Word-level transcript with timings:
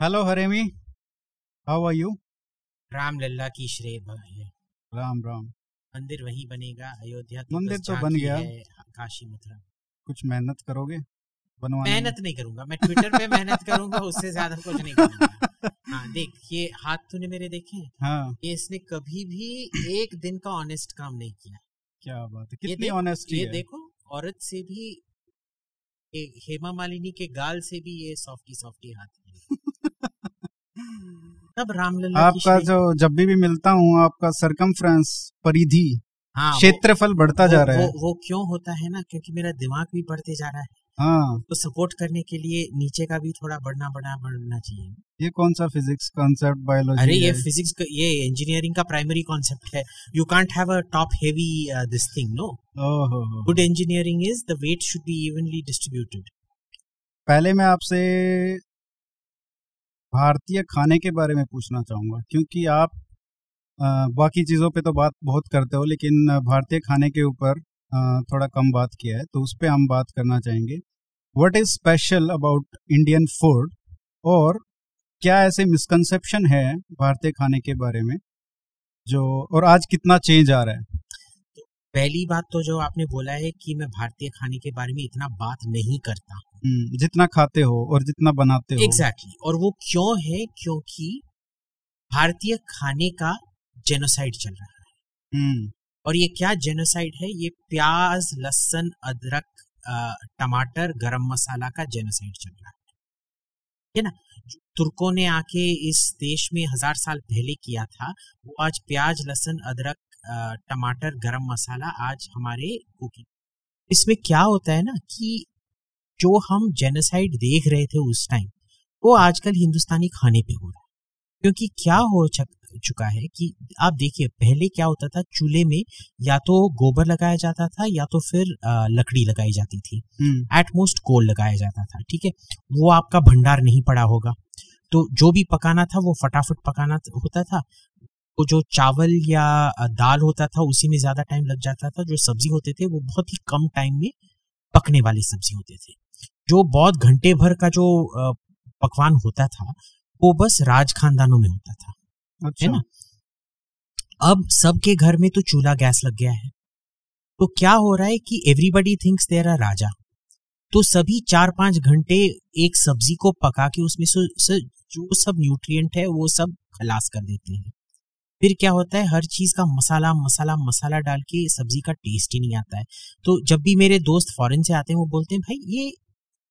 Hello 0.00 0.18
हरेमी 0.24 0.60
how 1.66 1.84
are 1.84 1.94
you 1.94 2.10
Ram 2.92 3.18
Lalla 3.20 3.48
की 3.54 3.66
श्रेय 3.68 3.96
है 4.00 4.44
राम 4.92 5.22
राम। 5.24 5.46
मंदिर 5.94 6.22
वहीं 6.24 6.46
बनेगा 6.48 6.90
अयोध्या 7.00 7.42
मंदिर 7.52 7.78
तो 7.78 7.96
बन 8.02 8.14
गया। 8.14 8.36
काशी 8.96 9.26
मथुरा। 9.26 9.58
कुछ 10.06 10.24
मेहनत 10.24 10.60
करोगे? 10.66 10.98
बनवाने 11.62 11.90
मेहनत 11.90 12.20
नहीं 12.20 12.34
करूँगा। 12.34 12.64
मैं 12.64 12.78
ट्विटर 12.84 13.18
पे 13.18 13.26
मेहनत 13.28 13.62
करूँगा 13.66 13.98
उससे 14.10 14.30
ज़्यादा 14.30 14.56
कुछ 14.56 14.80
नहीं 14.82 14.94
करूँगा। 14.94 15.70
हाँ 15.88 16.12
देख 16.12 16.38
ये 16.52 16.64
हाथ 16.84 17.10
तूने 17.10 17.26
मेरे 17.34 17.48
देखे 17.48 17.82
हाँ? 18.04 18.36
ये 18.44 18.52
इसने 18.52 18.78
कभी 18.94 19.24
भी 19.34 19.50
एक 19.98 20.14
दिन 20.20 20.38
का 20.38 20.50
ऑनेस्ट 20.60 20.96
काम 20.98 21.14
नहीं 21.14 21.32
किया। 21.32 21.58
क्या 22.02 22.24
बात 22.28 22.52
है। 22.52 22.58
कितनी 22.62 22.88
ऑनेस्टी 23.02 23.38
ये 23.38 23.50
देखो 23.52 23.86
औरत 24.12 24.40
से 24.42 24.62
भी 24.62 24.90
हेमा 26.42 26.72
मालिनी 26.74 27.10
के 27.12 27.26
गाल 27.34 27.60
से 27.62 27.80
भी 27.80 28.02
ये 28.02 28.14
सॉफ्टी 28.18 28.54
सॉफ्टी 28.56 28.92
हाथ 28.92 29.06
तब 31.58 31.66
रामलला 31.70 32.20
आपका 32.20 32.58
जो 32.60 32.94
जब 32.94 33.10
भी 33.12 33.26
भी 33.26 33.34
मिलता 33.34 33.70
हूँ 33.70 34.04
आपका 34.04 34.30
सरकमफ्रेंस 34.30 35.30
परिधि 35.44 36.00
हाँ 36.36 36.50
वो- 36.50 36.58
क्षेत्रफल 36.58 37.14
बढ़ता 37.14 37.46
जा 37.46 37.62
रहा 37.62 37.76
है। 37.76 37.86
वो, 37.86 37.88
वो 37.88 38.14
क्यों 38.26 38.48
होता 38.48 38.72
है 38.72 38.88
ना? 38.88 39.02
क्योंकि 39.10 39.32
मेरा 39.32 39.52
दिमाग 39.52 39.86
भी 39.94 40.02
बढ़ते 40.02 40.34
जा 40.34 40.48
रहा 40.48 40.58
है। 40.58 40.66
हाँ। 41.00 41.40
तो 41.40 41.54
सपोर्ट 41.54 41.92
करने 41.92 42.22
के 42.22 42.38
लिए 42.38 42.68
नीचे 42.76 43.06
का 43.06 43.18
भी 43.18 43.32
थोड़ा 43.32 43.58
बढ़ना 43.58 43.88
बढ़ना 43.88 44.16
बढ़ना 44.16 44.58
चाहिए। 44.58 44.94
ये 45.24 45.30
कौन 45.30 45.52
सा 45.52 45.66
फिजिक्स 45.68 46.08
कॉन्सेप्ट 46.08 46.58
बायोलॉजी 46.58 47.02
अरे 47.02 47.14
ये 47.14 47.32
फिजिक्स 47.32 47.72
ये 47.90 48.26
इंजीनियरिंग 48.26 48.74
का 48.74 48.82
प्राइमरी 48.82 49.22
कॉन्सेप्ट 49.22 49.74
है। 49.74 49.82
You 50.16 50.24
can't 50.24 50.48
have 50.56 50.72
a 50.72 50.80
top 50.80 51.08
heavy 51.14 51.68
this 51.72 52.14
thing 52.16 52.30
no 52.30 52.56
good 53.42 53.58
engineering 53.58 54.22
is 54.22 54.52
the 54.52 54.52
weight 54.52 54.82
should 54.82 55.02
be 55.02 55.26
evenly 55.26 55.62
distributed 55.62 56.22
पहले 57.28 57.52
मैं 57.52 57.64
आपसे 57.64 57.98
भारतीय 60.12 60.62
खाने 60.70 60.98
के 60.98 61.10
बारे 61.12 61.34
में 61.34 61.44
पूछना 61.46 61.82
चाहूँगा, 61.82 62.20
क्योंकि 62.30 62.64
आप 62.72 62.90
बाकी 64.12 64.44
चीज़ों 64.44 64.70
पे 64.70 64.80
तो 64.82 64.92
बात 64.94 65.12
बहुत 65.24 65.48
करते 65.52 65.76
हो, 65.76 65.84
लेकिन 65.84 66.26
भारतीय 66.44 66.78
खाने 66.80 67.10
के 67.10 67.22
ऊपर 67.24 67.60
थोड़ा 68.24 68.46
कम 68.48 68.70
बात 68.72 68.90
किया 69.00 69.18
है 69.18 69.24
तो 69.24 69.42
उस 69.42 69.54
पर 69.60 69.66
हम 69.68 69.86
बात 69.88 70.06
करना 70.16 70.38
चाहेंगे। 70.40 70.78
What 71.36 71.56
is 71.56 71.72
special 71.72 72.28
about 72.30 72.76
Indian 72.92 73.26
food 73.32 73.72
और 74.24 74.58
क्या 75.22 75.42
ऐसे 75.44 75.64
मिसकनसेप्शन 75.66 76.46
है 76.46 76.64
भारतीय 76.94 77.32
खाने 77.32 77.60
के 77.60 77.74
बारे 77.76 78.02
में, 78.02 78.16
जो, 79.06 79.22
और 79.46 79.64
आज 79.66 79.86
कितना 79.90 80.18
चेंज 80.20 80.50
आ 80.52 80.62
रहा 80.62 80.74
है? 80.74 80.98
पहली 81.94 82.26
बात 82.26 82.44
तो 82.52 82.62
जो 82.62 82.78
आपने 82.78 83.04
बोला 83.04 83.32
है 83.32 83.50
कि 83.50 83.74
मैं 83.74 83.88
भारतीय 83.88 84.28
खाने 84.28 84.58
के 84.58 84.70
बारे 84.70 84.92
में 84.92 85.02
इतना 85.02 85.28
बात 85.28 85.58
नहीं 85.66 85.98
करता 85.98 86.34
हम्म, 86.34 86.98
जितना 86.98 87.26
खाते 87.26 87.60
हो 87.60 87.94
और 87.94 88.02
जितना 88.02 88.32
बनाते 88.32 88.74
हो। 88.74 88.80
Exactly 88.80 89.30
exactly. 89.30 89.46
और 89.46 89.56
वो 89.56 89.70
क्यों 89.90 90.20
है? 90.20 90.46
क्योंकि 90.46 91.20
भारतीय 92.12 92.56
खाने 92.56 93.10
का 93.10 93.32
जेनोसाइड 93.86 94.34
चल 94.34 94.50
रहा 94.50 94.72
है। 94.72 94.84
हम्म, 95.32 95.70
और 96.06 96.16
ये 96.16 96.28
क्या 96.28 96.54
जेनोसाइड 96.54 97.12
है? 97.22 97.28
ये 97.42 97.48
प्याज 97.48 98.30
लहसुन 98.38 98.90
अदरक 99.04 99.44
टमाटर 100.38 100.92
गरम 100.92 101.32
मसाला 101.32 101.68
का 101.68 101.84
जेनोसाइड 101.84 102.32
चल 102.40 102.50
रहा 102.50 102.68
है। 102.68 102.74
है 103.96 104.02
ना? 104.02 104.10
तुर्कों 104.76 105.12
ने 105.12 105.26
आके 105.26 105.88
इस 105.88 106.12
देश 106.14 106.48
में 106.54 106.66
हज़ार 106.66 106.94
साल 106.94 107.20
पहले 107.20 107.54
किया 107.54 107.84
था। 107.84 108.10
वो 108.46 108.54
आज 108.64 108.78
प्याज 108.78 109.22
लहसुन 109.26 109.58
अदरक 109.66 109.96
टमाटर 110.30 111.14
गरम 111.18 111.52
मसाला 111.52 111.88
आज 112.08 112.28
हमारे 112.36 112.76
कुकिंग 112.98 113.24
इसमें 113.90 114.16
क्या 114.26 114.40
होता 114.42 114.72
है 114.72 114.82
ना 114.82 114.92
कि 115.10 115.44
जो 116.20 116.38
हम 116.48 116.70
जेनोसाइड 116.72 117.36
देख 117.36 117.68
रहे 117.68 117.86
थे 117.86 117.98
उस 118.00 118.26
टाइम 118.30 118.48
वो 119.04 119.14
आजकल 119.16 119.52
हिंदुस्तानी 119.56 120.08
खाने 120.08 120.42
पे 120.42 120.52
हो 120.52 120.68
रहा 120.68 120.80
है। 120.80 120.86
क्योंकि 121.44 121.66
क्या 121.82 121.96
हो 122.06 122.26
चुका 122.84 123.06
है 123.06 123.26
कि 123.28 123.52
आप 123.80 123.92
देखिए 123.94 124.28
पहले 124.40 124.68
क्या 124.68 124.86
होता 124.86 125.08
था 125.08 125.22
चूल्हे 125.36 125.64
में 125.64 125.82
या 126.20 126.38
तो 126.38 126.56
गोबर 126.74 127.06
लगाया 127.06 127.36
जाता 127.36 127.68
था 127.68 127.84
या 127.88 128.04
तो 128.04 128.20
फिर 128.20 128.54
लकड़ी 128.90 129.24
लगाई 129.24 129.52
जाती 129.52 129.80
थी। 129.80 130.02
हम्म, 130.20 130.58
एटमोस्ट 130.58 130.98
कोल 131.04 131.30
लगाया 131.30 131.54
जाता 131.56 131.84
था 131.84 132.00
ठीक 132.10 132.24
है? 132.24 132.30
वो 132.72 132.90
आपका 132.90 133.20
भंडार 133.20 133.62
नहीं 133.62 133.82
पड़ा 133.82 134.02
होगा। 134.04 134.32
तो 134.92 135.06
जो 135.12 135.30
भी 135.32 135.44
पकाना 135.52 135.84
था 135.84 135.98
वो 135.98 136.14
फटाफट 136.22 136.56
पकाना 136.66 136.94
होता 137.16 137.42
था। 137.44 137.62
वो 138.38 138.44
जो 138.46 138.60
चावल 138.72 139.12
या 139.28 139.44
दाल 139.92 140.20
होता 140.20 140.46
था 140.46 140.62
उसी 140.64 140.88
में 140.88 140.96
ज़्यादा 140.98 141.22
टाइम 141.24 141.44
लग 141.46 141.60
जाता 141.60 141.90
था। 141.90 142.04
जो 142.04 142.16
सब्ज़ी 142.18 142.48
होते 142.50 142.72
थे 142.72 142.86
वो 142.86 143.00
बहुत 143.02 143.32
ही 143.32 143.36
कम 143.48 143.66
टाइम 143.76 143.94
में 143.94 144.10
पकने 144.74 145.00
वाली 145.00 145.22
सब्ज़ी 145.24 145.54
होते 145.54 145.76
थे। 145.76 145.92
जो 146.48 146.62
बहुत 146.70 146.96
घंटे 146.98 147.34
भर 147.36 147.54
का 147.54 147.68
जो 147.70 147.86
पकवान 148.82 149.14
होता 149.24 149.46
था 149.48 149.72
वो 150.22 150.32
बस 150.36 150.58
राज 150.62 150.92
खानदानों 150.92 151.38
में 151.38 151.48
होता 151.48 151.72
था। 151.72 151.92
अच्छा। 152.40 152.66
है 152.66 152.72
ना? 152.72 152.82
अब 154.22 154.46
सबके 154.52 154.94
घर 154.96 155.16
में 155.16 155.28
तो 155.30 155.40
चूल्हा 155.42 155.74
गैस 155.76 156.00
लग 156.04 156.14
गया 156.14 156.32
है। 156.32 156.48
तो 157.40 157.46
क्या 157.58 157.72
हो 157.74 157.94
रहा 157.94 158.06
है 158.08 158.18
कि 158.18 158.42
everybody 158.48 158.94
thinks 158.96 159.26
there 159.30 159.48
are 159.48 159.58
raja. 159.58 159.88
तो 160.72 160.82
सभी 160.84 161.20
चार 161.28 161.50
पाँच 161.50 161.78
घंटे 161.78 162.14
एक 162.64 162.76
सब्ज़ी 162.76 163.14
को 163.14 163.32
पका 163.42 163.68
के 163.68 163.82
उसमें 163.82 164.06
से 164.06 164.58
जो 164.60 165.08
सब 165.14 165.38
न्यूट्रिएंट 165.40 165.96
है 165.96 166.06
वो 166.08 166.28
सब 166.28 166.54
खलास 166.74 167.08
कर 167.08 167.20
देते 167.20 167.54
हैं। 167.54 167.70
फिर 168.42 168.54
क्या 168.60 168.70
होता 168.70 168.98
है 168.98 169.06
हर 169.06 169.24
चीज़ 169.26 169.52
का 169.56 169.64
मसाला 169.66 170.12
मसाला 170.14 170.56
मसाला 170.56 170.98
डाल 171.00 171.20
के 171.22 171.48
सब्ज़ी 171.48 171.80
का 171.80 171.92
टेस्ट 171.92 172.34
ही 172.34 172.40
नहीं 172.40 172.56
आता 172.56 172.78
है। 172.78 172.84
तो 173.24 173.40
जब 173.46 173.60
भी 173.60 173.74
मेरे 173.76 173.98
दोस्त 173.98 174.34
फॉरेन 174.36 174.62
से 174.62 174.74
आते 174.74 174.92
हैं 174.92 174.98
वो 174.98 175.06
बोलते 175.06 175.34
हैं 175.34 175.40
भाई 175.42 175.56
ये 175.76 175.90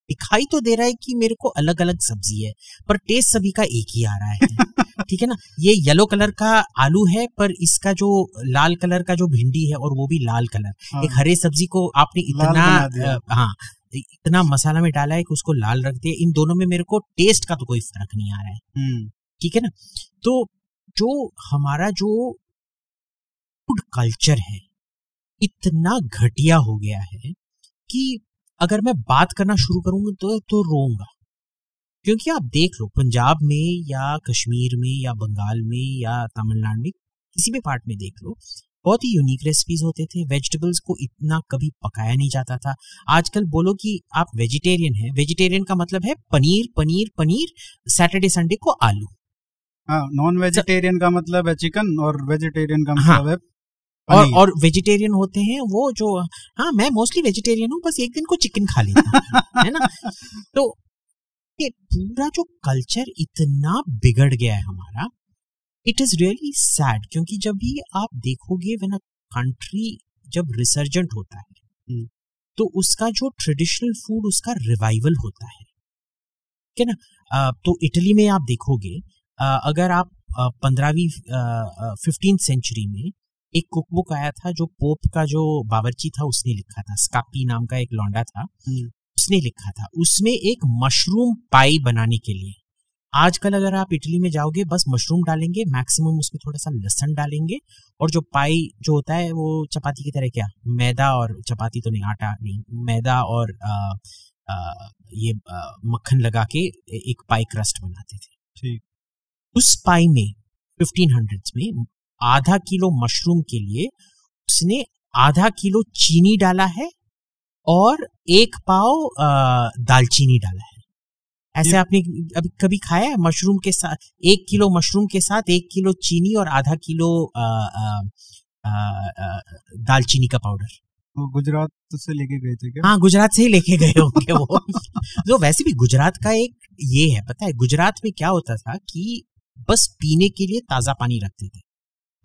दिखाई 0.10 0.46
तो 0.52 0.60
दे 0.62 0.76
रहा 0.76 0.86
है 0.88 0.94
कि 0.94 1.14
मेरे 1.16 1.36
को 1.40 1.50
अलग 1.50 1.82
अलग 1.82 2.00
सब्ज़ी 2.00 2.44
है 2.44 2.52
पर 2.90 2.98
टेस्ट 2.98 3.30
सभी 3.30 3.52
का 3.52 3.64
एक 3.64 3.88
ही 3.96 4.04
आ 4.04 4.16
रहा 4.18 4.32
है। 4.32 4.40
ठीक 5.10 5.22
है 5.22 5.28
ना? 5.28 5.36
ये 5.60 5.74
येलो 5.88 6.06
कलर 6.06 6.32
का 6.32 6.52
आलू 6.80 7.06
है 7.08 7.28
पर 7.38 7.52
इसका 7.62 7.94
जो 7.94 8.08
लाल 8.46 8.76
कलर 8.76 9.04
का 9.04 9.16
जो 9.16 9.28
भिंडी 9.28 9.66
है 9.70 9.76
और 9.76 9.92
वो 9.98 10.08
भी 10.08 10.20
लाल 10.26 10.48
कलर 10.48 10.72
हाँ, 10.94 11.04
एक 11.04 11.10
हरे 11.14 11.36
सब्ज़ी 11.36 11.66
को 11.66 11.88
आपने 11.98 12.22
इतना 12.22 12.64
हाँ 13.32 13.54
इतना 13.96 14.44
मसाला 14.44 14.82
में 14.82 14.92
डाला 14.92 15.16
है 15.16 15.24
कि 15.24 15.34
उसको 15.34 15.54
लाल 15.54 15.84
रख 15.84 15.96
दिया। 15.96 16.14
इन 16.20 16.32
दोनों 16.32 16.56
में 16.56 16.66
मेरे 16.66 16.84
को 16.84 17.00
टेस्ट 17.00 17.46
का 17.46 17.56
तो 17.56 17.66
कोई 17.66 17.80
फ़र्क 17.80 18.10
नहीं 18.16 18.32
आ 18.34 18.42
रहा 18.42 18.54
है। 18.54 18.60
हम्म, 18.78 19.10
ठीक 19.42 19.56
है 19.56 19.62
ना? 19.62 19.70
तो 20.24 20.44
जो 20.98 21.34
हमारा 21.52 21.90
जो 21.90 22.34
फ़ूड 23.68 23.80
कल्चर 23.94 24.38
है, 24.40 24.60
इतना 25.42 26.00
घटिया 26.00 26.58
हो 26.58 26.78
गया 26.78 27.00
है 27.00 27.34
कि 27.92 28.20
अगर 28.60 28.82
मैं 28.82 28.94
बात 28.96 29.32
करना 29.38 29.56
शुरू 29.56 29.82
करूँगा 29.82 30.12
तो 30.22 30.40
तो 30.40 30.62
रोऊँगा। 30.62 31.06
क्योंकि 32.04 32.30
आप 32.30 32.44
देख 32.44 32.72
लो, 32.82 32.88
पंजाब 32.88 33.38
में 33.44 33.84
या 33.90 34.18
कश्मीर 34.18 34.78
में 34.78 35.04
या 35.04 35.14
बंगाल 35.14 35.62
में 35.62 36.02
या 36.02 36.28
तमिलनाडु 36.28 36.82
में, 36.82 36.92
किसी 37.34 37.52
भी 37.52 37.60
पार्ट 37.60 37.84
में 37.88 37.98
देख 37.98 38.14
लो, 38.24 38.38
बहुत 38.86 39.04
ही 39.04 39.16
यूनिक 39.16 39.40
रेसिपीज़ 39.44 39.84
होते 39.84 40.06
थे। 40.06 40.26
वेजिटेबल्स 40.26 40.80
को 40.80 40.96
इतना 41.02 41.40
कभी 41.52 41.70
पकाया 41.70 42.16
नहीं 42.16 42.30
जाता 42.30 42.58
था। 42.58 42.76
आजकल 43.10 43.46
बोलो 43.46 43.74
कि 43.74 44.02
आप 44.16 44.28
वेजिटेरियन 44.36 44.96
है। 44.96 45.12
वेजिटेरियन 45.12 45.64
का 45.64 45.76
मतलब 45.76 46.06
है 46.06 46.16
पनीर 46.32 46.74
पनीर 46.78 47.12
पनीर 47.18 47.48
सैटरडे 47.88 48.30
संडे 48.30 48.56
को 48.56 48.72
आलू। 48.72 49.17
नॉन 49.90 50.38
वेजिटेरियन 50.38 50.98
का 51.00 51.10
मतलब 51.10 51.48
है 51.48 51.56
चिकन 51.56 51.96
और 52.00 52.22
वेजिटेरियन 52.24 52.84
का 52.84 52.94
हाँ। 52.94 53.20
मतलब 53.20 53.30
है 53.30 53.38
और 54.10 54.34
और 54.34 54.52
वेजिटेरियन 54.62 55.14
होते 55.14 55.40
हैं 55.40 55.60
वो 55.70 55.92
जो 55.92 56.18
हाँ 56.58 56.72
मैं 56.72 56.90
मोस्टली 56.90 57.22
वेजिटेरियन 57.22 57.72
हूँ 57.72 57.82
बस 57.86 58.00
एक 58.00 58.12
दिन 58.14 58.26
को 58.26 58.36
चिकन 58.36 58.66
खा 58.66 58.82
लेता 58.82 59.22
है 59.58 59.72
ना 59.72 59.88
तो 60.56 60.64
ये 61.60 61.70
पूरा 61.70 62.28
जो 62.36 62.44
कल्चर 62.64 63.12
इतना 63.20 63.82
बिगड़ 63.98 64.34
गया 64.34 64.56
है 64.56 64.62
हमारा 64.62 65.08
इट 65.86 66.02
इज़ 66.02 66.16
रियली 66.20 66.52
सैड 66.58 67.06
क्योंकि 67.12 67.38
जब 67.38 67.56
भी 67.56 67.78
आप 67.96 68.10
देखोगे 68.22 68.76
व्हेन 68.76 68.94
अ 68.94 69.00
कंट्री 69.32 69.98
जब 70.28 70.52
रिसर्जेंट 70.58 71.14
होता 71.16 71.38
है 71.38 71.46
हम्म। 71.88 72.08
तो 72.58 72.66
उसका 72.76 73.10
जो 73.10 73.30
ट्रेडिशनल 73.40 73.94
फ़ूड 73.98 74.26
उसका 74.26 74.54
रिवाइवल 74.60 75.16
होता 75.16 75.48
है 75.48 75.64
ठीक 76.78 76.80
है 76.80 76.86
ना 76.86 77.52
तो 77.66 77.78
इटली 77.84 78.14
में 78.14 78.28
आप 78.30 78.42
देखोगे 78.42 78.98
अगर 79.42 79.92
आप 79.92 80.10
पंद्रहवीं 80.40 81.10
फिफ्टीन 81.96 82.38
सेंचुरी 82.38 82.88
में 82.88 83.12
एक 83.56 83.64
कुक 83.72 83.88
बुक 83.94 84.14
आया 84.14 84.32
था 84.32 84.52
जो 84.52 84.66
पोप 84.66 84.98
का 85.14 85.26
जो 85.26 85.64
बावर्ची 85.64 86.10
था 86.10 86.26
उसने 86.26 86.54
लिखा 86.54 86.82
था। 86.82 86.96
स्कापी 86.96 87.46
नाम 87.46 87.66
का 87.66 87.78
एक 87.78 87.90
लौंडा 87.94 88.24
था। 88.24 88.42
हम्म। 88.42 88.92
उसने 89.18 89.40
लिखा 89.42 89.72
था। 89.72 89.86
उसमें 89.98 90.32
एक 90.32 90.58
मशरूम 90.66 91.36
पाई 91.52 91.80
बनाने 91.80 92.18
के 92.18 92.34
लिए। 92.34 92.54
आजकल 93.16 93.54
अगर 93.54 93.76
आप 93.76 93.94
इटली 93.94 94.20
में 94.20 94.30
जाओगे 94.30 94.64
बस 94.66 94.86
मशरूम 94.90 95.24
डालेंगे 95.24 95.64
मैक्सिमम 95.68 96.20
उसमें 96.20 96.40
थोड़ा 96.46 96.58
सा 96.58 96.72
लहसन 96.72 97.14
डालेंगे 97.14 97.58
और 98.02 98.12
जो 98.12 98.22
पाई 98.22 98.68
जो 98.82 98.94
होता 98.94 99.16
है 99.16 99.32
वो 99.32 99.66
चपाती 99.66 100.04
की 100.04 100.12
तरह 100.12 100.28
क्या? 100.28 100.48
मैदा 100.68 101.14
और 101.14 101.42
चपाती 101.48 101.82
तो 101.82 101.90
नहीं 101.90 102.04
आटा 102.04 102.36
नहीं। 102.44 102.60
मैदा 102.74 103.22
और 103.22 103.58
आ, 103.66 103.94
आ, 104.50 104.74
ये 105.14 105.34
आ, 105.52 105.62
मक्खन 105.86 106.18
लगा 106.18 106.44
के 106.44 106.60
एक 107.10 107.22
पाई 107.30 107.44
क्रस्ट 107.44 107.82
बनाते 107.82 108.18
थे। 108.18 108.36
ठीक। 108.58 108.82
उस 109.56 109.84
पाई 109.86 110.08
में 110.08 110.34
1500s 110.82 111.52
में 111.58 111.86
आधा 112.22 112.58
किलो 112.58 113.04
मशरूम 113.04 113.42
के 113.42 113.60
लिए 113.60 113.88
उसने 114.50 114.86
आधा 115.16 115.50
किलो 115.50 115.84
चीनी 115.84 116.38
डाला 116.38 116.66
है 116.66 116.90
और 117.68 118.08
एक 118.30 118.56
पाव 118.56 119.10
दालचीनी 119.84 120.40
डाला 120.40 120.64
है। 120.64 120.78
ऐसे 121.56 121.78
आपने 121.78 122.00
अभी 122.38 122.50
कभी 122.62 122.78
खाया 122.78 123.10
है? 123.10 123.16
मशरूम 123.20 123.58
के 123.58 123.72
साथ 123.72 123.96
एक 124.26 124.46
किलो 124.50 124.70
मशरूम 124.70 125.06
के 125.06 125.22
साथ 125.22 125.42
एक 125.50 125.70
किलो 125.72 125.94
चीनी 125.94 126.36
और 126.36 126.48
आधा 126.48 126.76
किलो 126.76 127.32
दालचीनी 129.78 130.28
का 130.28 130.38
पाउडर? 130.38 130.68
वो 131.18 131.28
गुजरात 131.28 131.70
से 131.96 132.14
लेके 132.14 132.40
गए 132.40 132.56
थे 132.56 132.72
क्या? 132.72 132.88
हाँ 132.88 133.00
गुजरात 133.00 133.34
से 133.34 133.42
ही 133.42 133.48
लेके 133.48 133.78
गए 133.78 133.92
होंगे 134.00 134.34
वो। 134.34 134.60
तो 135.28 135.38
वैसे 135.38 135.64
भी 135.64 135.74
गुजरात 135.74 136.18
का 136.24 136.32
एक 136.32 136.58
ये 136.82 137.10
है 137.10 137.26
पता 137.26 137.46
है 137.46 137.54
गुजरात 137.54 137.94
में 138.06 138.14
क्या 138.18 138.28
होता 138.28 138.56
था 138.56 138.76
कि 138.76 139.24
बस 139.70 139.88
पीने 139.94 140.30
के 140.32 140.46
लिए 140.48 140.60
ताज़ा 140.70 140.94
पानी 140.96 141.20
रखते 141.20 141.48
थे। 141.48 141.60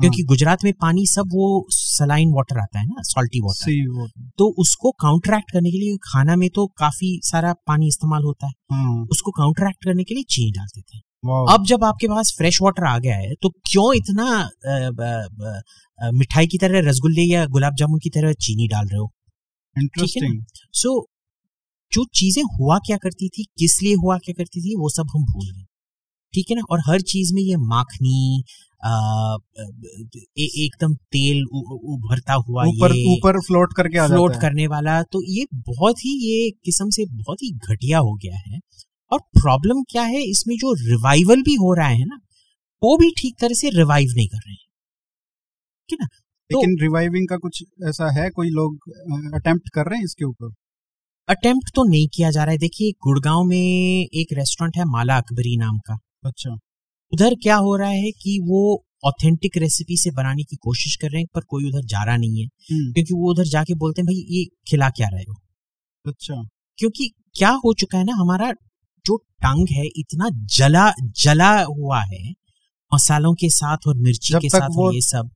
क्योंकि 0.01 0.23
गुजरात 0.25 0.65
में 0.65 0.73
पानी 0.81 1.07
सब 1.07 1.29
वो 1.33 1.47
सलाइन 1.71 2.33
वाटर 2.35 2.59
आता 2.59 2.81
है 2.81 2.87
ना 2.87 3.03
सॉल्टी 3.05 3.41
वाटर 3.41 4.09
तो 4.39 4.49
उसको 4.61 4.91
काउंटरैक्ट 5.01 5.51
करने 5.53 5.71
के 5.71 5.79
लिए 5.79 5.97
खाना 6.05 6.37
में 6.37 6.49
तो 6.51 6.67
काफ़ी 6.79 7.11
सारा 7.25 7.53
पानी 7.67 7.89
इस्तेमाल 7.89 8.25
होता 8.25 8.47
है। 8.47 8.53
हाँ। 8.73 9.07
उसको 9.11 9.31
काउंटरैक्ट 9.33 9.85
करने 9.85 10.05
के 10.05 10.15
लिए 10.15 10.25
चीनी 10.31 10.51
डालते 10.51 10.81
थे। 10.83 10.99
अब 11.49 11.65
जब 11.67 11.85
आपके 11.85 12.09
पास 12.09 12.35
फ्रेश 12.39 12.59
वाटर 12.63 12.85
आ 12.87 12.99
गया 12.99 13.17
है 13.17 13.35
तो 13.43 13.49
क्यों 13.67 13.93
इतना 13.95 14.27
मिठाई 16.13 16.47
की 16.47 16.59
तरह 16.59 16.89
रसगुल्ले 16.89 17.23
या 17.25 17.45
गुलाब 17.49 17.75
जामुन 17.79 17.99
की 17.99 18.11
तरह 18.11 18.33
चीनी 18.41 18.69
डाल 18.69 18.87
रहे 18.87 18.99
हो? 18.99 19.11
इंटरेस्टिंग 19.77 20.43
सो 20.75 20.95
जो 21.93 22.05
चीज़ें 22.15 22.43
हुआ 22.53 22.79
क्या 22.87 22.97
करती 22.99 23.29
थी 23.29 23.45
किस 23.59 23.83
लिए 23.83 23.95
हुआ 23.97 24.17
क्या 24.19 24.35
करती 24.35 24.61
थी 24.61 24.75
वो 24.77 24.89
सब 24.91 25.07
हम 25.15 25.25
भूल 25.25 25.47
गए। 25.47 25.65
ठीक 26.35 26.47
है 26.51 26.57
ना? 26.57 26.63
और 26.71 26.81
हर 26.87 27.01
चीज़ 27.01 27.35
में 27.35 27.43
ये 27.43 27.57
माखनी 27.57 28.45
एकदम 30.39 30.95
तेल 30.95 31.45
उभरता 31.45 32.33
हुआ 32.33 32.65
ऊपर 32.65 32.93
ऊपर 33.11 33.41
फ्लोट 33.41 33.69
करके 33.77 33.99
आ 33.99 34.07
फ्लोट 34.07 34.33
जाता 34.33 34.47
है। 34.47 34.51
करने 34.51 34.67
वाला 34.67 35.03
तो 35.03 35.23
ये 35.33 35.47
बहुत 35.55 35.99
ही 35.99 36.13
ये 36.31 36.51
किस्म 36.51 36.91
से 36.91 37.07
बहुत 37.07 37.43
ही 37.43 37.51
घटिया 37.51 37.99
हो 37.99 38.15
गया 38.15 38.37
है। 38.37 38.59
और 39.13 39.19
प्रॉब्लम 39.19 39.83
क्या 39.83 40.03
है? 40.03 40.23
इसमें 40.23 40.57
जो 40.57 40.73
रिवाइवल 40.73 41.43
भी 41.43 41.55
हो 41.55 41.75
रहा 41.75 41.89
है 41.89 42.05
ना 42.05 42.19
वो 42.83 42.97
भी 42.97 43.11
ठीक 43.11 43.35
तरह 43.41 43.55
से 43.55 43.71
रिवाइव 43.71 44.09
नहीं 44.17 44.29
कर 44.29 44.39
रहे 44.39 44.53
हैं। 44.53 44.67
ठीक 45.91 45.99
है 46.01 46.05
ना? 46.05 46.07
तो- 46.07 46.63
लेकिन 46.63 46.77
रिवाइविंग 46.83 47.29
का 47.29 47.37
कुछ 47.37 47.65
ऐसा 47.85 48.23
है? 48.23 48.31
कोई 48.31 48.49
लोग 48.49 48.77
अटेम्प्ट 49.35 49.69
कर 49.75 49.91
रहे 49.91 49.99
हैं 49.99 50.05
इसके 50.05 50.25
ऊपर? 50.25 50.55
अटेम्प्ट 51.29 51.71
तो 51.75 51.85
नहीं 51.85 52.09
किया 52.09 52.31
जा 52.31 52.45
रहा 52.45 52.53
है। 52.53 52.59
देखिए 52.59 52.91
गुड़गांव 52.91 53.45
में 53.45 54.07
एक 54.15 54.27
रेस्टोरेंट 54.33 54.77
है 54.77 54.85
माला 54.85 55.17
अकबरी 55.17 55.57
नाम 55.57 55.79
का। 55.79 55.99
अच्छा। 56.25 56.59
उधर 57.13 57.35
क्या 57.35 57.57
हो 57.57 57.77
रहा 57.77 57.89
है 57.89 58.11
कि 58.11 58.39
वो 58.49 58.85
ऑथेंटिक 59.05 59.57
रेसिपी 59.57 59.97
से 59.97 60.11
बनाने 60.11 60.43
की 60.43 60.57
कोशिश 60.57 60.97
कर 60.97 61.11
रहे 61.11 61.21
हैं 61.21 61.29
पर 61.35 61.41
कोई 61.41 61.65
उधर 61.65 61.85
जा 61.85 62.03
रहा 62.05 62.17
नहीं 62.17 62.41
है। 62.41 62.47
हम्म, 62.47 62.93
क्योंकि 62.93 63.15
वो 63.15 63.31
उधर 63.31 63.45
जाके 63.45 63.75
बोलते 63.75 64.03
हैं 64.03 64.07
भाई 64.07 64.39
ये 64.39 64.45
खिला 64.71 64.91
क्या 64.91 65.09
रहे 65.13 65.23
हो? 65.23 65.35
अच्छा। 66.07 66.43
क्योंकि 66.79 67.13
क्या 67.35 67.51
हो 67.51 67.75
चुका 67.75 67.99
है 67.99 68.05
ना 68.05 68.13
हमारा 68.13 68.53
जो 69.07 69.17
टंग 69.17 69.67
है 69.71 69.87
इतना 69.97 70.29
जला 70.57 70.93
जला 71.01 71.63
हुआ 71.63 72.01
है 72.01 72.31
मसालों 72.95 73.35
के 73.35 73.49
साथ 73.51 73.77
और 73.87 73.97
मिर्ची 73.97 74.35
के 74.35 74.49
साथ 74.49 74.95
ये 74.95 75.01
सब। 75.01 75.31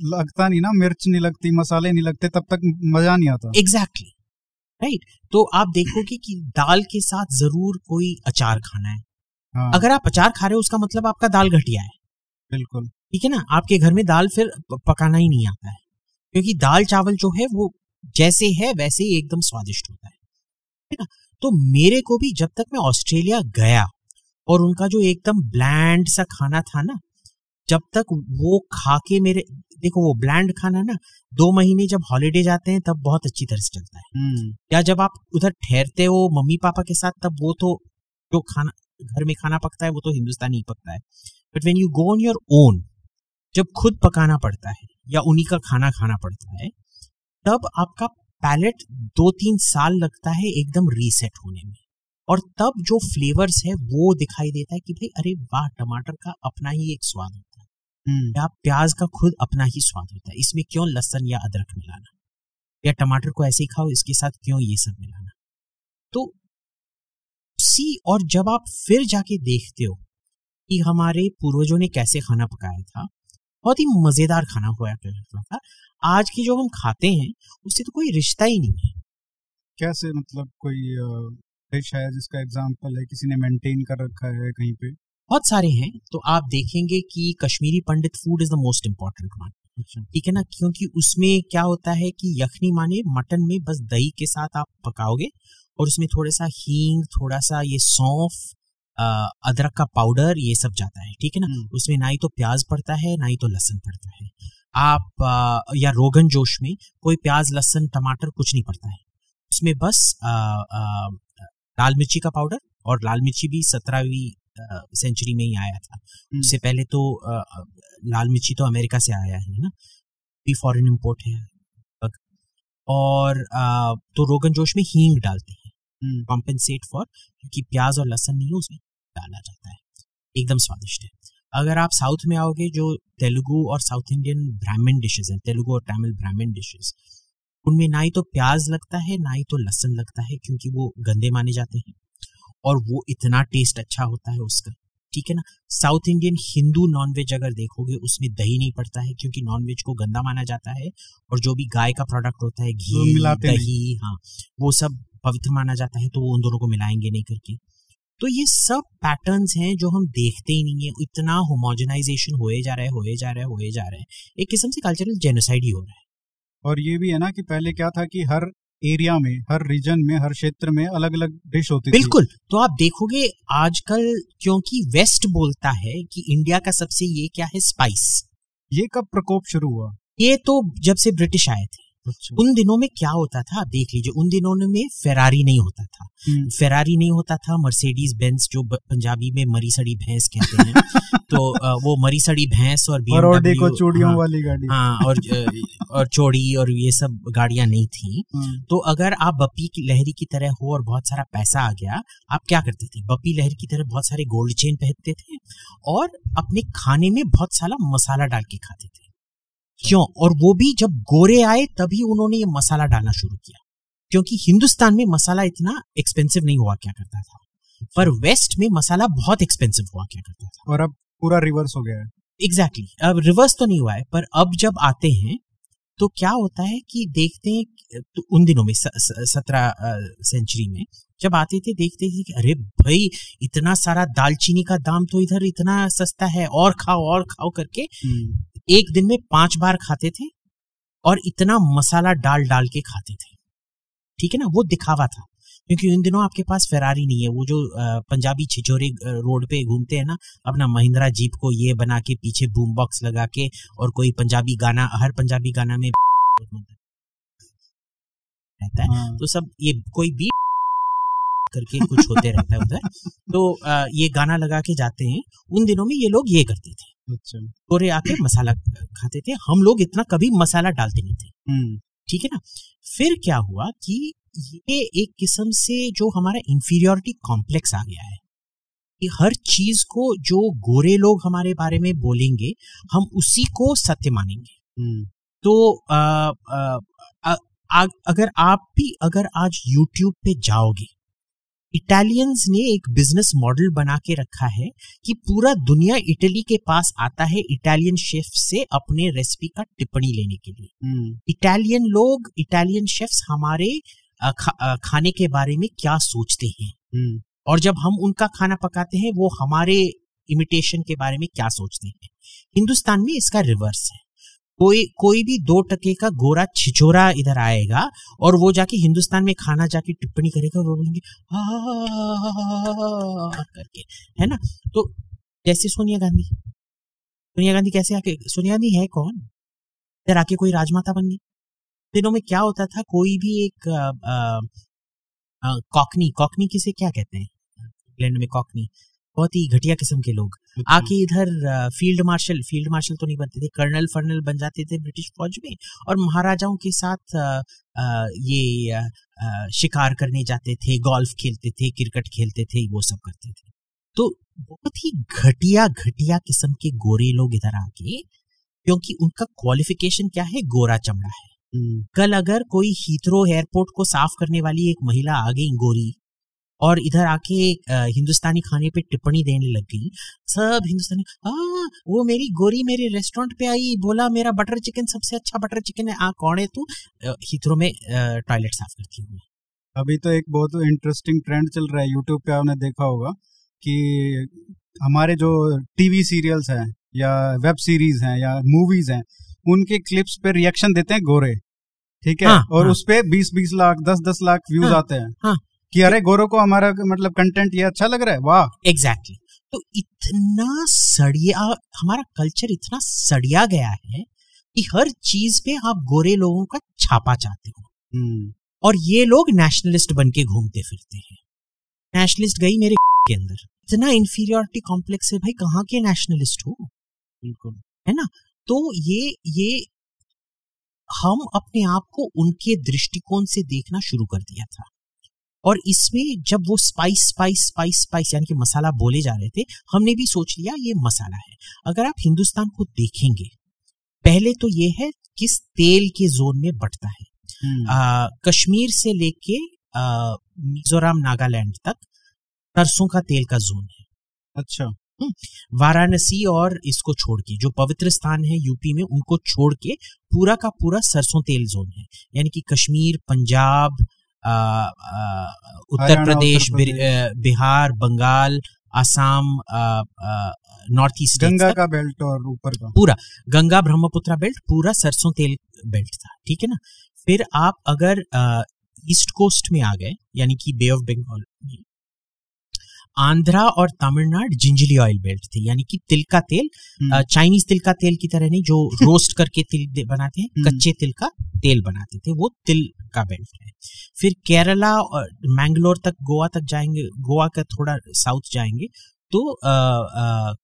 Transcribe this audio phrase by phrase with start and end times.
[0.00, 4.04] लगता नहीं ना मिर्च नहीं लगती मसाले नहीं लगते तब तक मज़ा नहीं आता। Exactly
[4.04, 4.82] exactly.
[4.82, 5.30] Right right?
[5.32, 8.98] तो आप देखोगे कि दाल के साथ ज़रूर कोई अचार खाना है।
[9.54, 11.88] हाँ। अगर आप अचार खा रहे हो उसका मतलब आपका दाल घटिया है।
[12.52, 13.44] बिल्कुल। ठीक है ना?
[13.50, 15.76] आपके घर में दाल फिर पकाना ही नहीं आता है।
[16.34, 17.72] क्योंकि दाल चावल जो है वो
[18.16, 20.14] जैसे है वैसे ही एकदम स्वादिष्ट होता है।
[20.90, 21.06] ठीक है ना?
[21.42, 23.86] तो मेरे को भी जब तक मैं ऑस्ट्रेलिया गया
[24.48, 26.98] और उनका जो एकदम ब्लैंड सा खाना था ना
[27.68, 29.42] जब तक वो खा के मेरे
[29.80, 30.94] देखो वो ब्लैंड खाना ना
[31.32, 34.82] दो महीने जब हॉलीडे जाते हैं तब बहुत अच्छी तरह से चलता है। हम्म, या
[34.82, 37.80] जब आप उधर ठहरते हो मम्मी पापा के साथ तब वो तो
[38.32, 38.70] जो खाना
[39.02, 40.98] घर में खाना पकता है वो तो हिंदुस्तानी ही पकता है।
[41.54, 42.84] But when you go on your own
[43.54, 46.68] जब खुद पकाना पड़ता है या उन्हीं का खाना खाना पड़ता है
[47.46, 48.06] तब आपका
[48.42, 51.76] पैलेट दो तीन साल लगता है एकदम रीसेट होने में।
[52.28, 56.32] और तब जो फ्लेवर्स है वो दिखाई देता है कि भाई अरे वाह टमाटर का
[56.44, 57.66] अपना ही एक स्वाद होता है।
[58.08, 61.66] हम्म, या प्याज का खुद अपना ही स्वाद होता है। इसमें क्यों लहसन या अदरक
[61.78, 62.18] मिलाना?
[62.86, 65.30] या टमाटर को ऐसे ही खाओ इसके साथ क्यों ये सब मिलाना?
[66.12, 66.34] तो
[67.62, 69.94] सी और जब आप फिर जाके देखते हो
[70.70, 73.06] कि हमारे पूर्वजों ने कैसे खाना पकाया था
[73.64, 75.58] बहुत ही मज़ेदार खाना हुआ करता था।
[76.02, 77.30] आज की जो हम खाते हैं
[77.66, 78.92] उससे तो कोई रिश्ता ही नहीं है।
[79.78, 80.80] कैसे मतलब कोई
[81.72, 84.90] डिश है जिसका एग्जांपल है किसी ने मेंटेन कर रखा है कहीं पे?
[84.90, 89.50] बहुत सारे हैं तो आप देखेंगे कि Kashmiri Pandit food is the most important one
[90.04, 90.42] ठीक है ना?
[90.52, 94.66] क्योंकि उसमें क्या होता है कि यखनी माने मटन में बस दही के साथ आप
[94.86, 95.28] पकाओगे
[95.82, 98.32] और उसमें थोड़ा सा हींग थोड़ा सा ये सौंफ
[99.48, 101.46] अदरक का पाउडर ये सब जाता है ठीक है ना?
[101.46, 104.28] हम्म, उसमें ना ही तो प्याज पड़ता है ना ही तो लहसुन पड़ता है।
[104.76, 108.98] आप अ, या रोगन जोश में कोई प्याज लहसुन टमाटर कुछ नहीं पड़ता है।
[109.52, 109.98] उसमें बस
[111.78, 114.30] लाल मिर्ची का पाउडर और लाल मिर्ची भी सत्रहवीं
[114.94, 117.42] सेंचुरी में ही आया था। हम्म, उससे पहले तो अ,
[118.06, 119.70] लाल मिर्ची तो अमेरिका से आया है ना?
[120.46, 121.34] भी फॉरेन इम्पोर्ट है।
[122.88, 125.61] और अ, तो रोगन जोश में हींग डालते हैं।
[126.28, 128.78] कॉम्पेंसेट फॉर क्योंकि प्याज और लहसुन नहीं है उसमें
[129.16, 129.76] डाला जाता है।
[130.36, 131.08] एकदम स्वादिष्ट है।
[131.52, 135.80] अगर आप साउथ में आओगे जो तेलुगु और साउथ इंडियन ब्राह्मण डिशेज हैं तेलुगु और
[135.82, 136.92] तमिल ब्राह्मण डिशेज
[137.66, 140.92] उनमें ना ही तो प्याज लगता है ना ही तो लहसुन लगता है क्योंकि वो
[141.00, 141.94] गंदे माने जाते हैं।
[142.64, 144.72] और वो इतना टेस्ट अच्छा होता है उसका
[145.12, 145.42] ठीक है ना?
[145.70, 150.22] साउथ इंडियन हिंदू नॉनवेज अगर देखोगे उसमें दही नहीं पड़ता है क्योंकि नॉनवेज को गंदा
[150.22, 150.88] माना जाता है
[151.30, 154.16] और जो भी गाय का प्रोडक्ट होता है घी दही हाँ
[154.60, 157.56] वो सब पवित्र माना जाता है तो वो उन दोनों को मिलाएँगे नहीं करके।
[158.20, 162.74] तो ये सब पैटर्न्स हैं जो हम देखते ही नहीं है। इतना होमोजनाइजेशन होए जा
[162.74, 164.04] रहा है होए जा रहा है होए जा रहा है।
[164.38, 166.02] एक किस्म से कल्चरल जेनोसाइड ही हो रहा है।
[166.64, 168.50] और ये भी है ना कि पहले क्या था कि हर
[168.82, 172.56] एरिया में हर रीजन में हर क्षेत्र में अलग अलग डिश होती थी। बिल्कुल। तो
[172.56, 177.60] आप देखोगे आजकल क्योंकि वेस्ट बोलता है कि इंडिया का सबसे ये क्या है?
[177.60, 178.24] स्पाइस
[178.72, 179.94] ये कब प्रकोप शुरू हुआ?
[180.20, 183.60] ये तो जब से ब्रिटिश आए थे। अच्छा। उन दिनों में क्या होता था?
[183.60, 187.56] आप देख लीजिए उन दिनों में फेरारी नहीं होता था। हम्म, फेरारी नहीं होता था
[187.56, 190.74] मर्सिडीज बेंस जो पंजाबी में मरी सड़ी भैंस कहते हैं।
[191.30, 195.20] तो वो मरी सड़ी भैंस और BMW को चूड़ियों हाँ, वाली गाड़ी। हाँ और
[195.90, 200.12] और चौड़ी और ये सब गाड़ियाँ नहीं थी। हाँ, तो अगर आप बप्पी की लहरी
[200.12, 203.02] की तरह हो और बहुत सारा पैसा आ गया आप क्या करते थे?
[203.02, 205.36] बप्पी लहरी की तरह बहुत सारे गोल्ड चेन पहनते थे
[205.86, 206.06] और
[206.38, 209.11] अपने खाने में बहुत सारा मसाला डाल के खाते थे।
[209.88, 210.02] क्यों?
[210.16, 213.58] और वो भी जब गोरे आए तभी उन्होंने ये मसाला डालना शुरू किया।
[214.10, 217.38] क्योंकि हिंदुस्तान में मसाला इतना एक्सपेंसिव नहीं हुआ क्या करता था।
[217.96, 221.82] पर वेस्ट में मसाला बहुत एक्सपेंसिव हुआ क्या करता था। और अब पूरा रिवर्स हो
[221.82, 222.08] गया है।
[222.40, 223.10] Exactly exactly.
[223.10, 225.38] अब रिवर्स तो नहीं हुआ है पर अब जब आते हैं
[225.98, 227.64] तो क्या होता है कि देखते हैं
[228.16, 229.74] तो उन दिनों में सत्रह
[230.22, 230.84] सेंचुरी में
[231.20, 233.08] जब आते थे देखते थे कि अरे भाई
[233.42, 237.82] इतना सारा दालचीनी का दाम तो इधर इतना सस्ता है और खाओ और खाओ करके
[237.82, 240.24] हम्म, एक दिन में पाँच बार खाते थे
[241.04, 243.34] और इतना मसाला डाल डाल के खाते थे।
[244.18, 244.46] ठीक है ना?
[244.46, 245.26] वो दिखावा था।
[245.68, 247.56] क्योंकि उन दिनों आपके पास फेरारी नहीं है। वो जो
[248.10, 250.16] पंजाबी छिछोरे रोड पे घूमते हैं ना
[250.46, 253.48] अपना महिंद्रा जीप को ये बना के पीछे बूम बॉक्स लगा के
[253.80, 255.90] और कोई पंजाबी गाना हर पंजाबी गाना में
[258.60, 260.28] रहता है। हाँ, तो सब ये कोई भी
[261.54, 262.88] करके कुछ होते रहता है उधर।
[263.32, 263.58] तो
[263.94, 267.38] ये गाना लगा के जाते हैं। उन दिनों में ये लोग ये करते थे। अच्छा।
[267.38, 272.24] गोरे आके मसाला खाते थे। हम लोग इतना कभी मसाला डालते नहीं थे। हम्म, ठीक
[272.24, 272.40] है ना?
[272.96, 278.16] फिर क्या हुआ कि ये एक किस्म से जो हमारा इंफीरियोरिटी कॉम्प्लेक्स आ गया है
[279.00, 282.52] कि हर चीज़ को जो गोरे लोग हमारे बारे में बोलेंगे
[282.92, 285.06] हम उसी को सत्य मानेंगे। हम्म,
[285.42, 286.30] तो आ,
[287.24, 287.34] आ,
[287.74, 291.01] आ, अगर आप भी अगर आज YouTube पे जाओगे
[291.74, 294.68] इटालियंस ने एक बिज़नेस मॉडल बना के रखा है
[295.04, 300.06] कि पूरा दुनिया इटली के पास आता है इटालियन शेफ से अपने रेसिपी का टिप्पणी
[300.06, 303.80] लेने के लिए। हम्म, इटालियन लोग इटालियन शेफ्स हमारे
[304.24, 306.72] खा, खाने के बारे में क्या सोचते हैं?
[306.94, 309.92] हम्म, और जब हम उनका खाना पकाते हैं वो हमारे
[310.30, 312.08] इमिटेशन के बारे में क्या सोचते हैं?
[312.56, 313.98] हिंदुस्तान में इसका रिवर्स है।
[314.60, 317.80] कोई कोई भी दो टके का गोरा छिचोरा इधर आएगा
[318.20, 321.00] और वो जाके हिंदुस्तान में खाना जाके टिप्पणी करेगा वो बोलेंगे
[323.52, 323.80] करके,
[324.20, 324.36] है ना?
[324.74, 324.88] तो
[325.46, 329.14] जैसे सोनिया गांधी सोनिया गांधी कैसे आके, सोनिया गांधी है कौन?
[330.08, 331.16] इधर आके कोई राजमाता बन गई।
[331.94, 333.68] दिनों में क्या होता था, कोई भी एक
[335.74, 337.28] कॉकनी कॉकनी किसे क्या कहते हैं?
[337.58, 338.68] इंग्लैंड में कॉकनी,
[339.16, 340.36] बहुत ही घटिया किस्म के लोग।
[340.70, 344.78] आके इधर फ़ील्ड मार्शल फ़ील्ड मार्शल तो नहीं बनते थे कर्नल फर्नल बन जाते थे
[344.78, 345.54] ब्रिटिश फौज में
[345.88, 347.16] और महाराजाओं के साथ
[348.22, 348.80] ये
[349.52, 353.50] शिकार करने जाते थे गोल्फ खेलते थे क्रिकेट खेलते थे वो सब करते थे।
[353.96, 354.08] तो
[354.40, 354.90] बहुत ही
[355.22, 358.00] घटिया घटिया किस्म के गोरे लोग इधर आके
[358.66, 360.42] क्योंकि उनका क्वालिफिकेशन क्या है?
[360.46, 365.14] गोरा चमड़ा है। हम्म, कल अगर कोई हीथ्रो एयरपोर्ट को साफ़ करने वाली एक महिला
[365.28, 365.92] आ गई गोरी
[366.62, 367.34] और इधर आके
[367.92, 369.90] हिंदुस्तानी खाने पे टिप्पणी देने लग गई।
[370.26, 371.30] सब हिंदुस्तानी आ
[371.88, 375.88] वो मेरी गोरी मेरे रेस्टोरेंट पे आई बोला मेरा बटर चिकन सबसे अच्छा बटर चिकन
[375.88, 376.66] है। आ कौन है तू?
[377.04, 377.14] अ,
[377.56, 377.70] में
[378.28, 379.18] टॉयलेट साफ़ करती हूँ।
[379.76, 383.10] अभी तो एक बहुत इंटरेस्टिंग ट्रेंड चल रहा है। यूट्यूब पे आपने देखा होगा
[383.62, 383.74] कि
[384.82, 385.30] हमारे जो
[385.78, 386.66] टीवी सीरियल्स हैं
[386.96, 389.02] या वेब सीरीज़ हैं या मूवीज़ हैं
[389.46, 391.34] उनके क्लिप्स पे रिएक्शन देते हैं गोरे।
[392.02, 392.28] ठीक है?
[392.28, 395.08] हाँ, और हाँ। उस पे बीस बीस लाख दस दस लाख व्यूज़ हाँ, आते हैं।
[395.24, 395.36] हाँ।
[395.72, 398.20] कि अरे गोरों को हमारा मतलब कंटेंट ये अच्छा लग रहा है?
[398.20, 399.50] वाह। Exactly exactly.
[399.52, 401.38] तो इतना सड़िया
[401.80, 404.04] हमारा कल्चर इतना सड़िया गया है
[404.54, 407.64] कि हर चीज़ पे आप गोरे लोगों का छापा चाहते हो।
[407.94, 411.16] हम्म, और ये लोग नेशनलिस्ट बन के घूमते फिरते हैं।
[411.96, 412.74] नेशनलिस्ट गई मेरे
[413.08, 416.56] के अंदर। इतना इंफीरियोरिटी कॉम्प्लेक्स है भाई कहाँ के नेशनलिस्ट हो?
[417.22, 418.08] बिल्कुल। है ना?
[418.46, 419.66] तो ये ये
[421.02, 424.64] हम अपने आप को उनके दृष्टिकोण से देखना शुरू कर दिया था।
[425.44, 429.44] और इसमें जब वो स्पाइस स्पाइस स्पाइस स्पाइस यानी कि मसाला बोले जा रहे थे
[429.72, 433.28] हमने भी सोच लिया ये मसाला है। अगर आप हिंदुस्तान को देखेंगे
[434.04, 437.04] पहले तो ये है किस तेल के जोन में बढ़ता है।
[437.44, 439.38] हम्म, आ, कश्मीर से लेके
[440.52, 441.76] मिजोरम नागालैंड तक
[442.56, 443.84] सरसों का तेल का जोन है।
[444.36, 444.64] अच्छा।
[445.54, 449.74] वाराणसी और इसको छोड़ के जो पवित्र स्थान है यूपी में उनको छोड़ के
[450.12, 451.84] पूरा का पूरा सरसों तेल जोन है।
[452.16, 453.76] यानी कि कश्मीर पंजाब
[454.24, 456.48] उत्तर प्रदेश
[457.18, 458.40] बिहार बंगाल
[458.74, 459.24] आसाम
[460.70, 462.94] नॉर्थ ईस्ट गंगा का बेल्ट और ऊपर का। पूरा।
[463.28, 465.36] गंगा ब्रह्मपुत्रा बेल्ट पूरा सरसों तेल
[465.66, 466.56] बेल्ट था ठीक है ना?
[467.08, 468.02] फिर आप अगर
[468.84, 471.22] ईस्ट कोस्ट में आ गए यानी कि बे ऑफ़ बंगाल
[472.96, 476.48] आंध्रा और तमिलनाडु जिंजली ऑयल बेल्ट थे यानी कि तिल का तेल
[476.82, 480.50] हम्म, चाइनीज़ तिल का तेल की तरह नहीं जो रोस्ट करके तिल बनाते हैं हम्म।
[480.50, 481.08] कच्चे तिल का
[481.42, 482.62] तेल बनाते थे वो तिल
[482.94, 483.50] का बेल्ट है।
[484.00, 488.66] फिर केरला और मैंगलोर तक गोवा तक जाएँगे गोवा का थोड़ा साउथ जाएँगे
[489.12, 489.24] तो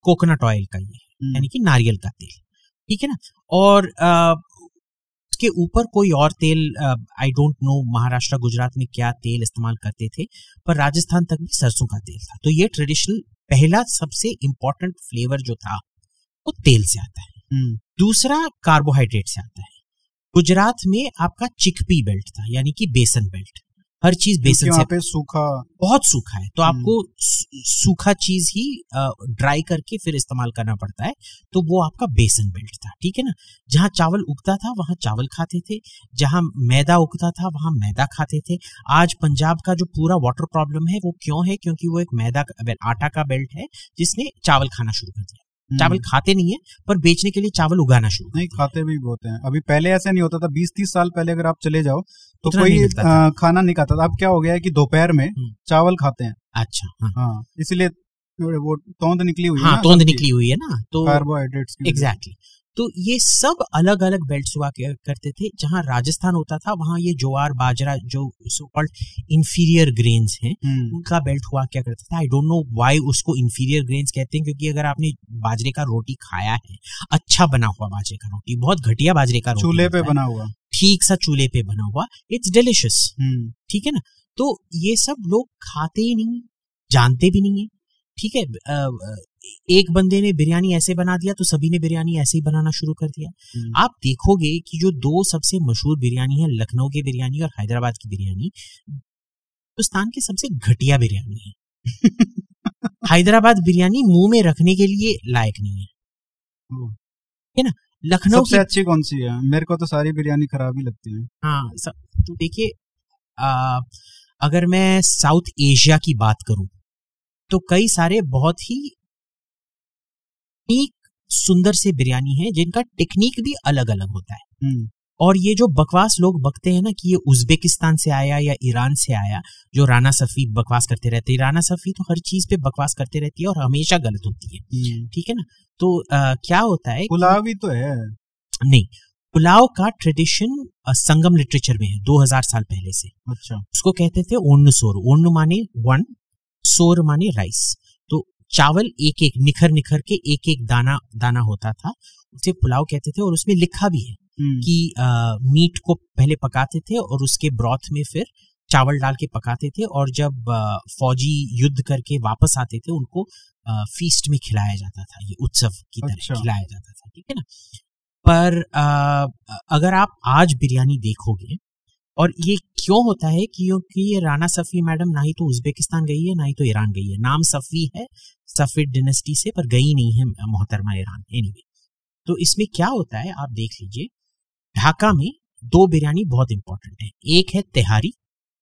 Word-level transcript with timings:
कोकोनट 0.05 0.45
ऑयल 0.45 0.65
का 0.67 0.79
ये 0.79 0.85
हम्म, 0.85 1.35
यानी 1.35 1.49
कि 1.49 1.59
नारियल 1.61 1.97
का 1.97 2.09
तेल 2.11 2.39
ठीक 2.89 3.03
है 3.03 3.09
ना? 3.09 3.17
और 3.53 3.87
उसके 5.39 5.49
ऊपर 5.63 5.87
कोई 5.95 6.11
और 6.13 6.33
तेल 6.33 6.61
I 7.23 7.31
don't 7.31 7.57
know 7.63 7.83
Maharashtra 7.93 8.37
Gujarat 8.39 8.73
में 8.79 8.87
क्या 8.95 9.11
तेल 9.25 9.43
इस्तेमाल 9.43 9.77
करते 9.83 10.09
थे 10.09 10.25
पर 10.67 10.77
राजस्थान 10.77 11.25
तक 11.25 11.41
भी 11.41 11.57
सरसों 11.57 11.87
का 11.87 11.99
तेल 11.99 12.19
था। 12.25 12.39
तो 12.45 12.51
ये 12.51 12.69
ट्रेडिशनल 12.69 13.21
पहला 13.51 13.83
सबसे 13.89 14.29
इंपॉर्टेंट 14.43 14.95
फ्लेवर 15.01 15.41
जो 15.41 15.55
था 15.57 15.77
वो 16.47 16.53
तेल 16.65 16.85
से 16.85 17.01
आता 17.01 17.23
है। 17.23 17.43
हम्म, 17.53 17.77
दूसरा 17.99 18.47
कार्बोहाइड्रेट 18.63 19.29
से 19.29 19.41
आता 19.41 19.63
है। 19.63 19.77
गुजरात 20.35 20.87
में 20.87 21.11
आपका 21.21 21.47
चिकपी 21.61 22.03
बेल्ट 22.05 22.31
था 22.31 22.45
यानी 22.49 22.73
कि 22.73 22.87
बेसन 22.91 23.29
बेल्ट 23.29 23.59
हर 24.05 24.15
चीज़ 24.15 24.41
बेसन 24.43 24.71
से 24.73 24.85
पे 24.85 24.99
सूखा 25.01 25.41
बहुत 25.81 26.05
सूखा 26.07 26.39
है। 26.39 26.49
तो 26.57 26.63
हम्म। 26.63 26.79
आपको 26.79 27.15
सूखा 27.69 28.13
चीज़ 28.13 28.51
ही 28.51 28.65
ड्राई 29.31 29.63
करके 29.63 29.99
फिर 29.99 30.15
इस्तेमाल 30.15 30.51
करना 30.51 30.75
पड़ता 30.75 31.05
है। 31.05 31.13
तो 31.53 31.63
वो 31.63 31.81
आपका 31.83 32.07
बेसन 32.13 32.51
बेल्ट 32.51 32.77
था 32.77 32.91
ठीक 33.03 33.19
है 33.19 33.25
ना? 33.25 33.33
जहाँ 33.71 33.89
चावल 33.89 34.23
उगता 34.31 34.57
था 34.57 34.73
वहाँ 34.79 34.97
चावल 35.03 35.27
खाते 35.33 35.61
थे। 35.61 35.81
जहाँ 36.15 36.43
मैदा 36.69 36.97
उगता 36.99 37.31
था 37.31 37.49
वहाँ 37.49 37.73
मैदा 37.73 38.07
खाते 38.07 38.41
थे। 38.41 38.59
आज 38.91 39.15
पंजाब 39.23 39.59
का 39.67 39.75
जो 39.75 39.85
पूरा 39.97 40.17
वाटर 40.27 40.45
प्रॉब्लम 40.45 40.89
है 40.89 40.99
वो 41.05 41.13
क्यों 41.23 41.47
है? 41.49 41.57
क्योंकि 41.57 41.89
वो 41.89 42.01
एक 42.01 42.15
मैदा 42.15 42.45
आटा 42.87 43.09
का 43.09 43.25
बेल्ट 43.25 43.55
है 43.57 43.67
जिसने 43.99 44.31
चावल 44.45 44.69
खाना 44.69 44.93
शुरू 44.93 45.13
कर 45.13 45.23
दिया। 45.23 45.39
हम्म, 45.39 45.48
चावल 45.71 45.99
खाते 46.01 46.35
नहीं 46.35 46.51
है 46.51 46.59
पर 46.89 46.99
बेचने 46.99 47.31
के 47.31 47.41
लिए 47.41 47.51
चावल 47.57 47.81
उगाना 47.81 48.09
शुरू 48.09 48.31
नहीं 48.37 48.49
खाते 48.49 48.85
भी 48.85 48.99
बहुत 48.99 49.27
हैं। 49.27 49.39
अभी 49.47 49.61
पहले 49.69 49.91
ऐसा 49.91 50.11
नहीं 50.11 50.23
होता 50.23 50.39
था 50.39 50.49
बीस 50.53 50.71
तीस 50.77 50.93
साल 50.93 51.11
पहले 51.17 51.33
अगर 51.33 51.47
आप 51.47 51.57
चले 51.63 51.83
जाओ 51.83 52.01
तो 52.45 52.51
कोई 52.51 52.71
नहीं 52.71 52.85
आ, 53.01 53.31
खाना 53.39 53.61
नहीं 53.61 53.75
खाता 53.75 53.97
था। 53.97 54.05
अब 54.05 54.17
क्या 54.19 54.29
हो 54.29 54.41
गया 54.41 54.53
है 54.53 54.61
कि 54.61 54.71
दोपहर 54.73 55.13
में 55.13 55.25
हम्म। 55.27 55.53
चावल 55.69 55.97
खाते 55.97 56.25
हैं। 56.25 56.35
अच्छा 56.57 56.89
हाँ। 57.03 57.11
हाँ 57.17 57.43
इसलिए 57.61 57.89
वो 58.39 58.77
तोंद 58.77 59.23
निकली 59.23 59.47
हुई 59.47 59.59
है 59.61 59.65
हाँ 59.65 59.75
ना 59.77 59.83
तोंद 59.83 60.03
निकली 60.03 60.29
हुई 60.29 60.49
है 60.49 60.57
ना 60.57 60.81
तो 60.93 61.05
कार्बोहाइड्रेट्स। 61.07 61.77
एग्जैक्टली 61.89 62.35
तो 62.79 62.89
ये 62.99 63.19
सब 63.21 63.65
अलग 63.75 64.03
अलग 64.03 64.27
बेल्ट 64.29 64.51
हुआ 64.57 64.69
किया 64.71 64.93
करते 65.07 65.31
थे 65.33 65.49
जहाँ 65.61 65.83
राजस्थान 65.83 66.35
होता 66.35 66.59
था 66.59 66.73
वहाँ 66.73 66.99
ये 67.01 67.15
ज्वार 67.15 67.53
बाजरा 67.63 67.97
जो 68.15 68.21
सो 68.49 68.67
कॉल्ड 68.67 68.91
इंफीरियर 69.31 69.91
ग्रेन्स 69.93 70.39
हैं 70.45 70.55
हम्म, 70.65 70.97
उनका 70.97 71.21
बेल्ट 71.21 71.47
हुआ 71.53 71.65
क्या 71.73 71.83
करता 71.83 72.05
था? 72.13 72.17
आई 72.19 72.27
डोंट 72.27 72.45
नो 72.45 72.61
व्हाई 72.77 72.99
उसको 73.13 73.35
इंफीरियर 73.37 73.85
ग्रेन्स 73.85 74.11
कहते 74.11 74.39
हैं 74.39 74.45
क्योंकि 74.45 74.69
अगर 74.69 74.87
आपने 74.87 75.11
बाजरे 75.47 75.71
का 75.71 75.83
रोटी 75.83 76.15
खाया 76.23 76.53
है 76.53 76.77
अच्छा 77.13 77.47
बना 77.47 77.67
हुआ 77.67 77.89
बाजरे 77.89 78.17
का 78.17 78.29
रोटी 78.29 78.57
बहुत 78.57 78.81
घटिया 78.81 79.15
बाजरे 79.15 79.41
का 79.41 79.53
रोटी 79.53 79.63
चूल्हे 79.63 79.89
पे 79.89 80.03
बना 80.03 80.23
हुआ। 80.23 80.47
ठीक 80.79 81.05
सा 81.05 81.17
चूल्हे 81.17 81.49
पे 81.53 81.63
बना 81.63 81.85
हुआ 81.85 82.07
इट्स 82.31 82.51
डिलिशियस 82.51 83.15
हम्म, 83.21 83.51
ठीक 83.71 83.87
है 83.87 83.93
ना? 83.93 84.01
तो 84.39 84.59
ये 84.75 84.97
सब 84.97 85.17
लोग 85.27 85.49
खाते 85.63 86.01
ही 86.03 86.15
नहीं 86.15 86.41
जानते 86.91 87.31
भी 87.31 87.41
नहीं 87.41 87.61
है 87.61 87.67
ठीक 88.19 88.37
है? 88.37 88.43
एक 89.71 89.91
बंदे 89.91 90.21
ने 90.21 90.33
बिरयानी 90.33 90.75
ऐसे 90.75 90.95
बना 90.95 91.17
दिया 91.17 91.33
तो 91.33 91.45
सभी 91.45 91.71
ने 91.71 91.79
बिरयानी 91.79 92.17
ऐसे 92.19 92.39
ही 92.39 92.43
बनाना 92.43 92.71
शुरू 92.71 92.95
कर 92.95 93.09
दिया। 93.09 93.31
हम्म, 93.57 93.73
आप 93.77 93.91
देखोगे 94.03 94.59
कि 94.61 94.79
जो 94.79 94.91
दो 94.91 95.25
सबसे 95.25 95.59
मशहूर 95.63 95.99
बिरयानी 95.99 96.41
है 96.43 96.49
लखनऊ 96.51 96.89
की 96.89 97.03
बिरयानी 97.03 97.41
और 97.41 97.51
हैदराबाद 97.61 97.95
की 98.03 98.09
बिरयानी 98.09 98.51
हिंदुस्तान 99.79 100.11
की 100.15 100.21
सबसे 100.21 100.49
घटिया 100.49 100.99
बिरयानी 100.99 101.41
है। 101.47 101.53
हैदराबाद 103.13 103.59
बिरयानी 103.59 104.03
मुँह 104.03 104.31
में 104.31 104.43
रखने 104.43 104.75
के 104.77 104.87
लिए 104.87 105.31
लायक 105.33 105.55
नहीं 105.61 105.81
है। 105.81 105.87
है 107.57 107.63
ना? 107.63 107.73
लखनऊ 108.05 108.39
सबसे 108.39 108.59
अच्छी 108.59 108.83
कौन 108.83 109.03
सी 109.03 109.23
है? 109.23 109.41
मेरे 109.51 109.65
को 109.65 109.77
तो 109.77 109.87
सारी 109.87 110.13
बिरयानी 110.13 110.47
खराब 110.47 110.79
ही 110.79 110.85
लगती 110.85 111.15
है। 111.15 111.25
हाँ 111.45 111.71
सब 111.77 111.93
तो 112.27 112.35
देखिए 112.37 112.69
अगर 114.41 114.67
मैं 114.67 115.01
साउथ 115.03 115.51
एशिया 115.61 115.97
की 115.99 116.15
बात 116.15 116.37
करूँ 116.49 116.69
तो 117.51 117.59
कई 117.71 117.89
सारे 117.89 118.21
बहुत 118.23 118.61
ही 118.63 118.79
टेक्निक 120.69 120.93
सुंदर 121.31 121.73
से 121.73 121.93
बिरयानी 121.93 122.35
है 122.37 122.51
जिनका 122.53 122.81
टेक्निक 122.99 123.41
भी 123.45 123.53
अलग 123.67 123.91
अलग 123.91 124.11
होता 124.11 124.35
है। 124.35 124.41
हम्म, 124.65 124.89
और 125.21 125.37
ये 125.39 125.55
जो 125.55 125.67
बकवास 125.75 126.17
लोग 126.21 126.41
बकते 126.43 126.73
हैं 126.75 126.83
ना 126.83 126.91
कि 126.91 127.09
ये 127.11 127.17
उज्बेकिस्तान 127.27 127.97
से 127.97 128.11
आया 128.11 128.39
या 128.39 128.55
ईरान 128.65 128.95
से 128.95 129.13
आया 129.15 129.41
जो 129.75 129.85
राना 129.85 130.11
सफी 130.11 130.47
बकवास 130.53 130.87
करते 130.87 131.09
रहते 131.09 131.33
हैं। 131.33 131.39
राना 131.39 131.61
सफी 131.61 131.93
तो 131.93 132.05
हर 132.05 132.19
चीज़ 132.27 132.47
पे 132.51 132.57
बकवास 132.57 132.95
करते 132.99 133.21
रहती 133.21 133.43
है 133.43 133.49
और 133.49 133.59
हमेशा 133.59 133.99
गलत 133.99 134.27
होती 134.27 134.57
है। 134.57 134.63
हम्म, 134.75 135.09
ठीक 135.09 135.29
है 135.29 135.35
ना? 135.35 135.45
तो 135.81 136.03
आ, 136.13 136.35
क्या 136.47 136.61
होता 136.61 136.93
है 136.93 137.07
पुलाव 137.07 137.47
ही 137.47 137.55
तो 137.55 137.69
है। 137.69 137.95
नहीं 138.67 138.85
पुलाव 139.35 139.67
का 139.77 139.89
ट्रेडिशन 140.01 140.65
संगम 140.99 141.37
लिटरेचर 141.37 141.79
में 141.79 141.87
है 141.87 141.99
2000 142.03 142.43
साल 142.43 142.63
पहले 142.63 142.93
से। 142.93 143.09
अच्छा। 143.31 143.57
उसको 143.75 143.93
कहते 143.93 144.23
थे 144.23 144.37
ओन्न 144.53 144.71
सोर 144.71 145.03
ओन्न 145.13 145.33
माने 145.35 145.61
वन 145.87 146.05
सोर 146.65 147.03
माने 147.03 147.29
राइस 147.37 147.61
चावल 148.51 148.87
एक 149.01 149.23
एक 149.23 149.33
निखर 149.37 149.71
निखर 149.71 150.01
के 150.01 150.15
एक 150.15 150.49
एक 150.49 150.67
दाना 150.67 150.99
दाना 151.17 151.41
होता 151.41 151.73
था। 151.73 151.93
उसे 152.35 152.53
पुलाव 152.53 152.85
कहते 152.85 153.11
थे 153.11 153.23
और 153.23 153.33
उसमें 153.33 153.55
लिखा 153.55 153.89
भी 153.89 154.05
है 154.05 154.13
हम्म, 154.13 154.61
कि 154.61 154.95
आ, 154.99 155.35
मीट 155.43 155.79
को 155.85 155.95
पहले 155.95 156.37
पकाते 156.37 156.81
थे 156.81 156.97
और 156.97 157.23
उसके 157.23 157.51
ब्रॉथ 157.51 157.79
में 157.93 158.03
फिर 158.13 158.25
चावल 158.71 158.99
डाल 158.99 159.15
के 159.15 159.27
पकाते 159.27 159.71
थे 159.71 159.83
और 159.85 160.11
जब 160.11 160.51
आ, 160.51 160.77
फौजी 160.77 161.63
युद्ध 161.63 161.83
करके 161.83 162.19
वापस 162.19 162.55
आते 162.59 162.79
थे 162.79 162.93
उनको 162.93 163.29
आ, 163.69 163.85
फीस्ट 163.85 164.29
में 164.29 164.39
खिलाया 164.39 164.75
जाता 164.77 165.05
था 165.05 165.19
ये 165.23 165.35
उत्सव 165.41 165.71
की 165.95 166.01
तरह 166.01 166.15
अच्छा। 166.15 166.35
खिलाया 166.35 166.63
जाता 166.63 166.93
था 166.93 167.11
ठीक 167.15 167.25
है 167.31 167.35
ना? 167.37 167.43
पर 168.27 168.79
आ, 168.79 169.27
अगर 169.77 169.95
आप 169.95 170.09
आज 170.27 170.55
बिरयानी 170.55 170.99
देखोगे 170.99 171.57
और 172.19 172.33
ये 172.47 172.57
क्यों 172.79 173.03
होता 173.05 173.29
है? 173.29 173.45
क्योंकि 173.47 174.03
ये 174.15 174.21
राना 174.21 174.47
सफ़ी 174.49 174.81
मैडम 174.83 175.11
ना 175.11 175.21
ही 175.21 175.33
तो 175.33 175.49
उज्बेकिस्तान 175.49 176.05
गई 176.05 176.25
है 176.25 176.35
ना 176.35 176.45
ही 176.45 176.53
तो 176.55 176.65
ईरान 176.65 176.91
गई 176.93 177.07
है। 177.11 177.19
नाम 177.21 177.43
सफ़ी 177.45 177.91
है 177.97 178.07
सफीद 178.49 178.91
डिनेस्टी 178.93 179.35
से 179.37 179.51
पर 179.57 179.67
गई 179.69 179.95
नहीं 179.95 180.13
है 180.13 180.25
मोहतरमा 180.49 180.95
ईरान। 180.97 181.23
एनीवे 181.33 181.63
तो 182.27 182.37
इसमें 182.39 182.67
क्या 182.77 182.87
होता 182.89 183.19
है 183.19 183.33
आप 183.43 183.51
देख 183.53 183.77
लीजिए। 183.83 184.07
ढाका 184.77 185.13
में 185.13 185.31
दो 185.65 185.87
बिरयानी 185.87 186.25
बहुत 186.27 186.53
इंपॉर्टेंट 186.53 186.97
है। 187.03 187.11
एक 187.39 187.55
है 187.55 187.63
तिहारी। 187.75 188.13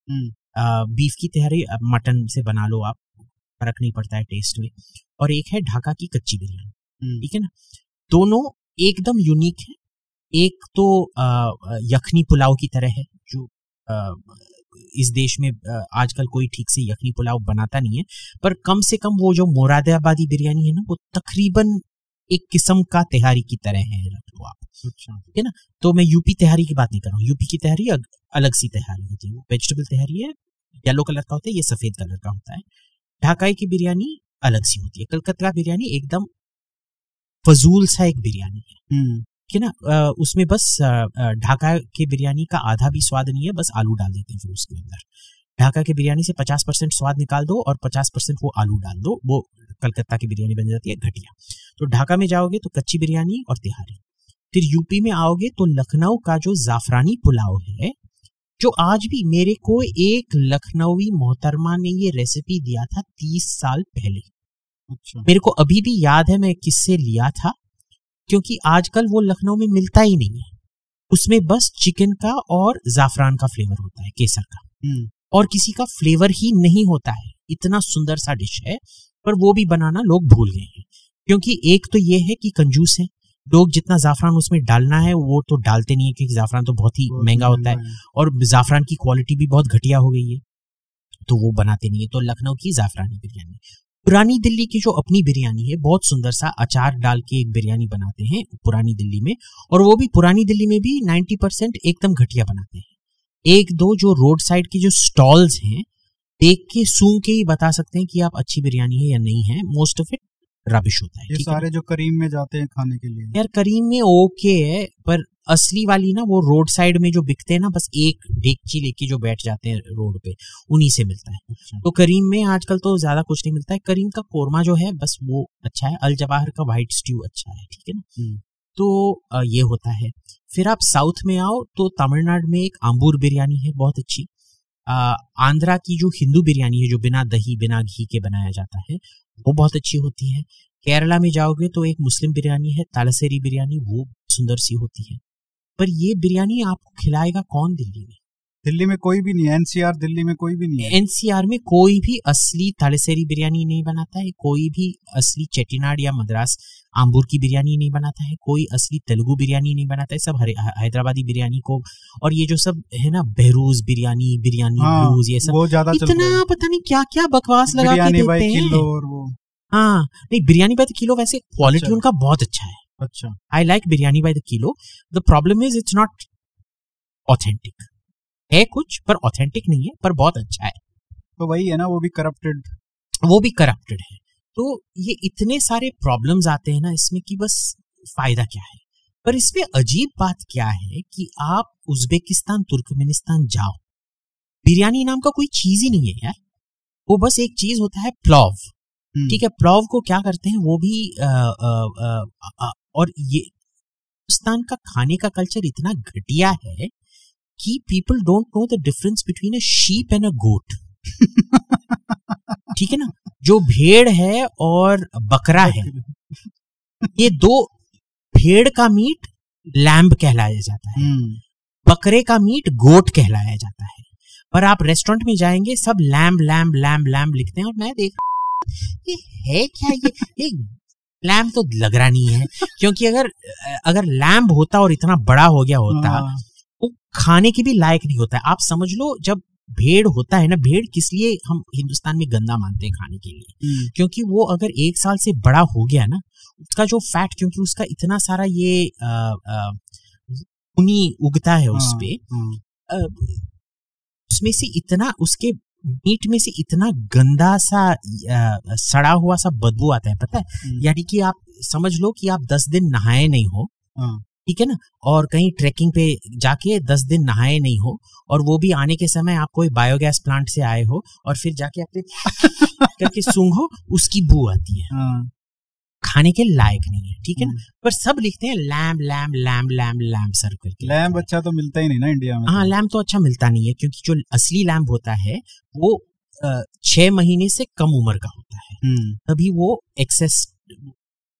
हम्म, 0.08 0.94
बीफ 0.94 1.14
की 1.20 1.28
तिहारी 1.28 1.64
मटन 1.84 2.26
से 2.26 2.42
बना 2.42 2.66
लो 2.66 2.82
आप 2.82 2.96
फ़र्क 3.60 3.74
नहीं 3.80 3.92
पड़ता 3.92 4.16
है 4.16 4.24
टेस्ट 4.24 4.58
में। 4.58 4.68
और 5.20 5.32
एक 5.32 5.52
है 5.52 5.60
ढाका 5.62 5.92
की 5.92 6.06
कच्ची 6.06 6.38
बिरयानी। 6.38 6.70
हम्म, 7.02 7.20
ठीक 7.20 7.34
है 7.34 7.40
ना? 7.40 7.48
दोनों 8.10 8.42
एकदम 8.78 9.18
यूनिक 9.20 9.66
है। 9.68 9.74
एक 10.32 10.64
तो 10.76 10.86
यखनी 11.92 12.22
पुलाव 12.22 12.54
की 12.54 12.68
तरह 12.68 12.92
है। 12.98 13.04
इस 14.94 15.10
देश 15.14 15.36
में 15.40 15.50
आजकल 15.96 16.26
कोई 16.32 16.46
ठीक 16.46 16.70
से 16.70 16.82
यखनी 16.82 17.12
पुलाव 17.12 17.38
बनाता 17.44 17.80
नहीं 17.80 17.98
है 17.98 18.04
पर 18.42 18.54
कम 18.66 18.80
से 18.80 18.96
कम 18.96 19.16
वो 19.20 19.34
जो 19.34 19.46
मुरादाबादी 19.52 20.26
बिरयानी 20.26 20.66
है 20.66 20.72
ना 20.74 20.82
वो 20.88 20.96
तकरीबन 21.14 21.78
एक 22.30 22.44
किस्म 22.52 22.82
का 22.92 23.02
तिहारी 23.10 23.42
की 23.42 23.56
तरह 23.56 23.78
है 23.88 24.04
रख 24.06 24.22
लो 24.30 24.44
आप। 24.44 24.56
अच्छा। 24.86 25.50
तो 25.82 25.92
मैं 25.92 26.04
यूपी 26.04 26.34
तिहारी 26.34 26.64
की 26.66 26.74
बात 26.74 26.88
नहीं 26.92 27.00
कर 27.00 27.10
रहा 27.10 27.16
हूँ। 27.16 27.26
यूपी 27.28 27.46
की 27.46 27.58
तिहारी 27.58 27.88
अलग 28.32 28.54
सी 28.54 28.68
तिहारी 28.68 29.04
होती 29.04 29.28
है 29.28 29.34
वो 29.34 29.44
वेजिटेबल 29.50 29.84
तिहारी 29.84 30.22
है 30.22 30.30
येलो 30.86 31.02
कलर 31.04 31.20
का 31.20 31.34
होता 31.34 31.48
है 31.50 31.54
ये 31.56 31.62
सफ़ेद 31.62 31.94
कलर 31.98 32.16
का 32.16 32.30
होता 32.30 32.54
है। 32.54 32.60
ढाकाई 33.22 33.54
की 33.54 33.66
बिरयानी 33.66 34.16
अलग 34.44 34.64
सी 34.64 34.80
होती 34.80 35.00
है। 35.00 35.06
कलकत्ता 35.10 35.50
बिरयानी 35.52 35.86
एकदम 35.96 36.24
फजूल 37.44 37.86
सा 37.86 38.04
एक 38.04 38.20
बिरयानी 38.20 38.62
है। 38.70 38.76
हम्म, 38.92 39.24
कि 39.50 39.58
ना 39.58 39.70
उसमें 40.18 40.46
बस 40.46 40.76
ढाका 41.38 41.76
के 41.96 42.06
बिरयानी 42.06 42.44
का 42.44 42.58
आधा 42.70 42.90
भी 42.90 43.00
स्वाद 43.02 43.28
नहीं 43.28 43.44
है 43.46 43.52
बस 43.52 43.70
आलू 43.76 43.94
डाल 43.94 44.12
देते 44.12 44.32
हैं 44.32 44.38
फिर 44.38 44.52
उसके 44.52 44.74
अंदर। 44.76 45.02
ढाका 45.58 45.82
की 45.82 45.94
बिरयानी 45.94 46.22
से 46.22 46.32
पचास 46.38 46.64
परसेंट 46.66 46.92
स्वाद 46.92 47.18
निकाल 47.18 47.44
दो 47.44 47.60
और 47.62 47.76
पचास 47.84 48.10
परसेंट 48.14 48.38
वो 48.42 48.52
आलू 48.58 48.76
डाल 48.78 48.98
दो 49.00 49.20
वो 49.26 49.40
कलकत्ता 49.82 50.16
की 50.16 50.26
बिरयानी 50.26 50.54
बन 50.54 50.68
जाती 50.68 50.90
है 50.90 50.96
घटिया। 50.98 51.34
तो 51.78 51.86
ढाका 51.88 52.16
में 52.16 52.26
जाओगे 52.26 52.58
तो 52.58 52.70
कच्ची 52.70 52.98
बिरयानी 52.98 53.42
और 53.50 53.58
तिहारी। 53.58 53.96
फिर 54.54 54.64
यूपी 54.64 55.00
में 55.00 55.10
आओगे 55.12 55.48
तो 55.48 55.64
लखनऊ 55.72 56.16
का 56.16 56.36
जो 56.38 56.54
जाफरानी 56.56 57.16
पुलाव 57.24 57.58
है 57.70 57.92
जो 58.60 58.70
आज 58.80 59.06
भी 59.06 59.22
मेरे 59.28 59.54
को 59.62 59.80
एक 59.82 60.36
लखनवी 60.36 61.10
मोहतरमा 61.14 61.76
ने 61.76 61.88
ये 61.96 62.10
रेसिपी 62.10 62.60
दिया 62.60 62.84
था 62.86 63.00
तीस 63.00 63.48
साल 63.52 63.82
पहले। 63.96 64.20
अच्छा। 64.90 65.20
मेरे 65.20 65.38
को 65.38 65.50
अभी 65.58 65.80
भी 65.80 65.94
याद 66.04 66.30
है 66.30 66.38
मैं 66.38 66.54
किससे 66.54 66.96
लिया 66.96 67.30
था। 67.30 67.52
क्योंकि 68.28 68.58
आजकल 68.66 69.06
वो 69.10 69.20
लखनऊ 69.20 69.56
में 69.56 69.66
मिलता 69.66 70.00
ही 70.00 70.16
नहीं 70.16 70.38
है। 70.38 70.50
उसमें 71.12 71.46
बस 71.46 71.70
चिकन 71.82 72.12
का 72.12 72.32
और 72.50 72.80
जाफरान 72.94 73.36
का 73.36 73.46
फ्लेवर 73.46 73.76
होता 73.82 74.02
है 74.04 74.10
केसर 74.10 74.42
का। 74.42 74.58
हम्म, 74.84 75.10
और 75.32 75.46
किसी 75.46 75.72
का 75.72 75.84
फ्लेवर 75.84 76.30
ही 76.30 76.52
नहीं 76.54 76.86
होता 76.86 77.12
है। 77.12 77.30
इतना 77.50 77.80
सुंदर 77.80 78.16
सा 78.16 78.34
डिश 78.34 78.60
है 78.66 78.78
पर 79.26 79.32
वो 79.32 79.52
भी 79.52 79.64
बनाना 79.66 80.00
लोग 80.00 80.26
भूल 80.28 80.50
गए 80.50 80.72
हैं। 80.78 80.84
क्योंकि 81.26 81.60
एक 81.66 81.86
तो 81.92 81.98
ये 81.98 82.18
है 82.20 82.34
कि 82.34 82.50
कंजूस 82.50 82.96
है। 83.00 83.06
लोग 83.54 83.70
जितना 83.70 83.98
जाफरान 83.98 84.32
उसमें 84.32 84.64
डालना 84.64 85.00
है 85.00 85.14
वो 85.14 85.42
तो 85.48 85.56
डालते 85.56 85.96
नहीं 85.96 86.06
है 86.06 86.12
क्योंकि 86.12 86.34
जाफरान 86.34 86.64
तो 86.64 86.72
बहुत 86.72 86.92
ही 86.98 87.08
महँगा 87.12 87.46
होता 87.46 87.70
है। 87.70 87.76
और 88.16 88.44
जाफरान 88.44 88.84
की 88.84 88.94
क्वालिटी 88.94 89.36
भी 89.36 89.46
बहुत 89.46 89.66
घटिया 89.66 89.98
हो 89.98 90.08
गई 90.10 90.28
है। 90.32 90.38
तो 91.28 91.46
वो 91.46 91.52
बनाते 91.52 91.90
नहीं 91.90 92.00
है। 92.00 92.08
तो 92.08 92.20
लखनऊ 92.20 92.54
की 92.54 92.72
जाफरानी 92.72 93.16
बिरयानी। 93.18 93.58
पुरानी 94.06 94.38
दिल्ली 94.38 94.66
की 94.66 94.78
जो 94.80 94.90
अपनी 94.90 95.22
बिरयानी 95.22 95.70
है 95.70 95.76
बहुत 95.76 96.04
सुंदर 96.04 96.30
सा 96.30 96.48
अचार 96.48 96.94
डाल 96.94 97.20
के 97.20 97.40
एक 97.40 97.52
बिरयानी 97.52 97.86
बनाते 97.86 98.24
हैं 98.24 98.44
पुरानी 98.64 98.94
दिल्ली 98.94 99.20
में 99.20 99.36
और 99.70 99.82
वो 99.82 99.96
भी 99.96 100.08
पुरानी 100.14 100.44
दिल्ली 100.44 100.66
में 100.66 100.80
भी 100.80 101.00
90 101.06 101.36
परसेंट 101.42 101.78
एकदम 101.86 102.14
घटिया 102.14 102.44
बनाते 102.44 102.78
हैं। 102.78 102.84
एक 103.46 103.66
दो 103.72 103.96
जो 103.96 104.12
रोड 104.12 104.40
साइड 104.40 104.66
की 104.66 104.80
जो 104.80 104.90
स्टॉल्स 104.90 105.60
हैं 105.64 105.82
देख 106.40 106.58
के 106.58 106.84
सूंघ 106.84 107.22
के 107.22 107.32
ही 107.32 107.44
बता 107.44 107.70
सकते 107.70 107.98
हैं 107.98 108.06
कि 108.06 108.20
आप 108.20 108.32
अच्छी 108.36 108.62
बिरयानी 108.62 108.96
है 108.96 109.06
या 109.06 109.18
नहीं 109.18 109.44
है 109.44 109.62
मोस्ट 109.62 110.00
ऑफ़ 110.00 110.08
इट 110.14 110.20
रबिश 110.68 111.02
होता 111.02 111.20
है 111.20 111.26
ये 111.30 111.36
सारे 111.36 111.70
जो 111.70 111.80
करीम 111.80 112.14
में 112.14 112.28
जाते 112.28 112.58
हैं 112.58 112.66
खाने 112.66 112.96
के 112.96 113.08
लिए। 113.08 113.32
यार 113.36 113.46
करीम 113.46 113.84
में 113.84 114.00
ओके 114.00 114.52
है 114.52 114.88
पर 115.06 115.22
असली 115.48 115.84
वाली 115.86 116.12
ना 116.12 116.22
वो 116.24 116.40
रोड 116.42 116.68
साइड 116.70 116.98
में 117.00 117.10
जो 117.12 117.22
बिकते 117.24 117.54
हैं 117.54 117.60
ना 117.60 117.68
बस 117.70 117.88
एक 117.96 118.26
डेगची 118.38 118.80
लेके 118.80 119.06
जो 119.06 119.18
बैठ 119.18 119.42
जाते 119.44 119.68
हैं 119.68 119.78
रोड 119.90 120.18
पे 120.20 120.34
उन्हीं 120.70 120.88
से 120.90 121.04
मिलता 121.04 121.32
है। 121.32 121.38
अच्छा। 121.50 121.78
तो 121.80 121.90
करीम 121.92 122.30
में 122.30 122.42
आजकल 122.46 122.78
तो 122.78 122.96
ज़्यादा 122.98 123.22
कुछ 123.24 123.42
नहीं 123.44 123.52
मिलता 123.52 123.74
है। 123.74 123.80
करीम 123.86 124.10
का 124.10 124.22
कोरमा 124.28 124.62
जो 124.62 124.74
है 124.76 124.92
बस 124.94 125.16
वो 125.24 125.46
अच्छा 125.64 125.88
है। 125.88 125.96
अल 126.02 126.14
जवाहर 126.16 126.50
का 126.50 126.64
व्हाइट 126.64 126.92
स्ट्यू 126.92 127.18
अच्छा 127.20 127.50
है 127.52 127.64
ठीक 127.66 127.82
है 127.88 127.94
ना? 127.94 128.02
हम्म। 128.18 128.36
तो 128.78 129.22
ये 129.46 129.60
होता 129.64 129.90
है। 129.94 130.10
फिर 130.50 130.68
आप 130.68 130.78
साउथ 130.82 131.22
में 131.26 131.36
आओ 131.38 131.62
तो 131.76 131.88
तमिलनाडु 131.98 132.48
में 132.48 132.58
एक 132.60 132.76
आम्बूर 132.84 133.18
बिरयानी 133.20 133.56
है 133.58 133.72
बहुत 133.74 133.98
अच्छी। 133.98 134.26
आंध्रा 134.86 135.76
की 135.78 135.96
जो 135.98 136.08
हिंदू 136.16 136.42
बिरयानी 136.42 136.80
है 136.80 136.88
जो 136.88 136.98
बिना 137.00 137.22
दही 137.26 137.56
बिना 137.56 137.80
घी 137.82 138.04
के 138.06 138.20
बनाया 138.20 138.50
जाता 138.52 138.82
है 138.90 138.96
वो 139.38 139.52
बहुत 139.52 139.76
अच्छी 139.76 139.98
होती 139.98 140.32
है। 140.32 140.42
केरला 140.86 141.18
में 141.18 141.30
जाओगे 141.30 141.68
तो 141.68 141.84
एक 141.84 141.96
मुस्लिम 142.00 142.32
बिरयानी 142.32 142.72
है 142.72 142.84
तालसेरी 142.94 143.40
बिरयानी 143.40 143.78
वो 143.80 144.06
सुंदर 144.30 144.56
सी 144.58 144.74
होती 144.74 145.04
है। 145.04 145.18
पर 145.78 145.86
ये 145.88 146.14
बिरयानी 146.14 146.62
आपको 146.62 146.92
खिलाएगा 147.02 147.40
कौन 147.40 147.74
दिल्ली 147.74 148.00
में? 148.00 148.14
दिल्ली 148.64 148.86
में 148.86 148.96
कोई 148.98 149.20
भी 149.20 149.32
नहीं 149.34 149.46
है 149.46 149.54
एनसीआर 149.54 149.96
दिल्ली 149.96 150.22
में 150.24 150.34
कोई 150.34 150.54
भी 150.56 150.66
नहीं 150.66 150.78
है। 150.78 150.96
एनसीआर 150.96 151.46
में 151.46 151.58
कोई 151.58 151.98
भी 152.00 152.16
असली 152.26 152.70
तालेसेरी 152.80 153.24
बिरयानी 153.24 153.64
नहीं 153.64 153.82
बनाता 153.84 154.18
है 154.18 154.30
कोई 154.30 154.68
भी 154.68 154.94
असली 155.16 155.44
चेटीनाड 155.52 156.00
या 156.00 156.12
मद्रास 156.12 156.56
आम्बूर 156.94 157.26
की 157.30 157.38
बिरयानी 157.38 157.76
नहीं 157.76 157.90
बनाता 157.90 158.24
है 158.24 158.34
कोई 158.42 158.64
असली 158.72 158.98
तेलुगु 158.98 159.36
बिरयानी 159.36 159.74
नहीं 159.74 159.86
बनाता 159.86 160.14
है 160.14 160.18
सब 160.18 160.36
हैदराबादी 160.80 161.24
बिरयानी 161.24 161.60
को 161.60 161.82
और 162.22 162.34
ये 162.34 162.46
जो 162.46 162.56
सब 162.56 162.82
है 162.94 163.10
ना 163.10 163.22
बहरूज 163.22 163.82
बिरयानी 163.82 164.38
बिरयानी 164.38 164.80
हाँ, 164.80 165.16
ये 165.28 165.40
सब 165.40 165.66
ज़्यादा 165.68 165.92
इतना 165.94 166.44
पता 166.44 166.68
नहीं 166.68 166.80
क्या 166.80 167.02
क्या 167.02 167.26
बकवास 167.26 167.74
लगा 167.76 167.94
के 167.96 168.12
देते 168.12 168.44
हैं। 168.44 168.68
हाँ 169.72 170.02
नहीं 170.02 170.40
बिरयानी 170.46 170.74
बाय 170.74 170.86
किलो 170.98 171.16
वैसे 171.16 171.38
क्वालिटी 171.38 171.86
अच्छा। 171.86 171.94
उनका 171.94 172.10
बहुत 172.10 172.42
अच्छा 172.42 172.66
है। 172.66 172.85
अच्छा 173.00 173.28
I 173.54 173.64
like 173.64 173.88
biryani 173.88 174.22
by 174.22 174.34
the 174.34 174.42
kilo 174.48 174.74
the 175.14 175.22
problem 175.26 175.62
is 175.62 175.76
it's 175.78 175.94
not 175.94 176.24
authentic 177.28 177.82
है 178.52 178.64
कुछ 178.64 179.00
पर 179.06 179.14
ऑथेंटिक 179.24 179.68
नहीं 179.68 179.84
है 179.84 179.90
पर 180.02 180.12
बहुत 180.12 180.38
अच्छा 180.38 180.64
है 180.64 180.72
तो 181.38 181.46
वही 181.46 181.66
है 181.68 181.76
ना 181.76 181.86
वो 181.86 182.00
भी 182.00 182.08
करप्टेड 182.08 182.62
वो 183.24 183.40
भी 183.40 183.50
करप्टेड 183.50 184.00
है 184.12 184.16
तो 184.56 184.82
ये 184.98 185.16
इतने 185.24 185.60
सारे 185.60 185.90
प्रॉब्लम्स 185.90 186.46
आते 186.46 186.72
हैं 186.72 186.80
ना 186.80 186.90
इसमें 186.90 187.22
कि 187.28 187.36
बस 187.36 187.76
फ़ायदा 188.16 188.44
क्या 188.44 188.62
है 188.62 188.78
पर 189.26 189.34
इसमें 189.34 189.62
अजीब 189.74 190.08
बात 190.18 190.44
क्या 190.50 190.66
है 190.66 191.00
कि 191.12 191.28
आप 191.40 191.72
उज्बेकिस्तान 191.88 192.62
तुर्कमेनिस्तान 192.62 193.46
जाओ 193.46 193.72
बिरयानी 194.66 195.04
नाम 195.04 195.20
का 195.20 195.30
कोई 195.30 195.46
चीज़ 195.46 195.84
ही 195.84 195.90
नहीं 195.90 196.12
है 196.12 196.18
यार 196.24 196.34
वो 197.08 197.16
बस 197.16 197.38
एक 197.38 197.54
चीज़ 197.58 197.80
होता 197.80 198.00
है 198.00 198.10
प्लॉव। 198.10 198.54
ठीक 199.28 199.42
है 199.42 199.48
प्लॉव 199.48 199.86
को 199.86 200.00
क्या 200.00 200.20
करते 200.20 200.50
हैं 200.50 200.56
वो 200.56 200.78
भी 200.78 201.18
आ, 201.22 201.28
आ, 201.28 202.24
आ, 202.60 202.70
और 202.96 203.12
ये 203.18 203.38
हिंदुस्तान 203.38 204.62
का 204.62 204.76
खाने 204.76 205.16
का 205.16 205.28
कल्चर 205.28 205.66
इतना 205.66 205.92
घटिया 205.92 206.50
है 206.64 206.88
कि 207.60 207.78
people 207.88 208.20
don't 208.20 208.46
know 208.56 208.66
the 208.66 208.80
difference 208.80 209.24
between 209.26 209.54
a 209.54 209.58
sheep 209.58 210.12
and 210.12 210.26
a 210.26 210.28
goat 210.28 210.74
ठीक 212.78 212.92
है 212.92 212.98
ना? 212.98 213.10
जो 213.42 213.58
भेड़ 213.60 214.08
है 214.08 214.46
और 214.60 215.06
बकरा 215.22 215.64
है। 215.64 215.82
ये 217.20 217.30
दो 217.30 217.64
भेड़ 218.34 218.68
का 218.68 218.88
मीट 218.88 219.26
लैम्ब 219.76 220.14
कहलाया 220.14 220.60
जाता 220.60 220.90
है। 220.90 221.04
हम्म। 221.04 221.36
बकरे 221.88 222.22
का 222.22 222.38
मीट 222.38 222.68
गोट 222.68 223.10
कहलाया 223.10 223.56
जाता 223.56 223.84
है। 223.84 224.04
पर 224.52 224.64
आप 224.64 224.82
रेस्टोरेंट 224.82 225.22
में 225.26 225.36
जाएँगे 225.36 225.76
सब 225.76 225.98
लैम्ब 226.00 226.40
लैम्ब 226.40 226.74
लैम्ब 226.74 227.06
लैम्ब 227.06 227.34
लिखते 227.34 227.60
हैं 227.60 227.66
और 227.66 227.74
मैं 227.76 227.92
देख 227.96 228.12
ये 229.08 229.16
है 229.46 229.66
क्या? 229.66 229.90
ये 229.90 230.12
ये 230.44 230.50
लैम्ब 231.26 231.52
तो 231.54 231.64
लग 231.76 231.94
रहा 231.94 232.08
नहीं 232.08 232.28
है 232.28 232.46
क्योंकि 232.78 233.06
अगर 233.06 233.30
अगर 233.84 234.04
लैम्ब 234.16 234.52
होता 234.52 234.80
और 234.80 234.92
इतना 234.92 235.16
बड़ा 235.24 235.44
हो 235.46 235.64
गया 235.64 235.78
होता 235.78 236.08
हाँ। 236.10 236.36
वो 236.82 236.92
खाने 237.14 237.50
के 237.50 237.62
भी 237.62 237.78
लायक 237.78 238.06
नहीं 238.06 238.18
होता 238.18 238.36
है 238.36 238.42
आप 238.46 238.58
समझ 238.60 238.88
लो 238.92 239.16
जब 239.20 239.42
भेड़ 239.70 240.06
होता 240.08 240.38
है 240.38 240.48
ना 240.48 240.56
भेड़ 240.60 240.84
किस 240.94 241.12
लिए 241.12 241.36
हम 241.46 241.62
हिंदुस्तान 241.76 242.16
में 242.16 242.26
गंदा 242.32 242.56
मानते 242.56 242.86
हैं 242.86 242.92
खाने 242.92 243.18
के 243.18 243.30
लिए 243.30 243.68
हम्म। 243.68 243.88
क्योंकि 243.96 244.22
वो 244.24 244.44
अगर 244.52 244.70
एक 244.80 244.98
साल 244.98 245.16
से 245.16 245.32
बड़ा 245.40 245.60
हो 245.72 245.84
गया 245.84 246.06
ना 246.06 246.20
उसका 246.60 246.84
जो 246.84 246.98
फैट 247.02 247.34
क्योंकि 247.38 247.60
उसका 247.62 247.84
इतना 247.90 248.18
सारा 248.18 248.44
ये 248.50 248.86
ऊनी 250.76 251.00
उगता 251.20 251.56
है 251.56 251.68
उस 251.68 251.84
हाँ, 251.84 251.98
पे 252.00 252.18
हाँ। 252.32 253.02
उसमें 254.30 254.50
से 254.52 254.66
इतना 254.78 255.12
उसके 255.20 255.52
मीट 255.86 256.26
में 256.28 256.38
से 256.38 256.50
इतना 256.60 256.90
गंदा 257.14 257.56
सा 257.58 257.82
सड़ा 258.82 259.10
हुआ 259.10 259.36
सा 259.36 259.50
बदबू 259.58 259.92
आता 259.92 260.10
है 260.10 260.16
पता 260.16 260.38
है 260.38 260.44
हम्म। 260.64 260.84
यानी 260.84 261.02
कि 261.10 261.20
आप 261.20 261.34
समझ 261.62 261.92
लो 262.00 262.12
कि 262.12 262.28
आप 262.28 262.46
दस 262.52 262.66
दिन 262.68 262.88
नहाए 262.90 263.26
नहीं 263.28 263.46
हो 263.46 263.68
हाँ। 263.98 264.18
ठीक 264.48 264.60
है 264.60 264.66
ना 264.66 264.76
और 265.02 265.26
कहीं 265.26 265.50
ट्रैकिंग 265.58 265.92
पे 265.92 266.06
जाके 266.38 266.78
दस 266.84 267.02
दिन 267.02 267.22
नहाए 267.24 267.58
नहीं 267.58 267.78
हो 267.78 267.98
और 268.30 268.42
वो 268.42 268.58
भी 268.58 268.70
आने 268.72 268.96
के 268.96 269.08
समय 269.08 269.34
आप 269.34 269.48
कोई 269.52 269.68
बायोगैस 269.70 270.20
प्लांट 270.24 270.48
से 270.48 270.60
आए 270.64 270.82
हो 270.82 271.02
और 271.26 271.36
फिर 271.36 271.54
जाके 271.54 271.82
अपने 271.82 272.02
करके 273.00 273.22
सूंघो 273.22 273.68
उसकी 273.92 274.20
बू 274.28 274.48
आती 274.48 274.80
है 274.80 274.88
हाँ। 274.92 275.30
खाने 276.06 276.32
के 276.32 276.44
लायक 276.54 276.88
नहीं 276.90 277.08
है 277.08 277.14
ठीक 277.26 277.38
है 277.40 277.46
ना? 277.46 277.50
हम्म। 277.50 277.82
पर 277.84 277.90
सब 277.92 278.18
लिखते 278.20 278.46
हैं 278.46 278.56
lamb 278.56 279.00
lamb 279.02 279.32
lamb 279.36 279.68
lamb 279.70 280.00
lamb 280.00 280.32
sir 280.32 280.54
करके 280.54 280.86
लैम्ब 280.86 281.18
अच्छा 281.18 281.40
तो 281.40 281.52
मिलता 281.52 281.80
ही 281.80 281.88
नहीं 281.88 281.98
ना 281.98 282.08
इंडिया 282.08 282.38
में 282.38 282.46
हाँ 282.48 282.66
लैम्ब 282.66 282.88
तो 282.92 282.98
अच्छा 282.98 283.18
मिलता 283.18 283.48
नहीं 283.48 283.66
है 283.66 283.72
क्योंकि 283.72 284.02
जो 284.04 284.20
असली 284.32 284.64
लैम्ब 284.64 284.90
होता 284.90 285.14
है 285.22 285.40
वो 285.76 285.98
छह 286.84 287.10
महीने 287.10 287.48
से 287.48 287.64
कम 287.78 287.92
उम्र 287.94 288.18
का 288.18 288.30
होता 288.36 288.58
है। 288.58 288.76
हम्म। 288.84 289.14
तभी 289.28 289.50
वो 289.50 289.68
एक्सेस 290.00 290.46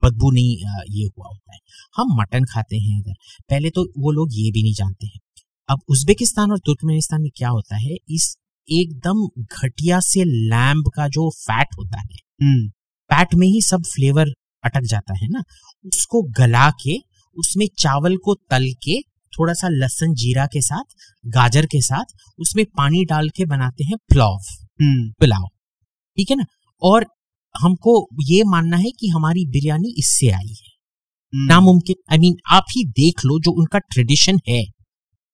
बदबू 0.02 0.30
नहीं 0.30 0.56
ये 0.90 1.04
हुआ 1.04 1.28
होता 1.28 1.52
है। 1.54 1.58
हम 1.96 2.16
मटन 2.20 2.44
खाते 2.44 2.76
हैं 2.76 2.98
इधर। 2.98 3.14
पहले 3.50 3.70
तो 3.70 3.84
वो 3.98 4.10
लोग 4.10 4.28
ये 4.32 4.50
भी 4.50 4.62
नहीं 4.62 4.74
जानते 4.74 5.06
हैं। 5.06 5.20
अब 5.68 5.80
उज्बेकिस्तान 5.88 6.50
और 6.50 6.58
तुर्कमेनिस्तान 6.58 7.22
में 7.22 7.30
क्या 7.36 7.48
होता 7.48 7.76
है 7.76 7.96
इस 8.10 8.36
एकदम 8.68 9.26
घटिया 9.44 10.00
से 10.00 10.24
लैम्ब 10.24 10.90
का 10.96 11.08
जो 11.08 11.28
फैट 11.30 11.76
होता 11.78 12.00
है 12.00 12.06
फैट 12.06 13.34
हम्म। 13.34 13.40
में 13.40 13.46
ही 13.46 13.60
सब 13.62 13.82
फ्लेवर 13.84 14.32
अटक 14.68 14.82
जाता 14.82 15.14
है 15.14 15.28
ना? 15.28 15.42
उसको 15.86 16.22
गला 16.22 16.70
के 16.70 16.96
उसमें 17.36 17.66
चावल 17.78 18.16
को 18.16 18.34
तल 18.34 18.72
के 18.84 19.00
थोड़ा 19.38 19.54
सा 19.54 19.68
लहसन 19.68 20.14
जीरा 20.14 20.46
के 20.46 20.60
साथ 20.60 20.84
गाजर 21.26 21.66
के 21.66 21.82
साथ 21.82 22.04
उसमें 22.38 22.64
पानी 22.64 23.04
डाल 23.04 23.28
के 23.28 23.44
बनाते 23.44 23.84
हैं 23.84 23.96
पुलाव। 23.96 24.38
हम्म। 24.82 25.12
पुलाव। 25.12 25.48
ठीक 26.16 26.30
है 26.30 26.36
ना? 26.36 26.44
और 26.82 27.06
हमको 27.62 28.08
ये 28.22 28.44
मानना 28.44 28.76
है 28.76 28.90
कि 29.00 29.08
हमारी 29.08 29.46
बिरयानी 29.46 29.94
इससे 29.98 30.26
आई 30.26 30.48
है। 30.48 30.72
हम्म। 31.34 31.44
नामुमकिन। 31.46 32.12
आई 32.12 32.18
मीन 32.18 32.36
आप 32.50 32.64
ही 32.70 32.84
देख 32.84 33.24
लो 33.24 33.40
जो 33.40 33.50
उनका 33.50 33.78
ट्रेडिशन 33.78 34.38
है। 34.48 34.64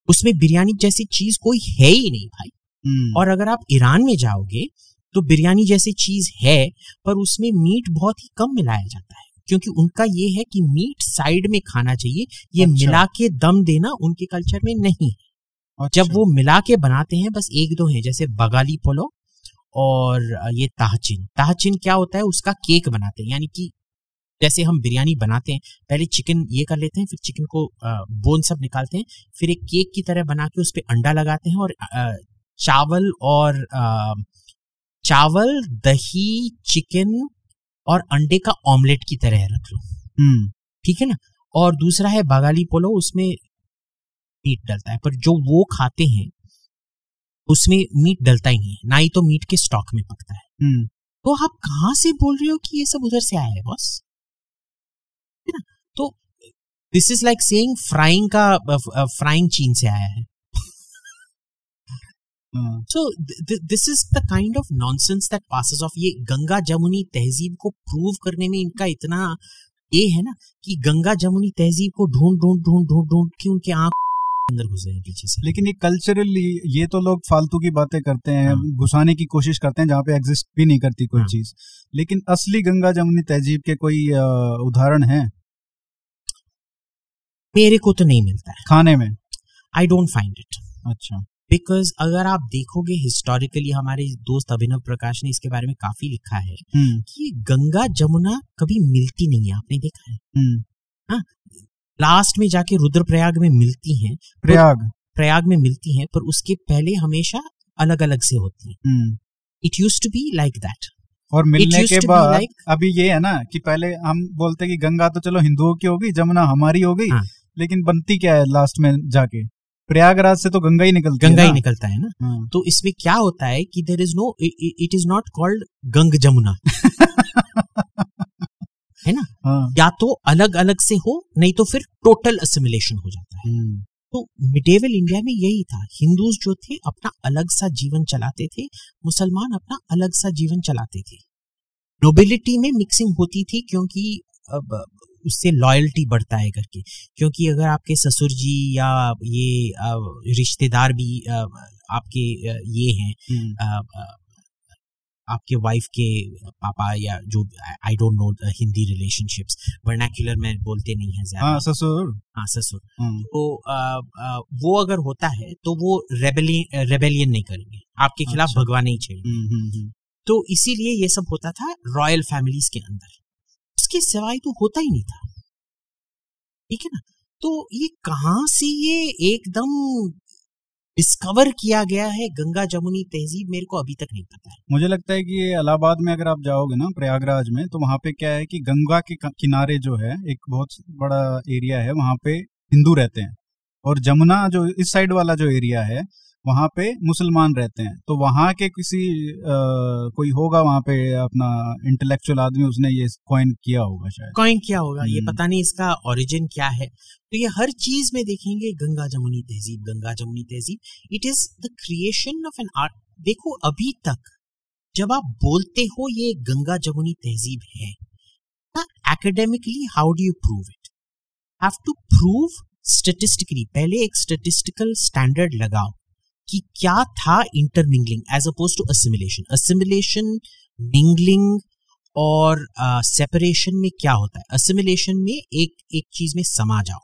उसमें 0.09 0.37
बिरयानी 0.37 0.73
जैसी 0.81 1.05
चीज़ 1.05 1.39
कोई 1.43 1.59
है 1.59 1.89
ही 1.89 2.11
नहीं 2.11 2.29
भाई। 2.29 2.51
हम्म। 2.87 3.17
और 3.17 3.29
अगर 3.29 3.49
आप 3.49 3.59
ईरान 3.71 4.03
में 4.03 4.17
जाओगे 4.17 4.67
तो 5.15 5.23
बिरयानी 5.23 5.65
जैसी 5.67 5.93
चीज़ 5.99 6.31
है 6.39 6.59
पर 7.07 7.15
उसमें 7.17 7.51
मीट 7.55 7.91
बहुत 7.91 8.21
ही 8.21 8.29
कम 8.37 8.55
मिलाया 8.55 8.87
जाता 8.87 9.19
है 9.19 9.31
क्योंकि 9.49 9.71
उनका 9.79 10.05
ये 10.11 10.29
है 10.29 10.45
कि 10.45 10.61
मीट 10.65 11.03
साइड 11.03 11.51
में 11.51 11.61
खाना 11.67 11.95
चाहिए 11.95 12.27
ये 12.55 12.65
अच्छा। 12.65 12.73
मिला 12.75 13.05
के 13.17 13.29
दम 13.39 13.63
देना 13.65 13.91
उनके 14.01 14.27
कल्चर 14.27 14.61
में 14.65 14.75
नहीं 14.75 15.11
है 15.11 15.17
अच्छा। 15.81 16.03
जब 16.03 16.13
वो 16.13 16.25
मिला 16.35 16.61
के 16.61 16.77
बनाते 16.79 17.17
हैं 17.17 17.33
बस 17.33 17.49
एक 17.55 17.77
दो 17.77 17.89
है 17.89 18.01
जैसे 18.03 18.27
बगाली 18.37 18.77
पोलो 18.85 19.11
और 19.75 20.23
ये 20.55 20.67
ताहचिन 20.79 21.25
ताहचिन 21.37 21.77
क्या 21.83 21.95
होता 21.95 22.19
है 22.19 22.25
उसका 22.25 22.53
केक 22.67 22.89
बनाते 22.89 23.23
हैं 23.23 23.31
यानी 23.31 23.47
कि 23.47 23.71
जैसे 24.41 24.63
हम 24.63 24.81
बिरयानी 24.81 25.15
बनाते 25.17 25.53
हैं 25.53 25.61
पहले 25.91 26.07
चिकन 26.07 26.47
ये 26.51 26.65
कर 26.65 26.77
लेते 26.77 27.01
हैं 27.01 27.07
फिर 27.07 27.19
चिकन 27.25 27.45
को 27.45 27.71
बोन 28.23 28.43
सब 28.43 28.61
निकालते 28.61 28.99
हैं 28.99 29.05
फिर 29.37 29.51
एक 29.51 29.63
केक 29.65 29.91
की 29.95 30.03
तरह 30.03 30.25
बना 30.25 30.49
के 30.49 30.61
उस 30.61 30.73
पर 30.77 30.95
अंडा 30.95 31.13
लगाते 31.13 31.51
हैं 31.51 31.57
और 31.59 31.75
चावल 32.59 33.11
और 33.23 33.67
चावल 35.05 35.67
दही 35.69 36.51
चिकन 36.67 37.29
और 37.87 38.01
अंडे 38.13 38.39
का 38.39 38.53
ऑमलेट 38.67 39.05
की 39.09 39.17
तरह 39.17 39.45
रख 39.47 39.73
लो। 39.73 39.79
हम्म। 40.21 40.51
ठीक 40.85 41.01
है 41.01 41.07
ना? 41.07 41.17
और 41.55 41.77
दूसरा 41.77 42.09
है 42.09 42.23
बगाली 42.23 42.65
पोलो 42.65 42.89
उसमें 42.99 43.29
मीट 44.47 44.61
डलता 44.67 44.93
है। 44.93 44.99
पर 44.99 45.15
जो 45.15 45.33
वो 45.33 45.65
खाते 45.65 46.05
हैं 46.05 46.31
उसमें 47.49 47.77
मीट 47.97 48.19
डलता 48.23 48.51
ही 48.51 48.59
नहीं 48.59 48.71
है। 48.71 48.77
ना 48.87 48.97
ही 48.97 49.09
तो 49.09 49.23
मीट 49.23 49.45
के 49.45 49.57
स्टॉक 49.57 49.85
में 49.95 50.05
पकता 50.05 50.35
है। 50.35 50.41
हम्म। 50.63 50.87
तो 51.25 51.45
आप 51.45 51.51
कहाँ 51.51 51.95
से 51.95 52.13
बोल 52.13 52.37
रहे 52.37 52.51
हो 52.51 52.57
कि 52.59 52.79
ये 52.79 52.85
सब 52.87 53.05
उधर 53.05 53.21
से 53.21 53.37
आया 53.37 53.47
है 53.47 53.63
बॉस 53.63 54.03
है 55.49 55.53
ना? 55.59 55.61
तो 55.97 56.09
this 56.93 57.11
is 57.11 57.25
like 57.25 57.43
saying 57.43 57.77
frying 57.77 58.31
का 58.37 58.59
फ्राइंग 59.07 59.51
चीन 59.51 59.75
से 59.75 59.87
आया 59.87 60.07
है 60.07 60.21
हाँ, 60.21 60.32
so 62.57 63.11
this 63.67 63.89
is 63.89 64.05
the 64.15 64.23
kind 64.31 64.57
of 64.59 64.67
nonsense 64.73 65.29
that 65.33 65.43
passes 65.51 65.81
off 65.85 65.93
ये 65.99 66.11
गंगा 66.23 66.59
जमुनी 66.61 67.03
तहजीब 67.15 67.57
को 67.61 67.71
प्रूव 67.71 68.15
करने 68.25 68.49
में 68.49 68.59
इनका 68.59 68.85
इतना 68.87 69.37
ये 69.93 70.07
है 70.09 70.23
ना 70.23 70.33
कि 70.65 70.77
गंगा 70.87 71.15
जमुनी 71.15 71.51
तहजीब 71.51 71.93
को 71.97 72.07
ढूंढ 72.07 72.39
ढूंढ 72.41 72.63
ढूंढ 72.63 72.87
ढूंढ 72.89 73.09
ढूंढ 73.09 73.31
के 73.43 73.49
उनके 73.49 73.73
आँख 73.73 73.93
अंदर 74.51 74.67
घुसे 74.67 74.91
हैं 74.91 75.01
पीछे 75.03 75.29
से। 75.29 75.43
लेकिन 75.45 75.67
ये 75.67 75.73
कल्चरली 75.73 76.45
ये 76.79 76.87
तो 76.87 77.01
लोग 77.01 77.21
फालतू 77.31 77.59
की 77.59 77.71
बातें 77.71 78.01
करते 78.03 78.31
हैं 78.31 78.49
हाँ। 78.49 78.71
घुसाने 78.77 79.15
की 79.15 79.25
कोशिश 79.25 79.59
करते 79.59 79.83
हैं 79.83 79.89
जहाँ 79.89 80.03
पे 80.03 80.15
एग्जिस्ट 80.17 80.47
भी 80.57 80.65
नहीं 80.67 80.79
करती 80.79 81.07
कोई 81.07 81.21
हाँ। 81.21 81.29
चीज़। 81.29 81.53
लेकिन 81.95 82.21
असली 82.29 82.63
गंगा 82.63 82.93
जमुनी 82.93 83.23
तहजीब 83.23 83.61
के 83.67 83.75
कोई 83.77 84.07
उदाहरण 84.69 85.05
है? 85.05 85.25
मेरे 87.55 87.79
को 87.79 87.93
तो 87.93 88.05
नहीं 88.05 88.23
मिलता 88.23 88.51
है। 88.51 88.65
खाने 88.69 88.97
में? 88.97 89.09
आई 89.75 89.87
डोंट 89.87 90.09
फाइंड 90.09 90.35
इट 90.39 90.57
अच्छा। 90.87 91.25
बिकॉज़ 91.53 91.93
अगर 91.99 92.27
आप 92.27 92.41
देखोगे 92.41 92.93
हिस्टोरिकली 92.93 93.71
हमारे 93.71 94.05
दोस्त 94.15 94.53
अभिनव 94.53 94.81
प्रकाश 94.81 95.21
ने 95.25 95.31
इसके 95.31 95.49
बारे 95.49 95.67
में 95.67 95.75
काफ़ी 95.81 96.09
लिखा 96.09 96.37
है 96.37 96.55
हम्म। 96.77 97.01
कि 97.01 97.33
गंगा 97.37 97.87
जमुना 97.87 98.41
कभी 98.59 98.81
मिलती 98.81 99.29
नहीं 99.29 99.49
है 99.49 99.57
आपने 99.57 99.79
देखा 99.79 100.13
है? 100.13 100.19
हम्म। 100.37 100.65
लास्ट 102.01 102.39
में 102.39 102.49
जाके 102.49 102.77
रुद्रप्रयाग 102.77 103.39
में 103.39 103.51
मिलती 103.51 104.07
हैं 104.07 104.17
प्रयाग। 104.43 104.91
प्रयाग 105.15 105.47
में 105.47 105.57
मिलती 105.57 105.99
हैं 105.99 106.07
पर 106.15 106.21
उसके 106.21 106.55
पहले 106.55 106.95
हमेशा 106.95 107.41
अलग 107.79 108.03
अलग 108.03 108.21
से 108.23 108.37
होती 108.37 108.73
हैं। 108.73 109.19
It 109.65 109.81
use 109.81 110.01
to 110.03 110.09
be 110.09 110.37
like 110.37 110.53
that 110.59 110.87
और 111.33 111.45
मिलने 111.45 111.87
के 111.87 112.07
बाद 112.07 112.35
like- 112.35 112.65
अभी 112.69 113.01
ये 113.01 113.13
है 113.13 113.21
ना 113.21 113.39
कि 113.53 113.59
पहले 113.59 113.87
हम 113.87 114.29
बोलते 114.33 114.67
कि 114.67 114.77
गंगा 114.77 115.09
तो 115.09 115.21
चलो 115.21 115.41
हिंदुओं 115.41 115.75
की 115.75 115.87
होगी 115.87 116.13
जमुना 116.13 116.43
हमारी 116.43 116.81
हो 116.81 116.95
गई 116.95 117.09
हाँ। 117.09 117.25
लेकिन 117.59 117.83
बनती 117.83 118.19
क्या 118.19 118.35
है 118.35 118.45
लास्ट 118.45 118.79
में 118.79 119.09
जाके? 119.09 119.62
प्रयागराज 119.89 120.39
से 120.39 120.51
तो 120.51 120.61
गंगा 120.61 120.85
ही 120.85 120.93
निकलती 120.93 121.29
गंगा 121.29 121.43
ही 121.43 121.53
निकलता 121.53 121.89
है 121.89 121.99
ना। 121.99 122.09
हाँ। 122.23 122.49
तो 122.53 122.65
इसमें 122.65 122.93
क्या 123.01 123.15
होता 123.15 123.47
है 123.47 123.65
कि 123.65 123.83
there 123.83 124.01
is 124.01 124.13
no 124.17 124.37
it 124.41 124.95
is 124.95 125.07
not 125.09 125.29
called 125.35 125.65
Ganga 125.87 126.15
Jamuna. 126.15 126.55
है 129.07 129.13
ना? 129.13 129.25
हाँ। 129.45 129.75
या 129.79 129.91
तो 129.91 130.13
अलग 130.27 130.57
अलग 130.57 130.81
से 130.81 130.95
हो 130.95 131.29
नहीं 131.39 131.53
तो 131.53 131.65
फिर 131.65 131.81
टोटल 132.05 132.39
असिमिलेशन 132.39 132.97
हो 132.97 133.11
जाता 133.11 133.39
है। 133.39 133.55
हम्म, 133.55 133.83
तो 134.13 134.29
मिडेवल 134.41 134.95
इंडिया 134.95 135.21
में 135.25 135.33
यही 135.33 135.63
था। 135.65 135.87
हिंदूज 135.93 136.35
जो 136.43 136.55
थे 136.55 136.75
अपना 136.87 137.11
अलग 137.25 137.51
सा 137.51 137.69
जीवन 137.69 138.05
चलाते 138.05 138.47
थे। 138.47 138.65
मुसलमान 139.07 139.53
अपना 139.55 139.77
अलग 139.91 140.11
सा 140.13 140.31
जीवन 140.31 140.61
चलाते 140.61 141.03
थे। 141.03 141.17
नोबिलिटी 142.03 142.59
में 142.59 142.71
मिक्सिंग 142.73 143.15
होती 143.19 143.45
थी 143.45 143.61
क्योंकि 143.61 144.21
उससे 145.27 145.51
लॉयल्टी 145.53 146.05
बढ़ता 146.07 146.37
है 146.37 146.51
करके। 146.51 146.83
क्योंकि 147.19 147.47
अगर 147.49 147.69
आपके 147.69 147.97
ससुर 147.99 148.31
जी 148.33 148.55
या 148.77 148.89
ये 149.27 150.35
रिश्तेदार 150.35 150.93
भी 150.93 151.11
आपके 151.29 152.21
ये 152.73 152.91
हैं 152.93 153.15
हम्म, 153.31 154.05
आपके 155.29 155.57
वाइफ 155.57 155.85
के 155.89 156.07
पापा 156.63 156.93
या 156.99 157.19
जो 157.27 157.43
I 157.87 157.97
don't 157.97 158.15
know 158.15 158.31
Hindi 158.51 158.85
relationships 158.85 159.57
vernacular 159.87 160.37
में 160.37 160.59
बोलते 160.63 160.95
नहीं 160.95 161.09
है 161.09 161.17
हाँ 161.17 161.25
ज़्यादा 161.25 161.59
ससुर। 161.73 162.11
हाँ 162.37 162.47
ससुर। 162.47 162.81
हम्म, 163.01 163.23
तो 163.23 163.55
आ, 163.69 163.77
आ, 164.21 164.39
वो 164.63 164.75
अगर 164.83 164.99
होता 165.05 165.29
है 165.29 165.53
तो 165.65 165.75
वो 165.77 165.97
रेबेलियन 166.13 166.87
रेबेलियन 166.91 167.31
नहीं 167.31 167.43
करेंगे। 167.43 167.81
आपके 167.99 168.25
खिलाफ 168.25 168.49
अच्छा। 168.49 168.61
भगवा 168.63 168.81
नहीं 168.81 168.99
चाहिए 168.99 169.23
हम्म। 169.23 169.91
तो 170.27 170.45
इसीलिए 170.51 171.01
ये 171.03 171.09
सब 171.09 171.27
होता 171.31 171.51
था 171.53 171.73
रॉयल 171.97 172.23
फैमिलीज़ 172.23 172.71
के 172.73 172.81
अंदर। 172.81 173.21
उसके 173.83 174.01
सिवाय 174.01 174.39
तो 174.39 174.51
होता 174.53 174.81
ही 174.81 174.91
नहीं 174.91 175.03
था। 175.03 175.21
ठीक 176.71 176.85
है 176.85 176.91
ना? 176.95 177.01
तो 177.43 177.69
ये 177.73 177.87
कहाँ 178.05 178.41
से 178.49 178.67
ये 178.67 178.99
एकदम 179.29 179.71
डिस्कवर 180.99 181.51
किया 181.51 181.83
गया 181.85 182.07
है 182.09 182.29
गंगा 182.31 182.65
जमुनी 182.65 183.03
तहजीब 183.05 183.49
मेरे 183.51 183.67
को 183.71 183.77
अभी 183.77 183.95
तक 183.95 184.13
नहीं 184.13 184.25
पता 184.25 184.51
है। 184.51 184.57
मुझे 184.73 184.87
लगता 184.87 185.15
है 185.15 185.23
कि 185.23 185.39
इलाहाबाद 185.53 185.97
में 186.01 186.13
अगर 186.13 186.29
आप 186.29 186.43
जाओगे 186.43 186.77
ना, 186.77 186.89
प्रयागराज 186.97 187.49
में 187.51 187.65
तो 187.69 187.79
वहाँ 187.79 187.97
पे 187.97 188.13
क्या 188.13 188.31
है 188.31 188.47
कि 188.47 188.61
गंगा 188.61 189.01
के 189.01 189.15
किनारे 189.25 189.79
जो 189.79 189.97
है, 189.97 190.13
एक 190.33 190.39
बहुत 190.49 190.69
बड़ा 190.91 191.23
एरिया 191.51 191.79
है, 191.83 191.93
वहाँ 191.93 192.17
पे 192.25 192.33
हिंदू 192.75 192.95
रहते 192.95 193.21
हैं। 193.21 193.35
और 193.85 193.99
जमुना 193.99 194.49
जो 194.49 194.67
इस 194.79 194.93
साइड 194.93 195.13
वाला 195.13 195.35
जो 195.35 195.51
एरिया 195.51 195.83
है 195.85 196.03
वहाँ 196.45 196.67
पे 196.77 196.85
मुसलमान 197.07 197.55
रहते 197.55 197.83
हैं। 197.83 197.95
तो 198.09 198.17
वहाँ 198.21 198.53
के 198.55 198.69
किसी 198.69 199.01
अ, 199.33 199.57
कोई 200.17 200.31
होगा 200.31 200.61
वहाँ 200.63 200.81
पे 200.81 200.95
अपना 201.17 201.49
इंटेलेक्चुअल 201.89 202.39
आदमी 202.39 202.65
उसने 202.65 202.89
ये 202.91 203.07
कॉइन 203.27 203.53
किया 203.65 203.83
होगा 203.83 204.09
शायद। 204.09 204.33
कॉइन 204.37 204.59
क्या 204.59 204.79
होगा 204.79 205.05
ये 205.05 205.19
हम्म। 205.19 205.33
पता 205.33 205.47
नहीं 205.47 205.61
इसका 205.61 205.93
ओरिजिन 206.11 206.47
क्या 206.55 206.69
है। 206.71 206.87
तो 206.87 207.37
ये 207.37 207.49
हर 207.59 207.71
चीज़ 207.87 208.11
में 208.15 208.23
देखेंगे 208.25 208.73
गंगा 208.83 209.07
जमुनी 209.09 209.43
तहजीब 209.43 209.83
गंगा 209.83 210.15
जमुनी 210.15 210.45
तहजीब। 210.45 210.79
It 211.13 211.27
is 211.27 211.47
the 211.61 211.75
creation 211.85 212.45
of 212.47 212.61
an 212.61 212.69
art 212.79 212.93
देखो 213.21 213.57
अभी 213.69 213.93
तक 214.09 214.31
जब 214.95 215.13
आप 215.13 215.33
बोलते 215.43 215.83
हो 215.93 216.09
ये 216.11 216.33
गंगा 216.51 216.77
जमुनी 216.87 217.15
तहजीब 217.23 217.61
है 217.77 217.93
academically 219.13 219.87
how 219.97 220.13
do 220.13 220.25
you 220.25 220.33
prove 220.43 220.61
it 220.71 220.89
have 221.63 221.83
to 221.87 221.93
prove 222.15 222.63
statistically 222.91 223.65
पहले 223.75 224.05
एक 224.05 224.17
स्टेटिस्टिकल 224.17 224.93
स्टैंडर्ड 224.99 225.55
लगाओ। 225.55 225.91
कि 226.49 226.63
क्या 226.77 227.05
था 227.05 227.43
intermingling 227.55 228.23
as 228.35 228.49
oppose 228.49 228.77
to 228.79 228.85
assimilation 228.85 229.43
assimilation 229.51 230.39
mingling 230.81 231.61
और 232.17 232.67
सेपरेशन 233.05 233.73
uh, 233.73 233.81
में 233.81 233.91
क्या 234.01 234.13
होता 234.13 234.39
है? 234.39 234.45
असिमिलेशन 234.51 235.13
में 235.17 235.43
एक 235.53 235.75
एक 235.95 236.05
चीज़ 236.13 236.33
में 236.37 236.43
समा 236.43 236.83
जाओ। 236.83 236.99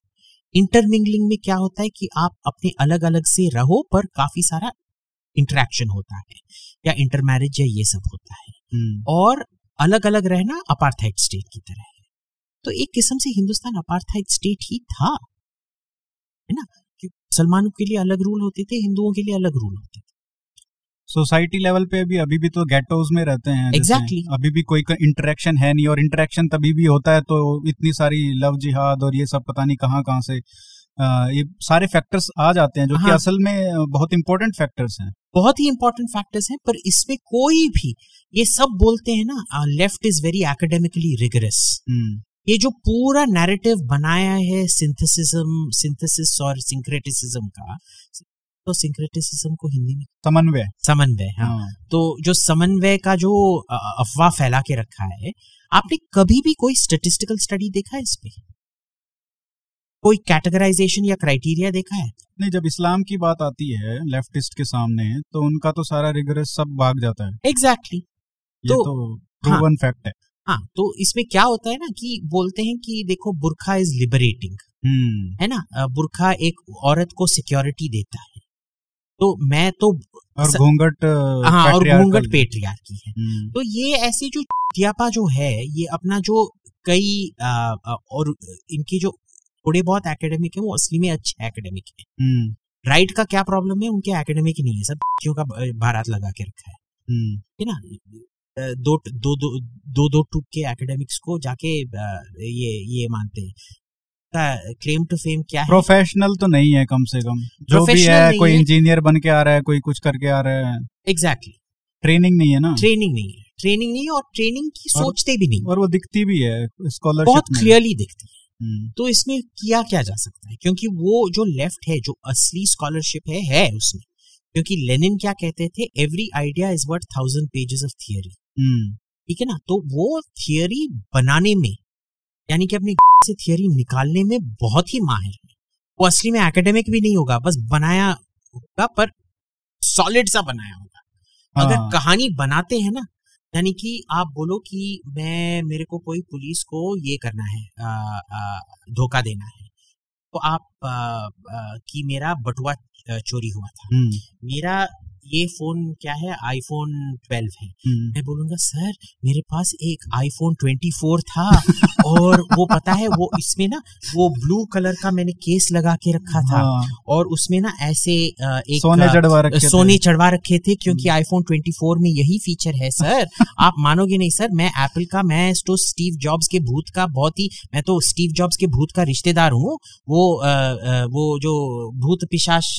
इंटरमिंगलिंग 0.54 1.28
में 1.28 1.38
क्या 1.44 1.56
होता 1.56 1.82
है 1.82 1.88
कि 1.88 2.08
आप 2.16 2.30
अपने 2.46 2.70
अलग 2.80 3.04
अलग 3.04 3.24
से 3.26 3.48
रहो 3.48 3.88
पर 3.92 4.06
काफ़ी 4.06 4.42
सारा 4.42 4.70
इंटरेक्शन 5.36 5.88
होता 5.88 6.16
है 6.16 6.36
या 6.86 6.92
इंटरमैरिज 6.92 7.60
या 7.60 7.66
ये 7.68 7.84
सब 7.84 8.02
होता 8.12 8.34
है। 8.34 8.52
हम्म, 8.74 9.04
और 9.08 9.44
अलग 9.80 10.06
अलग 10.06 10.26
रहना 10.26 10.62
अपार्थाइड 10.70 11.14
स्टेट 11.18 11.44
की 11.52 11.60
तरह 11.60 11.82
है। 11.82 12.04
तो 12.64 12.70
एक 12.70 12.88
किस्म 12.94 13.18
से 13.18 13.30
हिंदुस्तान 13.30 13.74
अपार्थाइड 13.74 14.24
स्टेट 14.30 14.58
ही 14.62 14.78
था। 14.78 15.18
है 16.50 16.54
ना? 16.54 16.64
मुसलमानों 17.32 17.70
के 17.70 17.84
लिए 17.84 17.98
अलग 17.98 18.22
रूल 18.22 18.40
होते 18.40 18.64
थे 18.64 18.76
हिंदुओं 18.76 19.12
के 19.12 19.22
लिए 19.22 19.34
अलग 19.34 19.56
रूल 19.56 19.74
होते 19.76 20.00
थे 20.00 20.06
सोसाइटी 21.08 21.58
लेवल 21.58 21.84
पे 21.84 22.04
भी 22.04 22.16
अभी 22.16 22.38
भी 22.38 22.48
तो 22.48 22.64
गेटोज 22.64 23.08
में 23.12 23.24
रहते 23.24 23.50
हैं 23.50 23.70
जैसे 23.72 23.82
Exactly. 23.82 24.18
अभी 24.32 24.50
भी 24.50 24.62
कोई 24.62 24.80
इंटरेक्शन 25.02 25.56
है 25.56 25.72
नहीं 25.74 25.86
और 25.86 26.00
इंटरेक्शन 26.00 26.48
तभी 26.48 26.72
भी 26.72 26.84
होता 26.84 27.12
है 27.12 27.20
तो 27.22 27.38
इतनी 27.68 27.92
सारी 27.92 28.18
लव 28.40 28.58
जिहाद 28.58 29.02
और 29.02 29.16
ये 29.16 29.26
सब 29.26 29.44
पता 29.48 29.64
नहीं 29.64 29.76
कहाँ 29.76 30.02
कहाँ 30.02 30.20
से 30.20 30.36
ये 31.36 31.44
सारे 31.60 31.86
फैक्टर्स 31.86 32.28
आ 32.40 32.52
जाते 32.52 32.80
हैं 32.80 32.88
जो 32.88 32.96
हाँ। 32.96 33.04
कि। 33.04 33.10
असल 33.10 33.38
में 33.38 33.86
बहुत 33.90 34.14
इंपॉर्टेंट 34.14 34.56
फैक्टर्स 34.56 34.96
हैं 35.00 35.10
बहुत 35.34 35.60
ही 35.60 35.68
इंपॉर्टेंट 35.68 36.08
फैक्टर्स 36.08 36.50
हैं 36.50 36.58
पर 36.66 36.76
इसमें 36.86 37.16
कोई 37.26 37.68
भी 37.68 37.94
ये 38.34 38.44
सब 38.44 38.76
बोलते 38.78 39.12
हैं 39.12 39.24
ना 39.24 39.64
left 39.72 40.06
is 40.06 40.22
very 40.24 40.42
academically 40.50 41.14
rigorous 41.20 41.60
ये 42.48 42.58
जो 42.58 42.70
पूरा 42.70 43.24
नैरेटिव 43.24 43.76
बनाया 43.76 44.34
है 44.34 44.66
सिंथेसिज्म 44.66 45.70
सिंथेसिस 45.70 46.38
और 46.40 46.58
सिंक्रेटिसिज्म 46.58 47.48
का 47.48 47.76
तो 48.66 48.72
सिंक्रेटिसिज्म 48.72 49.54
को 49.54 49.68
हिंदी 49.68 49.94
में 49.94 50.04
समन्वय। 50.04 50.64
समन्वय 50.86 51.24
हाँ। 51.24 51.58
हाँ। 51.58 51.72
तो 51.72 52.16
जो 52.20 52.34
समन्वय 52.34 52.98
का 52.98 53.16
जो 53.16 53.60
अफवाह 54.00 54.30
फैला 54.30 54.60
के 54.60 54.76
रखा 54.76 55.04
है 55.04 55.30
आपने 55.72 55.96
कभी 55.96 56.40
भी 56.44 56.54
कोई 56.54 56.74
स्टेटिस्टिकल 56.74 57.36
स्टडी 57.36 57.70
देखा 57.70 57.96
है 57.96 58.02
इस 58.02 58.18
पे? 58.22 58.28
कोई 60.02 60.16
कैटेगराइजेशन 60.16 61.04
या 61.04 61.14
क्राइटेरिया 61.14 61.70
देखा 61.70 61.96
है? 61.96 62.10
नहीं 62.40 62.50
जब 62.50 62.66
इस्लाम 62.66 63.02
की 63.02 63.16
बात 63.16 63.36
आती 63.42 63.72
है 63.76 64.10
लेफ्टिस्ट 64.10 64.54
के 64.54 64.64
सामने 64.64 65.20
तो 65.20 65.46
उनका 65.46 65.72
तो 65.72 65.84
सारा 65.84 66.10
रिगरस 66.10 66.48
सब 66.48 66.76
भाग 66.78 67.00
जाता 67.00 67.26
है। 67.26 67.32
एग्जैक्टली 67.46 67.98
ये 67.98 68.68
तो- 68.68 68.84
तो 68.84 69.16
प्रूवन 69.16 69.76
फैक्ट 69.76 70.06
है। 70.06 70.12
हाँ 70.48 70.58
तो 70.76 70.94
इसमें 70.98 71.24
क्या 71.30 71.42
होता 71.42 71.70
है 71.70 71.76
ना 71.76 71.86
कि 71.98 72.20
बोलते 72.24 72.62
हैं 72.62 72.76
कि 72.78 73.04
देखो 73.08 73.32
बुरखा 73.32 73.74
इज़ 73.76 73.94
लिबरेटिंग 73.94 74.56
हम्म। 74.86 75.36
है 75.42 75.46
ना? 75.48 75.86
बुरखा 75.86 76.32
एक 76.32 76.60
औरत 76.84 77.08
को 77.16 77.26
सिक्योरिटी 77.26 77.88
देता 77.88 78.20
है। 78.22 78.40
तो 79.20 79.36
मैं 79.48 79.70
तो 79.72 79.88
और 80.38 80.50
घूंघट 80.50 81.04
हाँ 81.46 81.72
और 81.74 81.88
घूंघट। 81.88 82.30
पेट्रियार्की 82.32 83.00
है। 83.06 83.12
हम्म, 83.18 83.50
तो 83.50 83.62
ये 83.62 83.92
ऐसी 84.08 84.30
जो 84.30 84.42
तियापा 84.42 85.08
जो 85.08 85.26
है 85.26 85.52
ये 85.78 85.84
अपना 85.84 86.20
जो 86.20 86.44
कई 86.84 87.30
आ, 87.42 87.74
और 88.10 88.34
इनके 88.70 88.98
जो 88.98 89.10
थोड़े 89.66 89.82
बहुत 89.82 90.06
एकेडमिक 90.06 90.56
है 90.56 90.62
वो 90.62 90.74
असली 90.74 90.98
में 90.98 91.10
अच्छे 91.10 91.46
एकेडमिक 91.46 91.84
है। 92.00 92.04
राइट 92.86 93.10
का 93.10 93.24
क्या 93.24 93.42
प्रॉब्लम 93.42 93.82
है? 93.82 93.88
उनके 93.88 94.10
एकेडमिक 94.10 94.56
नहीं 94.60 94.76
है। 94.76 94.82
सब 94.82 94.98
का 95.28 95.44
भारत 95.78 96.08
लगा 96.08 96.30
के 96.30 96.44
रखा 96.44 96.70
है। 96.70 96.76
हम्म, 97.10 97.40
है 97.60 97.72
ना? 97.72 97.80
दो 98.58 99.02
दो 99.12 99.36
दो 99.36 99.60
दो 99.66 100.08
दो 100.08 100.22
टूक 100.22 100.44
के 100.44 100.60
एकेडमिक्स 100.60 101.18
को 101.18 101.38
जाके 101.38 101.80
ये 102.46 103.00
ये 103.00 103.08
मानते 103.08 103.40
हैं। 103.40 103.54
क्लेम 104.74 105.04
टू 105.04 105.16
फेम 105.16 105.42
क्या 105.42 105.62
है? 105.62 105.68
प्रोफेशनल 105.68 106.36
तो 106.40 106.46
नहीं 106.46 106.72
है 106.72 106.84
कम 106.84 107.04
से 107.04 107.20
कम। 107.20 107.40
जो 107.62 107.86
भी 107.86 108.02
है 108.02 108.38
कोई 108.38 108.52
इंजीनियर 108.52 109.00
बन 109.00 109.16
के 109.16 109.28
आ 109.28 109.42
रहा 109.42 109.54
है 109.54 109.60
कोई 109.60 109.80
कुछ 109.80 109.98
करके 109.98 110.26
आ 110.26 110.40
रहा 110.40 110.74
है। 110.74 110.80
एग्जैक्टली 111.08 111.54
ट्रेनिंग 112.02 112.36
नहीं 112.36 112.52
है 112.52 112.60
ना? 112.60 112.76
ट्रेनिंग 112.78 113.14
नहीं 113.14 113.32
है। 113.32 113.42
ट्रेनिंग 113.58 113.92
नहीं 113.92 114.08
और 114.08 114.22
ट्रेनिंग 114.34 114.70
की 114.70 114.90
और- 114.96 115.06
सोचते 115.06 115.36
भी 115.36 115.46
नहीं। 115.46 115.62
और 115.62 115.78
वो 115.78 115.86
दिखती 115.86 116.24
भी 116.24 116.40
है 116.40 116.66
बहुत 116.66 116.92
स्कॉलरशिप 116.92 117.42
में। 117.52 117.60
क्लियरली 117.60 117.94
दिखती 117.94 118.28
है। 118.32 118.38
हम्म, 118.66 118.90
तो 118.90 119.08
इसमें 119.08 119.42
किया 119.42 119.82
क्या 119.82 120.02
जा 120.02 120.14
सकता 120.16 120.50
है? 120.50 120.56
क्योंकि 120.56 120.86
वो 120.86 121.30
जो 121.30 121.44
लेफ़्ट 121.44 121.88
है 121.88 122.00
जो 122.00 122.12
असली 122.26 122.66
स्कॉलरशिप 122.66 123.22
है 123.28 123.40
है 123.40 123.70
उसमें। 123.70 124.02
क्योंकि 124.52 124.76
लेनिन 124.76 125.16
क्या 125.16 125.32
कहते 125.32 125.68
थे? 125.68 125.82
Every 125.82 126.30
idea 126.36 126.70
is 126.70 126.86
worth 126.88 127.02
thousand 127.02 127.48
pages 127.48 127.82
of 127.84 127.90
theory 127.90 128.30
ठीक 128.58 129.36
है 129.40 129.46
ना? 129.46 129.58
तो 129.68 129.80
वो 129.80 130.20
थियोरी 130.20 130.88
बनाने 131.14 131.54
में 131.54 131.76
यानी 132.50 132.66
कि 132.66 132.76
अपने 132.76 132.94
से 133.24 133.34
थियरी 133.34 133.68
निकालने 133.68 134.24
में 134.24 134.38
बहुत 134.40 134.94
ही 134.94 135.00
माहिर 135.00 135.34
है। 135.44 135.54
वो 136.00 136.06
असली 136.06 136.30
में 136.30 136.40
एकेडमिक 136.40 136.90
भी 136.90 137.00
नहीं 137.00 137.16
होगा 137.16 137.38
बस 137.38 137.56
बनाया 137.58 138.08
होगा 138.54 138.86
पर 138.86 139.10
सॉलिड 139.82 140.28
सा 140.28 140.42
बनाया 140.42 140.74
होगा। 140.74 141.00
अगर 141.64 141.76
हाँ। 141.76 141.90
कहानी 141.90 142.28
बनाते 142.28 142.78
हैं 142.78 142.90
ना 142.90 143.06
यानी 143.56 143.72
कि 143.72 144.04
आप 144.10 144.26
बोलो 144.26 144.58
कि 144.58 145.00
मैं 145.06 145.62
मेरे 145.62 145.84
को 145.84 145.98
कोई 145.98 146.20
पुलिस 146.20 146.62
को 146.62 146.96
ये 146.96 147.16
करना 147.16 147.44
है 147.44 147.62
धोखा 148.92 149.22
देना 149.22 149.44
है 149.44 149.68
तो 150.32 150.38
आप 150.38 150.68
आ, 150.84 150.88
आ, 150.88 151.76
कि 151.78 152.02
मेरा 152.06 152.34
बटुआ 152.34 152.74
चोरी 153.10 153.48
हुआ 153.48 153.66
था। 153.66 153.96
हम्म। 153.96 154.10
मेरा 154.44 154.86
ये 155.34 155.44
फ़ोन 155.48 155.82
क्या 156.02 156.12
है? 156.14 156.36
आईफोन 156.48 156.92
12 157.26 157.56
है। 157.62 157.68
हम्म। 157.86 158.10
मैं 158.14 158.22
बोलूँगा 158.24 158.56
सर 158.60 158.92
मेरे 159.24 159.40
पास 159.50 159.72
एक 159.84 160.04
आईफोन 160.14 160.54
24 160.64 161.20
था 161.30 161.48
और 162.06 162.40
वो 162.56 162.66
पता 162.72 162.92
है 162.92 163.08
वो 163.10 163.30
इसमें 163.38 163.66
ना 163.68 163.80
वो 164.14 164.28
ब्लू 164.38 164.64
कलर 164.72 164.94
का 165.02 165.10
मैंने 165.10 165.32
केस 165.46 165.68
लगा 165.72 165.94
के 166.04 166.12
रखा 166.12 166.40
था 166.52 166.58
हाँ, 166.58 166.82
और 167.08 167.26
उसमें 167.36 167.60
ना 167.60 167.72
ऐसे 167.82 168.12
एक 168.14 168.80
सोने 168.82 169.08
चढ़वा 169.14 169.40
रखे 169.40 169.50
थे। 169.50 169.58
हम्म। 169.58 169.68
सोने 169.68 169.96
चढ़वा 169.98 170.28
रखे 170.30 170.58
थे 170.58 170.74
क्योंकि 170.74 171.08
आईफोन 171.08 171.42
24 171.52 171.98
में 172.00 172.10
यही 172.10 172.38
फीचर 172.44 172.74
है 172.82 172.90
सर। 172.98 173.26
आप 173.60 173.74
मानोगे 173.78 174.18
नहीं 174.18 174.30
सर 174.30 174.48
मैं 174.52 174.70
एप्पल 174.84 175.04
का 175.12 175.22
मैं 175.22 175.52
तो 175.66 175.76
स्टीव 175.78 176.14
जॉब्स 176.22 176.46
के 176.48 176.58
भूत 176.62 176.88
का 176.94 177.06
बहुत 177.18 177.38
ही 177.38 177.48
मैं 177.74 177.82
तो 177.82 178.00
स्टीव 178.00 178.32
जॉब्स 178.32 178.56
के 178.56 178.66
भूत 178.68 178.92
का 178.96 179.02
रिश्तेदार 179.02 179.52
हूँ। 179.52 179.76
वो 180.08 180.22
अ, 180.34 180.48
अ, 180.48 181.04
वो 181.10 181.38
जो 181.38 181.52
भूत 181.96 182.24
पिशाच 182.30 182.76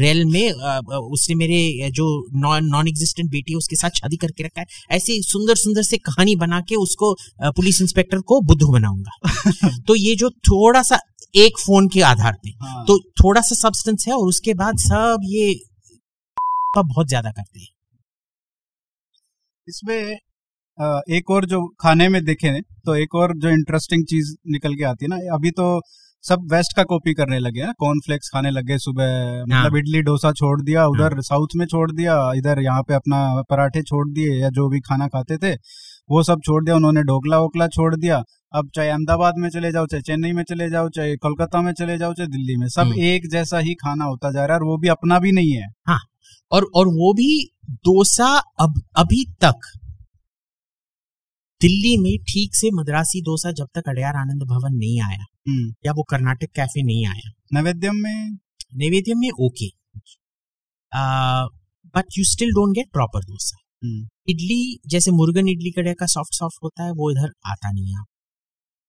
रेल 0.00 0.24
में 0.24 0.50
अ, 0.50 0.79
उसने 0.88 1.34
मेरे 1.36 1.90
जो 1.90 2.06
नॉन 2.40 2.66
नॉन 2.66 2.88
एग्जिस्टेंट 2.88 3.30
बेटी 3.30 3.52
है 3.52 3.56
उसके 3.58 3.76
साथ 3.76 3.90
शादी 3.96 4.16
करके 4.16 4.44
रखा 4.44 4.60
है। 4.60 4.66
ऐसे 4.90 5.20
सुंदर 5.22 5.54
सुंदर 5.56 5.82
से 5.82 5.96
कहानी 6.00 6.36
बना 6.36 6.60
के 6.60 6.76
उसको 6.76 7.14
पुलिस 7.42 7.80
इंस्पेक्टर 7.82 8.20
को 8.22 8.40
बुद्धू 8.42 8.72
बनाऊँगा। 8.72 9.78
तो 9.88 9.94
ये 9.96 10.14
जो 10.16 10.30
थोड़ा 10.30 10.82
सा 10.82 10.98
एक 11.36 11.58
फ़ोन 11.58 11.88
के 11.88 12.00
आधार 12.02 12.32
पे 12.34 12.50
हाँ, 12.50 12.84
तो 12.86 12.98
थोड़ा 13.22 13.40
सा 13.40 13.54
सब्सटेंस 13.56 14.04
है 14.08 14.14
और 14.14 14.28
उसके 14.28 14.54
बाद 14.54 14.78
सब 14.78 15.20
ये 15.24 15.54
बहुत 16.78 17.08
ज़्यादा 17.08 17.30
करते 17.30 17.60
हैं। 17.60 17.68
इसमें 19.68 20.16
एक 21.16 21.30
और 21.30 21.44
जो 21.46 21.60
खाने 21.80 22.08
में 22.08 22.24
देखे 22.24 22.60
तो 22.60 22.94
एक 22.94 23.14
और 23.14 23.32
जो 23.38 23.48
इंटरेस्टिंग 23.48 24.04
चीज़ 24.06 24.34
निकल 24.52 24.74
के 24.74 24.84
आती 24.84 25.04
है 25.04 25.08
ना 25.08 25.16
अभी 25.34 25.50
तो 25.50 25.66
सब 26.24 26.42
वेस्ट 26.52 26.76
का 26.76 26.82
कॉपी 26.84 27.12
करने 27.14 27.38
लगे 27.38 27.60
हैं। 27.60 27.72
कॉर्नफ्लेक्स 27.78 28.28
खाने 28.28 28.50
लगे 28.50 28.78
सुबह। 28.78 29.12
मतलब 29.44 29.76
इडली 29.76 30.00
डोसा 30.02 30.32
छोड़ 30.32 30.60
दिया 30.62 30.86
उधर 30.88 31.20
साउथ 31.22 31.56
में 31.56 31.64
छोड़ 31.66 31.90
दिया 31.92 32.16
इधर 32.36 32.60
यहाँ 32.62 32.82
पे 32.82 32.94
अपना 32.94 33.20
पराठे 33.50 33.82
छोड़ 33.82 34.06
दिए 34.10 34.34
या 34.40 34.48
जो 34.50 34.68
भी 34.68 34.80
खाना 34.80 35.06
खाते 35.08 35.36
थे 35.38 35.54
वो 36.08 36.22
सब 36.22 36.40
छोड़ 36.46 36.62
दिया 36.64 36.76
उन्होंने 36.76 37.02
ढोकला 37.04 37.38
वोकला 37.38 37.66
छोड़ 37.68 37.94
दिया। 37.96 38.22
अब 38.54 38.70
चाहे 38.74 38.88
अहमदाबाद 38.88 39.34
में 39.38 39.48
चले 39.50 39.70
जाओ 39.72 39.86
चाहे 39.86 40.02
चेन्नई 40.02 40.32
में 40.32 40.42
चले 40.44 40.68
जाओ 40.70 40.88
चाहे 40.88 41.16
कोलकाता 41.18 41.60
में 41.62 41.72
चले 41.72 41.96
जाओ 41.98 42.14
चाहे 42.14 42.28
दिल्ली 42.28 42.56
में 42.56 42.66
सब 42.68 42.80
हम्म। 42.82 43.02
एक 43.04 43.28
जैसा 43.32 43.58
ही 43.58 43.74
खाना 43.76 44.04
होता 44.04 44.30
जा 44.32 44.44
रहा 44.44 44.56
है 44.56 44.60
और 44.60 44.66
वो 44.66 44.76
भी 44.78 44.88
अपना 44.88 45.18
भी 45.18 45.32
नहीं 45.32 45.52
है 45.52 45.98
और 46.52 46.66
और 46.74 46.88
वो 46.94 47.12
भी 47.14 47.30
डोसा 47.88 48.30
अब 48.60 48.80
अभी 48.98 49.24
तक। 49.44 49.68
दिल्ली 51.60 51.96
में 51.98 52.16
ठीक 52.24 52.54
से 52.56 52.70
मद्रासी 52.74 53.20
डोसा 53.22 53.52
जब 53.52 53.66
तक 53.74 53.88
अड़यार 53.88 54.16
आनंद 54.16 54.42
भवन 54.50 54.76
नहीं 54.76 55.00
आया 55.02 55.24
या 55.86 55.92
वो 55.92 56.02
कर्नाटक 56.10 56.50
कैफ़े 56.56 56.82
नहीं 56.82 57.06
आया। 57.06 57.30
नैवेद्यम 57.52 57.96
में? 57.96 58.38
नैवेद्यम 58.74 59.18
में 59.18 59.30
okay. 59.40 59.66
But 61.94 62.18
you 62.18 62.24
still 62.24 62.50
don't 62.50 62.74
get 62.74 62.90
proper 62.92 63.20
dosa 63.20 63.56
hmm, 63.82 64.06
idli 64.28 64.78
जैसे 64.86 65.10
मुर्गन 65.10 65.48
इडली 65.48 65.70
कड़े 65.70 65.94
का 65.94 66.06
सॉफ्ट 66.06 66.34
सॉफ्ट 66.34 66.58
होता 66.64 66.84
है 66.84 66.92
वो 66.92 67.10
इधर 67.10 67.30
आता 67.46 67.70
नहीं 67.72 67.86
है। 67.86 68.02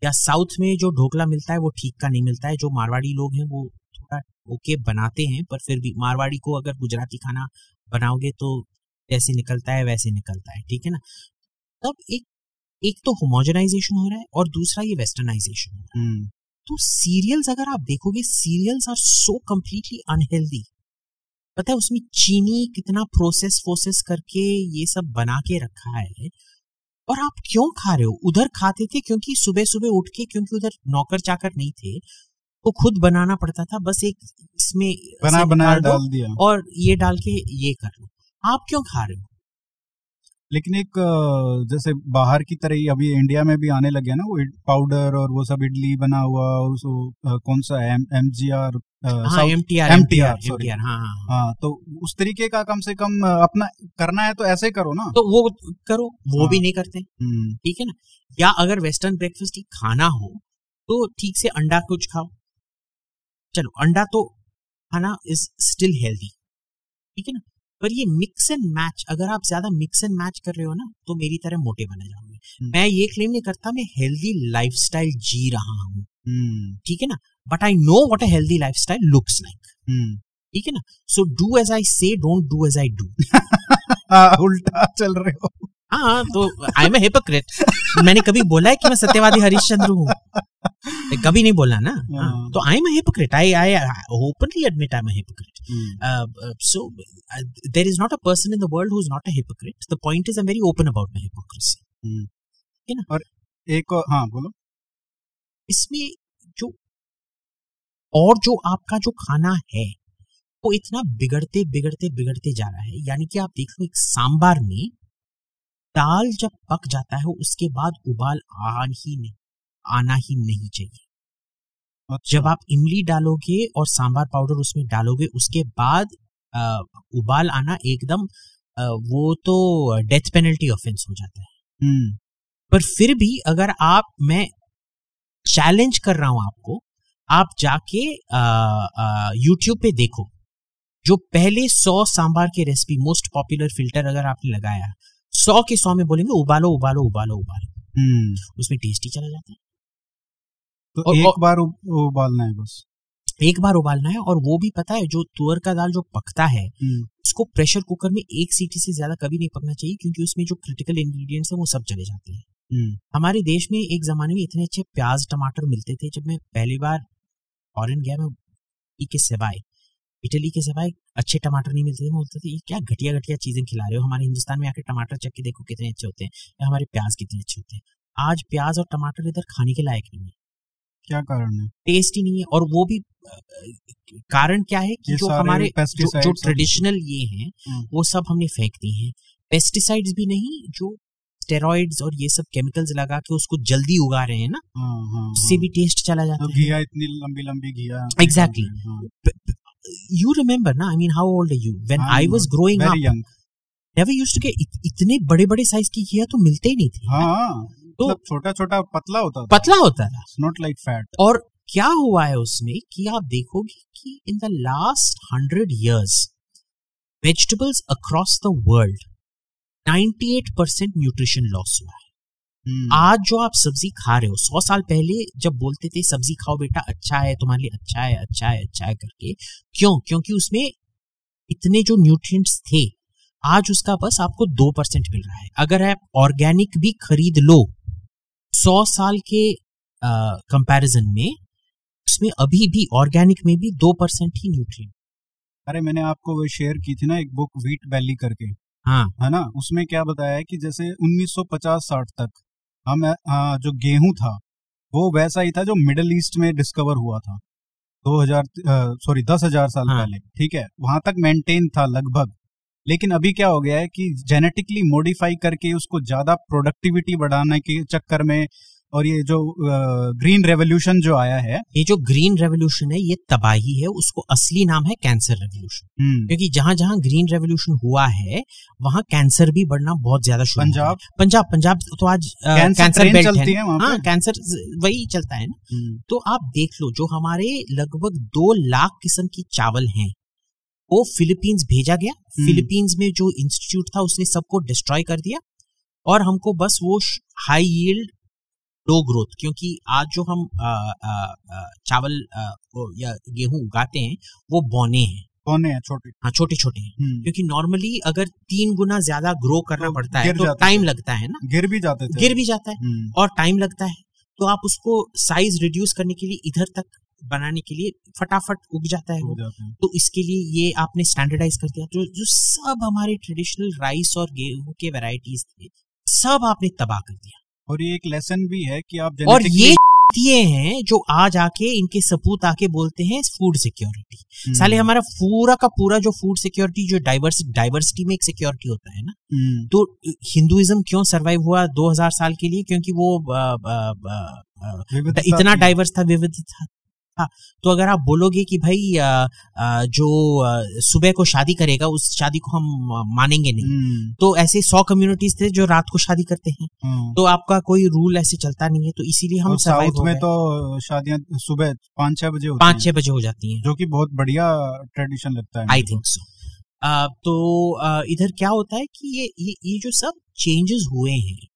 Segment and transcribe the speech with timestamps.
[0.01, 3.13] या साउथ में जो ढोकला मिलता है वो ठीक का नहीं मिलता है। जो मारवाड़ी
[3.13, 3.67] लोग हैं वो
[3.99, 4.19] थोड़ा
[4.53, 7.47] ओके बनाते हैं पर फिर भी मारवाड़ी को अगर गुजराती खाना
[7.89, 8.49] बनाओगे तो
[9.09, 10.99] जैसे निकलता है वैसे निकलता है ठीक है ना?
[11.83, 12.25] तब एक
[12.83, 16.29] एक तो होमोजेनाइजेशन हो रहा है और दूसरा ये वेस्टर्नाइजेशन हो रहा है। हम्म,
[16.71, 20.63] तो सीरियल्स अगर आप देखोगे serials are so completely unhealthy
[21.57, 24.43] पता है उसमें चीनी कितना प्रोसेस फोसेस करके
[24.79, 26.29] ये सब बना के रखा है
[27.09, 28.19] और आप क्यों खा रहे हो?
[28.23, 32.71] उधर खाते थे क्योंकि सुबह सुबह उठ के क्योंकि उधर नौकर चाकर नहीं थे तो
[32.71, 34.17] खुद बनाना पड़ता था बस एक
[34.61, 35.43] इसमें बना
[35.75, 37.35] दो डाल दिया। और ये डाल के
[37.67, 38.07] ये कर लो।
[38.43, 39.25] आप क्यों खा रहे हो?
[40.51, 40.97] लेकिन एक
[41.71, 44.37] जैसे बाहर की तरह ही अभी इंडिया में भी आने लगे हैं ना वो
[44.67, 46.81] पाउडर और वो सब इडली बना हुआ और उस
[47.45, 50.69] कौन सा एम एम जी आर हाँ M T R MTR, sorry.
[50.69, 51.69] हाँ हाँ हाँ। हाँ तो
[52.03, 53.67] उस तरीके का कम से कम अपना
[53.99, 55.49] करना है तो ऐसे ही करो ना। तो वो
[55.87, 57.93] करो वो भी हाँ। नहीं करते। हम्म, ठीक है ना?
[58.39, 60.27] या अगर वेस्टर्न ब्रेकफास्ट ही खाना हो
[60.89, 62.29] तो ठीक से अंडा कुछ खाओ।
[63.55, 64.23] चलो अंडा तो
[64.91, 66.29] खाना इज़ स्टिल हेल्दी
[67.17, 67.39] ठीक है ना?
[67.81, 70.91] पर ये मिक्स एंड मैच अगर आप ज़्यादा मिक्स एंड मैच कर रहे हो ना
[71.07, 74.73] तो मेरी तरह मोटे बने जाओगे। हम्म। मैं ये क्लेम नहीं करता मैं हेल्दी लाइफ
[75.21, 77.17] जी रहा हूँ। हम्म, ठीक है ना?
[77.47, 78.27] But I know what a
[78.77, 79.57] lifestyle looks like.
[80.53, 80.81] ठीक है ना?
[81.09, 83.05] So do as I say don't do as I do
[84.45, 85.49] उल्टा चल रहे हो।
[85.93, 86.41] हाँ तो
[86.79, 87.51] आई एम हिपोक्रेट
[88.05, 90.07] मैंने कभी बोला है कि मैं सत्यवादी हरिश्चंद्र हूँ?
[91.23, 91.91] कभी नहीं बोला ना?
[91.91, 93.73] हाँ, हाँ। तो I am hypocrite I I
[94.17, 96.79] openly admit I am hypocrite hmm, so
[97.35, 97.41] uh,
[97.75, 99.87] there is not a person in the world who is not a hypocrite.
[99.89, 102.23] The point is i'm very open about my hmm.
[102.89, 103.03] है ना?
[103.11, 103.23] और
[103.67, 104.51] एक और हाँ बोलो।
[105.69, 106.09] इसमें
[106.57, 106.71] जो
[108.13, 109.85] और जो आपका जो खाना है
[110.63, 114.59] वो इतना बिगड़ते बिगड़ते बिगड़ते जा रहा है। यानी कि आप देख लो एक सांबार
[114.61, 114.89] में
[115.95, 119.33] दाल जब पक जाता है उसके बाद उबाल आ ही नहीं
[119.85, 121.05] आना ही नहीं चाहिए।
[122.09, 126.07] अच्छा, जब आप इमली डालोगे और सांबार पाउडर उसमें डालोगे उसके बाद
[126.53, 126.79] अ,
[127.13, 128.25] उबाल आना एकदम
[128.77, 129.55] अ, वो तो
[130.09, 131.47] डेथ पेनल्टी ऑफेंस हो जाता है।
[131.81, 132.17] हम्म,
[132.71, 134.45] पर फिर भी अगर आप मैं
[135.45, 136.79] चैलेंज कर रहा हूँ आपको
[137.29, 138.01] आप जाके
[139.39, 140.29] यूट्यूब पे देखो
[141.05, 144.91] जो पहले सौ सांबार के रेसिपी मोस्ट पॉपुलर फ़िल्टर अगर आपने लगाया
[145.45, 149.51] सौ के सौ में बोलेंगे उबालो उबालो उबालो उबालो। हम्म। उसमें टेस्ट ही चला जाता
[149.51, 149.57] है।
[150.95, 151.57] तो और- एक और- बार
[152.07, 152.83] उबालना है बस।
[153.43, 156.45] एक बार उबालना है और वो भी पता है जो तुअर का दाल जो पकता
[156.45, 160.23] है हम्म, उसको प्रेशर कुकर में एक सीटी से ज़्यादा कभी नहीं पकना चाहिए क्योंकि
[160.23, 164.03] उसमें जो क्रिटिकल इंग्रेडिएंट्स हैं वो सब चले जाते हैं। हम्म, हमारे देश में एक
[164.03, 166.99] जमाने में इतने अच्छे प्याज टमाटर मिलते थे जब मैं पहली बार
[167.75, 168.35] फॉरेन गया मैं
[169.01, 169.61] ई के सिवाय
[170.23, 173.63] इटली के सिवाय अच्छे टमाटर नहीं मिलते थे। बोलते थे ये क्या घटिया घटिया चीज़ें
[173.65, 174.03] खिला रहे हो?
[174.03, 177.15] हमारे हिंदुस्तान में आके टमाटर चख के देखो कितने अच्छे होते हैं या हमारे प्याज
[177.19, 177.81] कितने अच्छे होते हैं।
[178.17, 180.31] आज प्याज और टमाटर इधर खाने के लायक नहीं है।
[181.07, 181.67] क्या कारण है?
[181.85, 182.99] टेस्ट ही नहीं है और वो भी
[184.31, 188.47] कारण क्या है कि जो हमारे जो, जो ट्रेडिशनल ये हैं हम्म। वो सब हमने
[188.49, 189.11] फेंक दी हैं।
[189.51, 190.95] पेस्टिसाइड्स भी नहीं जो
[191.41, 195.31] स्टेरॉइड्स और ये सब केमिकल्स लगा के उसको जल्दी उगा रहे हैं ना हाँ, हाँ,
[195.31, 198.65] उससे भी टेस्ट चला जाता तो है। घिया इतनी लंबी लंबी घिया एग्जैक्टली
[200.21, 201.73] you remember ना I mean how old are you?
[201.91, 203.21] When I was growing up young.
[203.97, 204.53] never used to get
[204.85, 207.67] इतने बड़े बड़े साइज़ की घिया तो मिलते ही नहीं थे हाँ
[207.99, 211.87] तो मतलब छोटा छोटा पतला होता था। पतला होता था। नॉट लाइक फैट और क्या
[211.87, 216.33] हुआ है उसमें कि आप देखोगे कि in the last hundred years
[217.25, 218.97] vegetables across the world
[219.89, 222.10] 98 percent nutrition loss हुआ है.
[222.65, 226.57] आज जो आप सब्ज़ी खा रहे हो सौ साल पहले जब बोलते थे सब्ज़ी खाओ
[226.57, 229.99] बेटा अच्छा है तुम्हारे लिए अच्छा है अच्छा है अच्छा है करके। क्यों?
[229.99, 230.61] क्योंकि उसमें
[231.49, 232.83] इतने जो न्यूट्रिएंट्स थे
[233.43, 237.57] आज उसका बस आपको दो परसेंट मिल रहा है। अगर आप ऑर्गेनिक भी खरीद लो
[238.53, 239.43] सौ साल के
[240.51, 241.31] कंपैरिजन में
[242.07, 244.93] उसमें अभी भी ऑर्गेनिक में भी दो परसेंट ही न्यूट्रिएंट
[245.67, 248.45] अरे मैंने आपको वो शेयर की थी ना एक बुक वीट बैली करके।
[248.85, 249.41] हाँ। है ना?
[249.55, 252.31] उसमें क्या बताया है कि जैसे 1950-60 तक
[252.85, 254.37] हम आ, जो गेहूँ था
[254.93, 257.37] वो वैसा ही था जो मिडल ईस्ट में डिस्कवर हुआ था।
[258.05, 258.43] 2000
[258.99, 259.97] सॉरी दस हज़ार साल हाँ.
[259.99, 260.65] पहले ठीक है?
[260.81, 262.33] वहाँ तक मेंटेन था लगभग।
[262.87, 267.83] लेकिन अभी क्या हो गया है कि जेनेटिकली मॉडिफाई करके उसको ज़्यादा प्रोडक्टिविटी बढ़ाने के
[267.85, 268.45] चक्कर में
[268.93, 269.37] और ये जो
[270.19, 274.65] ग्रीन रेवोल्यूशन जो आया है। ये जो ग्रीन रेवोल्यूशन है ये तबाही है उसको असली
[274.65, 278.41] नाम है कैंसर रेवोल्यूशन हम्म। क्योंकि जहाँ जहाँ ग्रीन रेवोल्यूशन हुआ है
[278.79, 280.97] वहाँ कैंसर भी बढ़ना बहुत ज़्यादा शुरू पंजाब?
[281.19, 284.41] पंजाब पंजाब तो आज कैंसर बेल्ट है, है कैंसर
[284.83, 289.27] वही चलता है ना। हम्म। तो आप देख लो जो हमारे लगभग दो लाख किस्म
[289.27, 290.11] की चावल हैं
[290.91, 295.39] वो फिलीपींस भेजा गया। फिलीपींस हम्म। में जो इंस्टीट्यूट था उसने सबको डिस्ट्रॉय कर दिया।
[296.05, 296.97] और हमको बस वो
[297.39, 298.09] हाई यील्ड
[298.91, 301.13] लो ग्रोथ क्योंकि आज जो हम आ, आ,
[301.53, 302.45] आ, चावल आ,
[302.99, 304.15] या गेहूँ उगाते हैं
[304.49, 308.73] वो बौने हैं। बौने हैं छोटे। हाँ छोटे छोटे हैं। हम्म। क्योंकि नॉर्मली अगर तीन
[308.75, 311.39] गुना ज़्यादा ग्रो करना तो पड़ता है तो टाइम लगता है ना?
[311.51, 313.95] गिर भी जाते थे। गिर भी जाता है हम्म। और टाइम लगता है।
[314.39, 318.85] तो आप उसको साइज़ रिड्यूस करने के लिए इधर तक बनाने के लिए फटाफट उग
[318.87, 319.21] जाता है
[319.81, 324.31] तो इसके लिए ये आपने स्टैंडर्डाइज कर दिया। जो जो सब हमारे ट्रेडिशनल राइस और
[324.33, 325.67] गेहूँ के वेराइटीज थे
[326.07, 327.40] सब आपने तबाह कर दिया।
[327.71, 329.75] और ये एक लेसन भी है कि आप और ये
[330.17, 335.01] ये हैं जो आज आके इनके सपूत आके बोलते हैं फ़ूड सिक्योरिटी हम्म। साले हमारा
[335.01, 339.13] पूरा का पूरा जो फ़ूड सिक्योरिटी जो डाइवर्स डाइवर्सिटी में एक सिक्योरिटी होता है ना
[339.33, 339.85] हम्म। तो
[340.27, 343.93] हिंदुइज्म क्यों सरवाइव हुआ 2000 साल के लिए क्योंकि वो आ, आ,
[344.59, 344.83] आ,
[345.25, 346.65] इतना डाइवर्स था विविध था
[347.11, 347.27] था
[347.63, 349.09] तो अगर आप बोलोगे कि भाई आ,
[349.57, 350.07] आ, जो
[350.81, 352.63] सुबह को शादी करेगा उस शादी को हम
[353.15, 357.13] मानेंगे नहीं। हम्म। तो ऐसे सौ कम्युनिटीज थे जो रात को शादी करते हैं। हम्म।
[357.13, 361.19] तो आपका कोई रूल ऐसे चलता नहीं है तो इसीलिए हम साउथ में तो शादियाँ
[361.41, 364.49] सुबह पाँच छह बजे पाँच छह बजे हो जाती हैं। जो कि बहुत बढ़िया
[364.95, 366.25] ट्रेडिशन लगता है आई थिंक सो
[367.23, 367.33] तो
[367.75, 371.47] आ, इधर क्या होता है कि ये ये, ये जो सब चेंजेस हुए हैं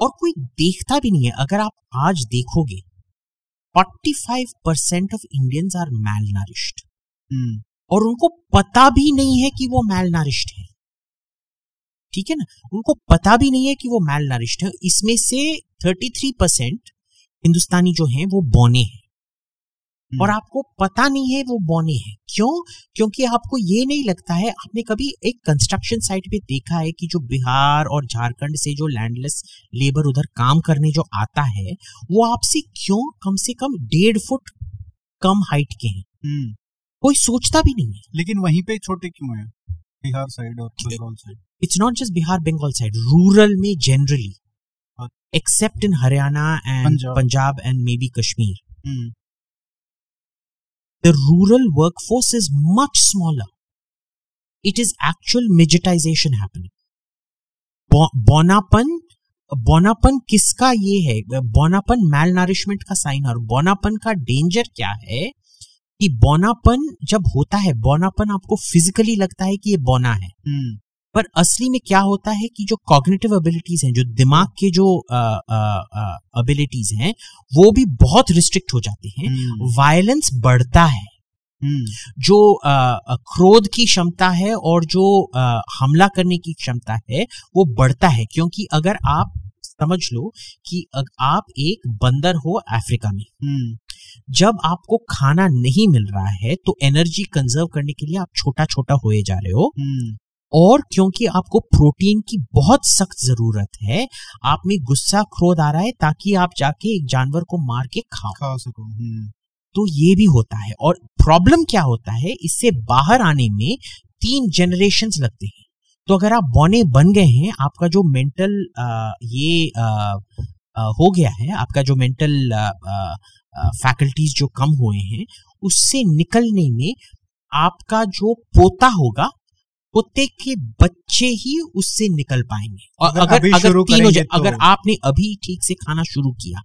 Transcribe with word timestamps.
और 0.00 0.08
कोई 0.20 0.32
देखता 0.58 0.98
भी 0.98 1.10
नहीं 1.10 1.24
है। 1.24 1.32
अगर 1.38 1.60
आप 1.60 1.72
आज 2.02 2.24
देखोगे 2.26 2.80
45 3.78 4.52
percent 4.64 5.14
of 5.14 5.20
Indians 5.34 5.76
are 5.76 5.90
malnourished 6.32 6.80
और 7.90 8.02
उनको 8.02 8.28
पता 8.28 8.90
भी 8.90 9.12
नहीं 9.12 9.42
है 9.42 9.50
कि 9.50 9.66
वो 9.66 9.82
मैल 9.82 10.10
नरिश्ड 10.10 10.50
है। 10.58 10.66
ठीक 12.14 12.30
है 12.30 12.36
ना? 12.36 12.44
उनको 12.72 12.94
पता 12.94 13.36
भी 13.36 13.50
नहीं 13.50 13.66
है 13.66 13.74
कि 13.74 13.88
वो 13.88 14.00
मैल 14.00 14.28
नरिश्ड 14.28 14.64
है। 14.64 14.70
इसमें 14.84 15.16
से 15.16 15.60
33 15.82 16.32
परसेंट 16.40 16.80
हिंदुस्तानी 17.44 17.92
जो 17.92 18.06
हैं 18.06 18.26
वो 18.26 18.42
बोने 18.42 18.82
हैं। 18.82 18.99
और 20.12 20.28
हम्म। 20.28 20.36
आपको 20.36 20.62
पता 20.80 21.08
नहीं 21.08 21.34
है 21.34 21.42
वो 21.42 21.58
बौने 21.58 21.92
हैं। 21.92 22.16
क्यों? 22.34 22.64
क्योंकि 22.94 23.24
आपको 23.24 23.58
ये 23.58 23.84
नहीं 23.84 24.04
लगता 24.04 24.34
है 24.34 24.50
आपने 24.50 24.82
कभी 24.82 25.12
एक 25.24 25.40
कंस्ट्रक्शन 25.46 26.00
साइट 26.00 26.22
पे 26.30 26.38
देखा 26.38 26.78
है 26.78 26.92
कि 26.92 27.06
जो 27.06 27.18
बिहार 27.18 27.84
और 27.84 28.06
झारखंड 28.06 28.56
से 28.56 28.74
जो 28.74 28.86
लैंडलेस 28.86 29.42
लेबर 29.74 30.08
उधर 30.08 30.22
काम 30.22 30.60
करने 30.60 30.92
जो 30.92 31.04
आता 31.14 31.42
है 31.42 31.72
वो 32.10 32.32
आपसे 32.34 32.60
क्यों 32.60 33.10
कम 33.22 33.36
से 33.36 33.52
कम 33.52 33.78
डेढ़ 33.78 34.18
फुट 34.18 34.50
कम 35.22 35.42
हाइट 35.50 35.74
के 35.80 35.88
हैं? 35.88 36.04
हम्म। 36.24 36.54
कोई 37.00 37.14
सोचता 37.14 37.60
भी 37.60 37.74
नहीं 37.74 37.94
है। 37.94 38.00
लेकिन 38.14 38.38
वहीं 38.38 38.62
पे 38.62 38.78
छोटे 38.78 39.08
क्यों 39.08 39.38
है? 39.38 39.44
बिहार 39.72 40.26
साइड 40.28 40.60
और 40.60 40.68
Bengal 40.68 41.14
side 41.14 41.38
it's 41.62 41.76
not 41.80 41.94
just 41.94 42.12
Bihar 42.12 42.40
Bengal 42.40 42.72
side 42.72 42.96
rural 42.96 43.56
में 43.56 43.74
generally 43.78 44.34
except 45.34 45.84
in 45.84 45.94
Haryana 45.94 46.60
and 46.66 47.00
Punjab. 47.16 47.60
And 47.64 47.82
maybe 47.96 48.08
Kashmir 48.08 49.12
the 51.04 51.12
rural 51.12 51.66
workforce 51.74 52.34
is 52.34 52.50
much 52.52 52.98
smaller. 52.98 53.48
It 54.64 54.78
is 54.78 54.94
actual 55.02 55.48
midgetization 55.60 56.38
happening. 56.40 56.70
बोनापन 58.16 58.98
बोनापन 59.52 60.18
किसका 60.28 60.70
ये 60.72 60.98
है 61.00 61.40
बोनापन 61.40 62.04
मैल 62.10 62.32
नरिशमेंट 62.34 62.82
का 62.82 62.94
sign 62.94 63.26
और 63.26 63.38
बोनापन 63.38 63.96
का 63.96 64.12
danger 64.12 64.62
क्या 64.76 64.90
है 65.04 65.22
कि 66.00 66.08
बोनापन 66.08 66.96
जब 67.04 67.26
होता 67.36 67.58
है 67.58 67.72
बोनापन 67.72 68.30
आपको 68.30 68.56
फिजिकली 68.56 69.16
लगता 69.16 69.44
है 69.44 69.56
कि 69.56 69.70
ये 69.70 69.76
बोना 69.76 70.12
है 70.12 70.28
hmm. 70.48 70.80
पर 71.14 71.24
असली 71.36 71.68
में 71.70 71.78
क्या 71.86 71.98
होता 72.00 72.30
है 72.32 72.48
कि 72.48 72.64
जो 72.64 72.76
कॉग्निटिव 72.88 73.34
एबिलिटीज 73.36 73.84
हैं 73.84 73.92
जो 73.92 74.04
दिमाग 74.14 74.48
के 74.58 74.70
जो 74.70 74.86
एबिलिटीज 76.40 76.92
हैं 77.00 77.14
वो 77.52 77.70
भी 77.72 77.84
बहुत 78.00 78.30
रिस्ट्रिक्ट 78.30 78.74
हो 78.74 78.80
जाते 78.80 79.08
हैं 79.08 79.30
वायलेंस 79.76 80.30
हम्म। 80.32 80.42
बढ़ता 80.42 80.84
है 80.86 81.06
हम्म। 81.62 81.84
जो 82.18 82.38
क्रोध 82.64 83.68
की 83.74 83.84
क्षमता 83.84 84.28
है 84.30 84.54
और 84.54 84.84
जो 84.86 85.04
आ, 85.36 85.60
हमला 85.80 86.06
करने 86.08 86.38
की 86.38 86.52
क्षमता 86.54 86.98
है 87.10 87.26
वो 87.56 87.64
बढ़ता 87.74 88.08
है 88.08 88.24
क्योंकि 88.24 88.66
अगर 88.72 88.98
आप 89.08 89.32
समझ 89.64 89.98
लो 90.12 90.32
कि 90.66 90.86
आप 91.22 91.46
एक 91.58 91.88
बंदर 92.02 92.36
हो 92.36 92.54
अफ्रीका 92.70 93.10
में 93.12 93.24
हम्म। 93.44 93.76
जब 94.32 94.58
आपको 94.64 94.96
खाना 95.10 95.46
नहीं 95.50 95.86
मिल 95.88 96.06
रहा 96.06 96.30
है 96.36 96.54
तो 96.66 96.76
एनर्जी 96.82 97.22
कंजर्व 97.32 97.66
करने 97.66 97.92
के 97.92 98.06
लिए 98.06 98.18
आप 98.18 98.28
छोटा 98.36 98.64
छोटा 98.66 98.94
होए 99.04 99.22
जा 99.22 99.34
रहे 99.34 99.52
हो 99.52 99.72
और 100.52 100.82
क्योंकि 100.92 101.26
आपको 101.26 101.60
प्रोटीन 101.72 102.20
की 102.20 102.38
बहुत 102.54 102.86
सख्त 102.86 103.24
ज़रूरत 103.24 103.78
है 103.82 104.06
आप 104.44 104.62
में 104.66 104.76
गुस्सा 104.82 105.22
क्रोध 105.36 105.60
आ 105.60 105.70
रहा 105.70 105.82
है 105.82 105.90
ताकि 106.00 106.34
आप 106.34 106.50
जाके 106.58 106.94
एक 106.96 107.06
जानवर 107.10 107.44
को 107.44 107.58
मार 107.66 107.86
के 107.86 108.00
खाओ। 108.00 108.32
खा 108.32 108.56
सको 108.56 108.82
हम्म, 108.84 109.26
तो 109.74 109.86
ये 109.88 110.14
भी 110.16 110.24
होता 110.26 110.58
है 110.58 110.72
और 110.80 110.98
प्रॉब्लम 111.24 111.64
क्या 111.70 111.82
होता 111.82 112.12
है 112.12 112.34
इससे 112.44 112.70
बाहर 112.84 113.22
आने 113.22 113.48
में 113.50 113.76
तीन 114.22 114.50
जनरेशन 114.50 115.10
लगते 115.20 115.46
हैं। 115.46 115.64
तो 116.08 116.14
अगर 116.14 116.32
आप 116.32 116.44
बौने 116.54 116.82
बन 116.94 117.12
गए 117.12 117.26
हैं 117.26 117.52
आपका 117.60 117.88
जो 117.88 118.02
मेंटल 118.12 118.52
ये 119.24 119.70
आ, 119.78 119.84
आ, 119.84 120.82
हो 120.98 121.10
गया 121.10 121.30
है 121.30 121.52
आपका 121.56 121.82
जो 121.82 121.94
मेंटल 121.96 122.32
फैकल्टीज 123.76 124.34
जो 124.36 124.46
कम 124.56 124.70
हुए 124.80 124.98
हैं 124.98 125.24
उससे 125.62 126.02
निकलने 126.06 126.68
में 126.70 126.92
आपका 127.52 128.04
जो 128.04 128.34
पोता 128.56 128.86
होगा 128.88 129.28
पोते 129.92 130.26
के 130.26 130.56
बच्चे 130.56 131.26
ही 131.26 131.60
उससे 131.74 132.08
निकल 132.08 132.42
पाएँगे। 132.42 132.86
और 133.00 133.08
अगर 133.10 133.34
अगर 133.54 133.68
अगर 133.94 134.12
तो- 134.12 134.14
अगर 134.32 134.56
आपने 134.60 134.94
अभी 135.04 135.36
ठीक 135.36 135.64
से 135.64 135.74
खाना 135.74 136.02
शुरू 136.02 136.32
किया 136.32 136.60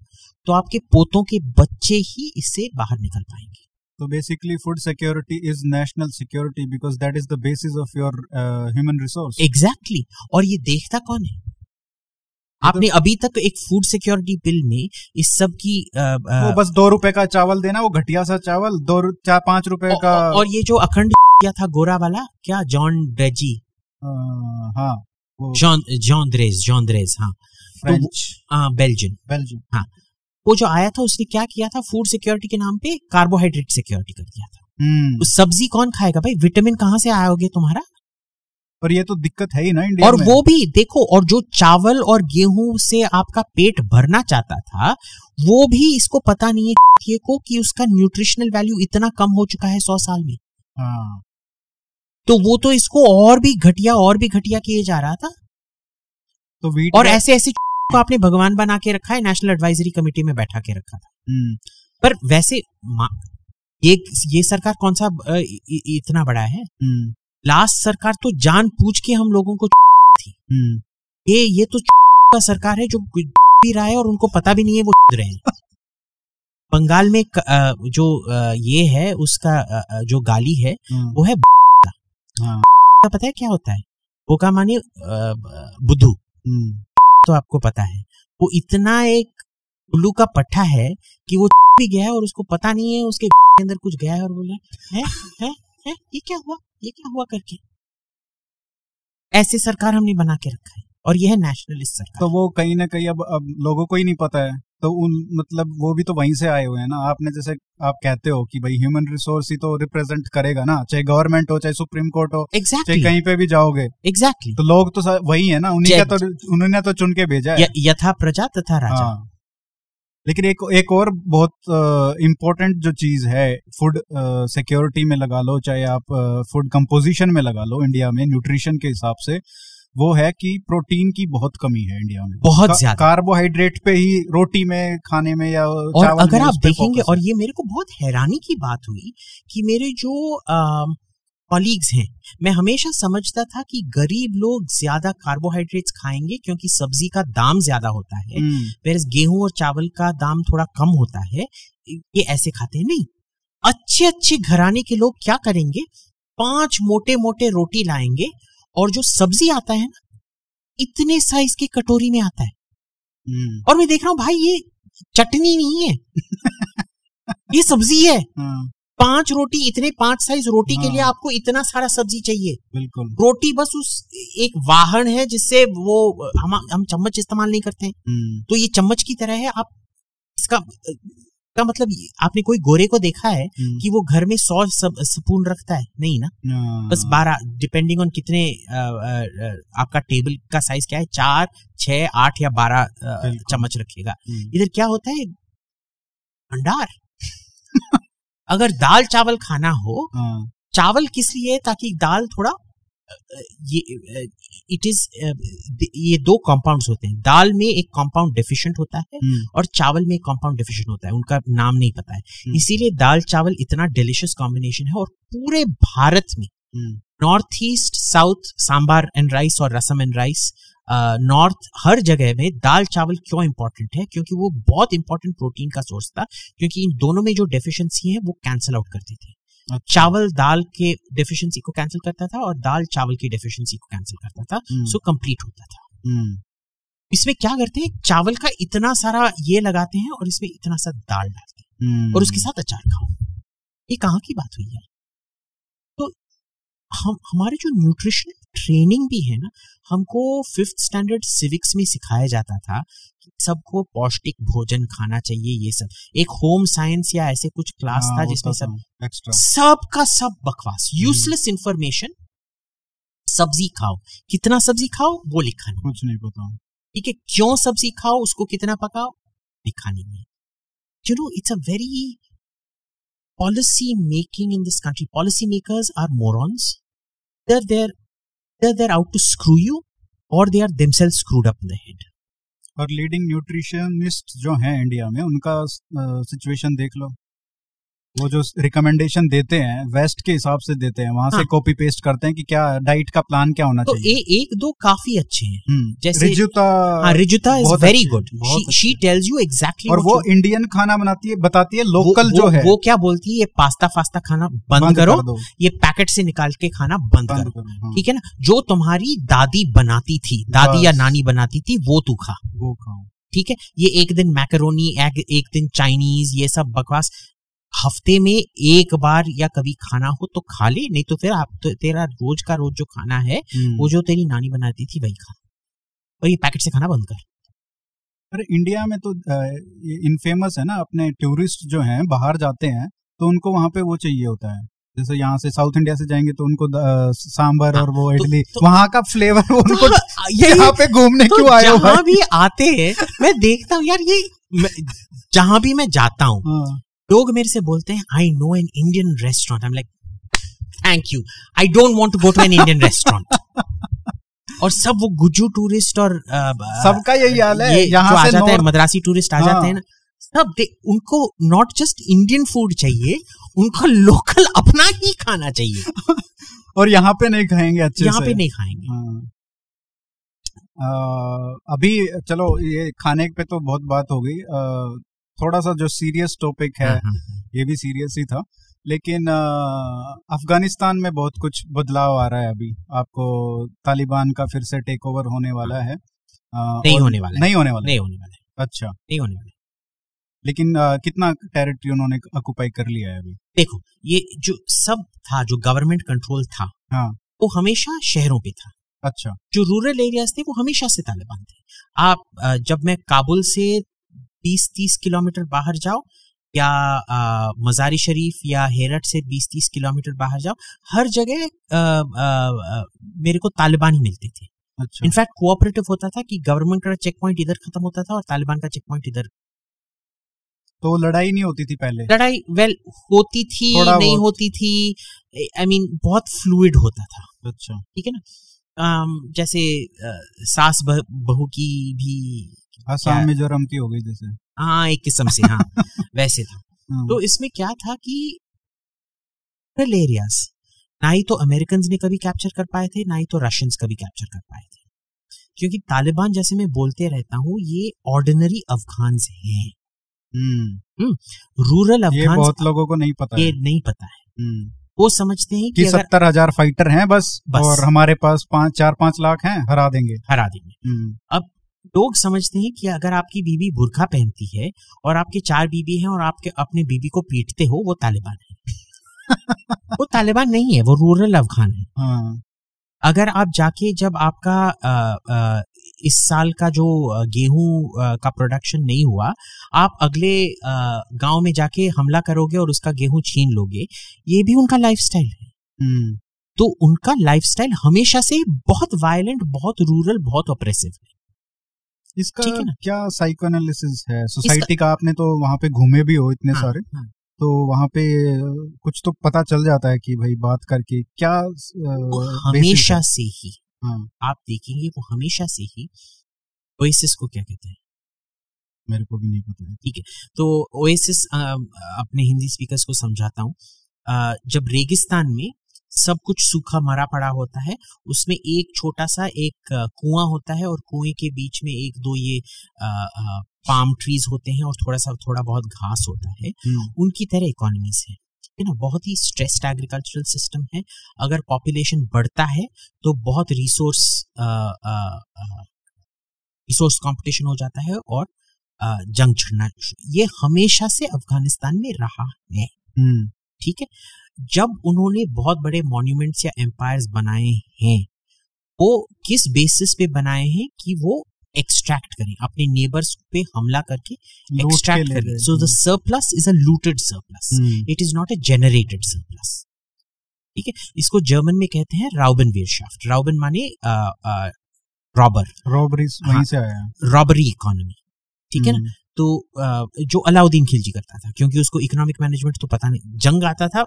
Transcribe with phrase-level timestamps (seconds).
[0.46, 3.66] तो आपके पोतों के बच्चे ही इससे बाहर निकल पाएँगे।
[4.00, 8.78] तो basically food security is national security because that is the basis of your uh,
[8.78, 9.42] human resource.
[9.42, 11.42] Exactly और ये देखता कौन है?
[12.64, 16.70] आपने अभी तक एक फ़ूड सिक्योरिटी बिल में इस सब की अ, अ, वो बस
[16.70, 20.48] दो रुपए का चावल देना वो घटिया सा चावल दो चार पाँच रुपए का और
[20.48, 22.26] ये जो अखंड किया था गोरा वाला?
[22.44, 22.64] क्या?
[22.64, 23.62] जॉन ड्रेजी
[24.78, 25.04] हाँ
[25.40, 27.32] John John Dreze John Dreze हाँ।
[27.82, 29.84] फ्रेंच हाँ बेल्जियन बेल्जियम
[30.48, 31.82] वो जो आया था उसने क्या किया था?
[31.82, 36.20] फ़ूड सिक्योरिटी के नाम पे कार्बोहाइड्रेट सिक्योरिटी कर दिया था। हम्म। तो सब्ज़ी कौन खाएगा
[36.20, 36.34] भाई?
[36.36, 37.82] विटामिन कहाँ से आया आयोगे तुम्हारा?
[38.82, 41.42] पर ये तो दिक्कत है ही ना इंडिया और में। वो भी देखो और जो
[41.54, 44.92] चावल और गेहूँ से आपका पेट भरना चाहता था
[45.46, 49.68] वो भी इसको पता नहीं है को कि उसका न्यूट्रिशनल वैल्यू इतना कम हो चुका
[49.68, 50.38] है सौ साल में।
[50.78, 51.22] हाँ।
[52.28, 55.30] तो वो तो इसको और भी घटिया और भी घटिया किए जा रहा था।
[56.64, 57.52] तो वीट और ऐसे ऐसे
[57.92, 61.10] को आपने भगवान बना के रखा है नेशनल एडवाइजरी कमेटी में बैठा के रखा था।
[61.30, 61.56] हम्म,
[62.04, 62.58] पर वैसे
[63.84, 63.94] ये
[64.28, 65.10] ये सरकार कौन सा
[65.98, 66.62] इतना बड़ा है?
[66.62, 67.14] हम्म,
[67.46, 69.68] लास्ट सरकार तो जान पूछ के हम लोगों को
[70.20, 70.32] थी।
[71.28, 71.80] ये ये तो
[72.34, 75.28] का सरकार है जो भी रहा है और उनको पता भी नहीं है वो रहे
[75.28, 75.40] हैं।
[76.72, 77.24] बंगाल में
[77.90, 78.06] जो
[78.56, 79.54] ये है उसका
[80.04, 83.80] जो गाली है हम्म, वो है हाँ, का। पता है क्या होता है?
[84.30, 84.78] वो का माने
[85.86, 86.12] बुद्धू।
[86.48, 86.84] हम्म,
[87.28, 88.02] तो आपको पता है।
[88.42, 89.44] वो इतना एक
[89.94, 90.90] उल्लू का पट्टा है
[91.30, 91.48] कि वो
[91.80, 93.28] भी गया है और उसको पता नहीं है उसके
[93.62, 94.58] अंदर कुछ गया है और बोला
[94.94, 95.04] है?
[95.42, 95.54] है?
[95.88, 95.94] है?
[96.14, 96.58] ये क्या हुआ?
[96.84, 97.58] ये क्या हुआ करके?
[99.34, 102.76] ऐसे सरकार हमने बना के रखा है और यह है नेशनलिस्ट सरकार। तो वो कहीं
[102.76, 106.04] ना कहीं अब अब लोगों को ही नहीं पता है। तो उन मतलब वो भी
[106.04, 109.06] तो वहीं से आए हुए हैं ना। आपने जैसे आप कहते हो कि भाई ह्यूमन
[109.12, 112.88] रिसोर्स ही तो रिप्रेजेंट करेगा ना चाहे गवर्नमेंट हो चाहे सुप्रीम कोर्ट हो exactly.
[112.88, 114.58] चाहे कहीं पे भी जाओगे। Exactly exactly.
[114.58, 117.68] तो लोग तो वही है ना उन्हीं का तो उन्होंने तो चुन के भेजा है।
[117.80, 119.30] यथा प्रजा तथा राजा। हाँ।
[120.28, 121.52] लेकिन एक एक और बहुत
[122.24, 123.48] इम्पोर्टेंट जो चीज़ है
[123.80, 124.00] फ़ूड
[124.52, 126.14] सिक्योरिटी में लगा लो चाहे आप
[126.52, 129.38] फ़ूड कंपोजिशन में लगा लो इंडिया में न्यूट्रिशन के हिसाब से
[129.96, 133.92] वो है कि प्रोटीन की बहुत कमी है इंडिया में। बहुत का- ज़्यादा। कार्बोहाइड्रेट पे
[133.92, 137.52] ही रोटी में खाने में या और चावल अगर में आप देखेंगे और ये मेरे
[137.52, 139.14] को बहुत हैरानी की बात हुई
[139.52, 140.40] कि मेरे जो
[141.52, 142.08] कॉलीग्स हैं
[142.44, 147.90] मैं हमेशा समझता था कि गरीब लोग ज़्यादा कार्बोहाइड्रेट्स खाएँगे क्योंकि सब्ज़ी का दाम ज़्यादा
[147.90, 148.42] होता है
[148.84, 151.46] फिर गेहूँ और चावल का दाम थोड़ा कम होता है
[151.90, 153.06] ये ऐसे खाते हैं। नहीं
[153.64, 155.82] अच्छे अच्छे घराने के लोग क्या करेंगे?
[156.40, 158.28] पाँच मोटे मोटे रोटी लाएँगे
[158.78, 160.20] और जो सब्ज़ी आता है ना
[160.80, 162.50] इतने साइज़ की कटोरी में आता है।
[163.28, 164.60] हम्म, और मैं देख रहा हूँ भाई ये
[165.16, 165.94] चटनी नहीं है।
[167.56, 171.62] ये सब्ज़ी है। हाँ, पाँच रोटी इतने पाँच साइज़ रोटी के हाँ। लिए आपको इतना
[171.64, 173.90] सारा सब्ज़ी चाहिए। बिल्कुल। रोटी बस उस
[174.40, 175.98] एक वाहन है जिससे वो
[176.38, 179.70] हम हम चम्मच इस्तेमाल नहीं करते। हैं हम्म, तो ये चम्मच की तरह है आप
[180.38, 180.58] इसका
[181.58, 181.92] का मतलब
[182.24, 184.66] आपने कोई गोरे को देखा है हम्म, कि वो घर में सौ
[185.10, 185.86] स्पून रखता है?
[186.00, 186.30] नहीं ना?
[186.90, 191.06] बस बारह डिपेंडिंग ऑन कितने अ, अ, आपका टेबल का साइज़ क्या है?
[191.14, 191.48] चार
[191.80, 192.86] छह आठ या बारह
[193.52, 195.26] चम्मच रखेगा। हम्म, इधर क्या होता है?
[196.52, 196.88] भंडार
[198.50, 201.58] अगर दाल चावल खाना हो हाँ, चावल किस लिए?
[201.66, 202.52] ताकि दाल थोड़ा
[203.64, 203.80] ये
[204.72, 205.08] इट इज़
[205.96, 210.06] ये दो कंपाउंड्स होते हैं। दाल में एक कंपाउंड डेफिशिएंट होता है हम्म, और चावल
[210.06, 213.56] में एक कंपाउंड डेफिशिएंट होता है। उनका नाम नहीं पता है। हम्म। इसीलिए दाल चावल
[213.60, 216.48] इतना डिलिशियस कॉम्बिनेशन है और पूरे भारत में
[217.24, 220.54] north east south sambar and rice और rasam and rice
[221.22, 224.06] north uh, हर जगह में दाल चावल क्यों इंपॉर्टेंट है?
[224.06, 226.26] क्योंकि वो बहुत इंपॉर्टेंट प्रोटीन का सोर्स था
[226.58, 229.34] क्योंकि इन दोनों में जो डेफिशिएंसी है वो कैंसिल आउट करती थी।
[229.88, 234.18] चावल दाल के डेफिशिएंसी को कैंसिल करता था और दाल चावल की डेफिशिएंसी को कैंसिल
[234.24, 236.44] करता था सो सो कंप्लीट होता था hmm.
[237.12, 240.92] इसमें क्या करते हैं चावल का इतना सारा ये लगाते हैं और इसमें इतना सा
[240.92, 242.16] दाल डालते हैं hmm.
[242.16, 243.08] और उसके साथ अचार खाओ
[243.90, 244.82] ये कहाँ की बात हुई है
[245.98, 246.12] तो
[246.92, 249.50] हम हमारे जो न्यूट्रिशनल ट्रेनिंग भी है ना
[249.90, 250.22] हमको
[250.56, 252.82] फिफ्थ स्टैंडर्ड सिविक्स में सिखाया जाता था
[253.24, 258.04] कि सबको पौष्टिक भोजन खाना चाहिए ये सब। एक होम साइंस या ऐसे कुछ क्लास
[258.04, 262.14] हाँ, था जिसमें सब था, सब का सब बकवास हम्म। यूजलेस इंफॉर्मेशन
[263.28, 263.96] सब्ज़ी खाओ।
[264.30, 266.50] कितना सब्ज़ी खाओ वो लिखा नहीं कुछ नहीं पता।
[266.96, 269.10] ठीक है क्यों सब्ज़ी खाओ उसको कितना पकाओ
[269.66, 270.24] लिखा नहीं। है
[271.06, 272.18] you know it's a very
[273.40, 275.06] policy making in this country.
[275.14, 276.68] Policy makers are morons.
[277.48, 277.90] They're there
[278.62, 279.82] they're they're out to screw you
[280.32, 282.12] or they are themselves screwed up in the head
[282.80, 285.54] और leading nutritionist जो हैं India में उनका
[286.30, 287.08] situation देख लो
[288.22, 291.74] वो जो recommendation देते हैं वेस्ट के हिसाब से देते हैं वहाँ से हाँ। कॉपी
[291.74, 294.72] पेस्ट करते हैं कि क्या डाइट का प्लान क्या होना तो चाहिए। ए, एक दो
[294.72, 298.26] काफ़ी अच्छे हैं। हम्म, जैसे- रिजुता हाँ Rujuta is very good
[298.74, 302.64] she tells you exactly और वो इंडियन खाना बनाती है बताती है लोकल जो है।
[302.64, 306.70] वो क्या बोलती है ये पास्ता फास्ता खाना बंद, करो ये पैकेट से निकाल के
[306.70, 308.22] खाना बंद करो। हाँ, ठीक है ना?
[308.42, 313.08] जो तुम्हारी दादी बनाती थी दादी या नानी बनाती थी वो तू खा। वो खाओ।
[313.34, 313.56] ठीक है?
[313.80, 317.12] ये एक दिन मैकरोनी एक, एक दिन चाइनीज़ ये सब बकवास।
[317.84, 321.48] हफ़्ते में एक बार या कभी खाना हो तो खा ले नहीं तो फिर आप
[321.64, 325.00] तो तेरा रोज का रोज जो खाना है हम्म। वो जो तेरी नानी बनाती थी
[325.00, 325.34] वही खा।
[326.24, 327.16] और ये पैकेट से खाना बंद कर।
[328.34, 329.12] अरे इंडिया में तो
[330.08, 332.88] इनफेमस है ना अपने टूरिस्ट जो हैं बाहर जाते हैं
[333.20, 334.64] तो उनको वहाँ पे वो चाहिए होता है।
[334.98, 336.68] जैसे यहाँ से साउथ इंडिया से जाएँगे तो उनको
[337.14, 339.94] सांबर और वो तो- इडली तो- वहाँ का फ्लेवर उनको तो
[340.32, 342.04] यही यहाँ पे घूमने तो क्यों आए हो?
[342.04, 344.22] भी आते हैं मैं देखता हूँ यार ये
[345.34, 346.80] जहाँ भी मैं जाता हूँ हाँ,
[347.12, 349.88] लोग मेरे से बोलते हैं I know an Indian restaurant I am like
[350.86, 351.22] thank you
[351.60, 353.26] I don't want to go to an Indian restaurant
[354.64, 356.20] और सब वो गुज्जू टूरिस्ट और
[356.84, 359.68] सबका यही हाल है ये जो यहाँ आ जाते हैं मद्रासी टूरिस्ट आ हाँ। जाते
[359.68, 359.82] हैं। ना
[360.22, 363.20] सब दे, उनको नॉट जस्ट इंडियन फ़ूड चाहिए
[363.58, 366.14] उनको लोकल अपना ही खाना चाहिए।
[366.78, 369.32] और यहाँ पे नहीं खाएँगे अच्छे यहाँ से। पे नहीं खाएँगे। हाँ।
[370.82, 370.88] आ,
[371.74, 371.92] अभी
[372.30, 374.38] चलो ये खाने पे तो बहुत बात हो गई।
[375.40, 378.44] थोड़ा सा जो सीरियस टॉपिक है हाँ, हाँ, हाँ। ये भी सीरियस ही था।
[378.86, 379.28] लेकिन
[380.34, 383.26] अफ़गानिस्तान में बहुत कुछ बदलाव आ रहा है अभी। आपको
[383.86, 385.96] तालिबान का फिर से टेक ओवर होने वाला है।
[386.54, 389.50] नहीं होने वाला नहीं होने वाला नहीं होने वाला अच्छा। नहीं होने वाला
[390.46, 393.32] लेकिन आ, कितना टेरिटरी उन्होंने ऑक्युपाई कर लिया है अभी?
[393.58, 397.08] देखो ये जो सब था जो गवर्नमेंट कंट्रोल था हाँ।
[397.42, 398.72] वो हमेशा शहरों पे था।
[399.04, 401.58] अच्छा। जो रूरल एरियाज़ थे वो हमेशा से तालिबान थे।
[401.98, 403.66] आप जब मैं काबुल से
[404.46, 406.02] 20-30 किलोमीटर बाहर जाओ
[406.54, 406.68] या
[407.60, 410.56] मजारी शरीफ या हेरठ से 20-30 किलोमीटर बाहर जाओ
[410.88, 411.48] हर जगह
[413.22, 414.46] मेरे को तालिबान ही मिलते थे।
[414.80, 418.22] अच्छा। इनफैक्ट कोऑपरेटिव होता था कि गवर्नमेंट का चेक पॉइंट इधर खत्म होता था और
[418.30, 419.28] तालिबान का चेक पॉइंट इधर।
[420.84, 422.04] तो लड़ाई नहीं होती थी पहले?
[422.06, 422.76] लड़ाई वेल
[423.12, 424.74] होती थी नहीं होती थी
[425.36, 428.20] आई मीन mean, बहुत फ्लूड होता था। अच्छा। ठीक है ना?
[429.36, 429.62] जैसे
[430.46, 432.16] सास बहू की भी
[432.90, 434.26] आसाम मिजोरम की हो गई जैसे।
[434.60, 435.60] हाँ एक किस्म से हाँ
[436.16, 436.62] वैसे था।
[436.92, 438.40] हाँ, तो इसमें क्या था कि
[439.80, 440.48] एरियाज़
[441.04, 443.96] ना ही तो अमेरिकन ने कभी कैप्चर कर पाए थे ना ही तो रशियंस कभी
[443.96, 444.86] कैप्चर कर पाए थे।
[445.58, 449.72] क्योंकि तालिबान जैसे मैं बोलते रहता हूँ ये ऑर्डिनरी अफगान हैं।
[451.60, 455.56] रूरल अफगान बहुत लोगों को नहीं पता ये है। नहीं पता है। हम्म, वो समझते
[455.56, 459.18] हैं कि कि सत्तर हज़ार फाइटर हैं बस, बस। और हमारे पास पाँच चार पाँच
[459.22, 461.18] लाख हैं हरा देंगे। हरा देंगे। हम्म,
[461.96, 464.70] लोग समझते हैं कि अगर आपकी बीबी बुरखा पहनती है
[465.06, 468.56] और आपके चार बीबी हैं और आपके अपने बीबी को पीटते हो वो तालिबान है।
[470.00, 472.42] वो तालिबान नहीं है वो रूरल अफगान है। हाँ।
[473.04, 475.64] अगर आप जाके जब आपका अ, अ,
[476.04, 476.86] इस साल का जो
[477.30, 477.68] गेहूँ
[478.24, 479.32] का प्रोडक्शन नहीं हुआ
[479.76, 480.34] आप अगले
[481.18, 483.86] गाँव में जाके हमला करोगे और उसका गेहूँ छीन लोगे
[484.28, 485.48] ये भी उनका लाइफस्टाइल है।
[485.80, 486.16] हम्म,
[486.58, 491.15] तो उनका लाइफस्टाइल हमेशा से बहुत वायलेंट बहुत रूरल बहुत ऑपरेसिव है।
[492.18, 492.44] इसका?
[492.84, 494.26] क्या साइकोएनालिसिस है?
[494.28, 497.06] सोसाइटी का आपने तो वहाँ पे घूमे भी हो इतने हाँ, सारे। हाँ।
[497.40, 498.04] तो वहाँ पे
[498.80, 503.52] कुछ तो पता चल जाता है कि भाई बात करके क्या वो हमेशा से ही
[503.84, 505.88] हाँ। आप देखेंगे वो हमेशा से ही
[506.80, 507.76] ओएसिस को क्या कहते हैं?
[508.88, 510.04] मेरे को भी नहीं पता है। ठीक है।
[510.36, 510.46] तो
[510.76, 513.54] ओएसिस अपने हिंदी स्पीकर्स को समझाता हूँ।
[514.48, 515.52] जब रेगिस्तान में
[515.96, 517.76] सब कुछ सूखा मरा पड़ा होता है।
[518.08, 522.16] उसमें एक छोटा सा एक कुआँ होता है और कुएँ के बीच में एक दो
[522.16, 522.40] ये
[523.68, 527.48] पाम ट्रीज होते हैं और थोड़ा सा थोड़ा बहुत घास होता है। हम्म, उनकी तरह
[527.48, 528.16] इकोनॉमीज है।
[528.60, 528.74] ना?
[528.74, 530.82] बहुत ही स्ट्रेस्ड एग्रीकल्चरल सिस्टम है।
[531.20, 532.66] अगर पॉपुलेशन बढ़ता है
[533.04, 534.04] तो बहुत रिसोर्स
[536.70, 538.26] रिसोर्स कंपटीशन हो जाता है और
[539.10, 539.70] जंग छिड़ना
[540.12, 542.66] ये हमेशा से अफ़गानिस्तान में रहा है।
[542.98, 543.28] हम्म,
[543.62, 543.88] ठीक है?
[544.40, 548.00] जब उन्होंने बहुत बड़े मॉन्यूमेंट्स या एम्पायर्स बनाए हैं
[548.80, 548.90] वो
[549.26, 551.24] किस बेसिस पे बनाए हैं कि वो
[551.56, 557.00] एक्सट्रैक्ट करें अपने नेबर्स पे हमला करके एक्सट्रैक्ट करें। So the surplus is a looted
[557.00, 557.50] surplus
[557.90, 559.54] it is not a generated surplus
[560.58, 560.74] ठीक है?
[560.98, 563.68] इसको जर्मन में कहते हैं राउबन वेयरशाफ्ट राउबन माने
[565.16, 565.46] रॉबर
[566.26, 567.94] हाँ। आया। रॉबरी इकोनॉमी
[568.52, 568.78] ठीक है ना?
[568.78, 569.26] हम्म, तो
[570.06, 573.86] जो अलाउद्दीन खिलजी करता था क्योंकि उसको इकोनॉमिक मैनेजमेंट तो पता नहीं जंग आता था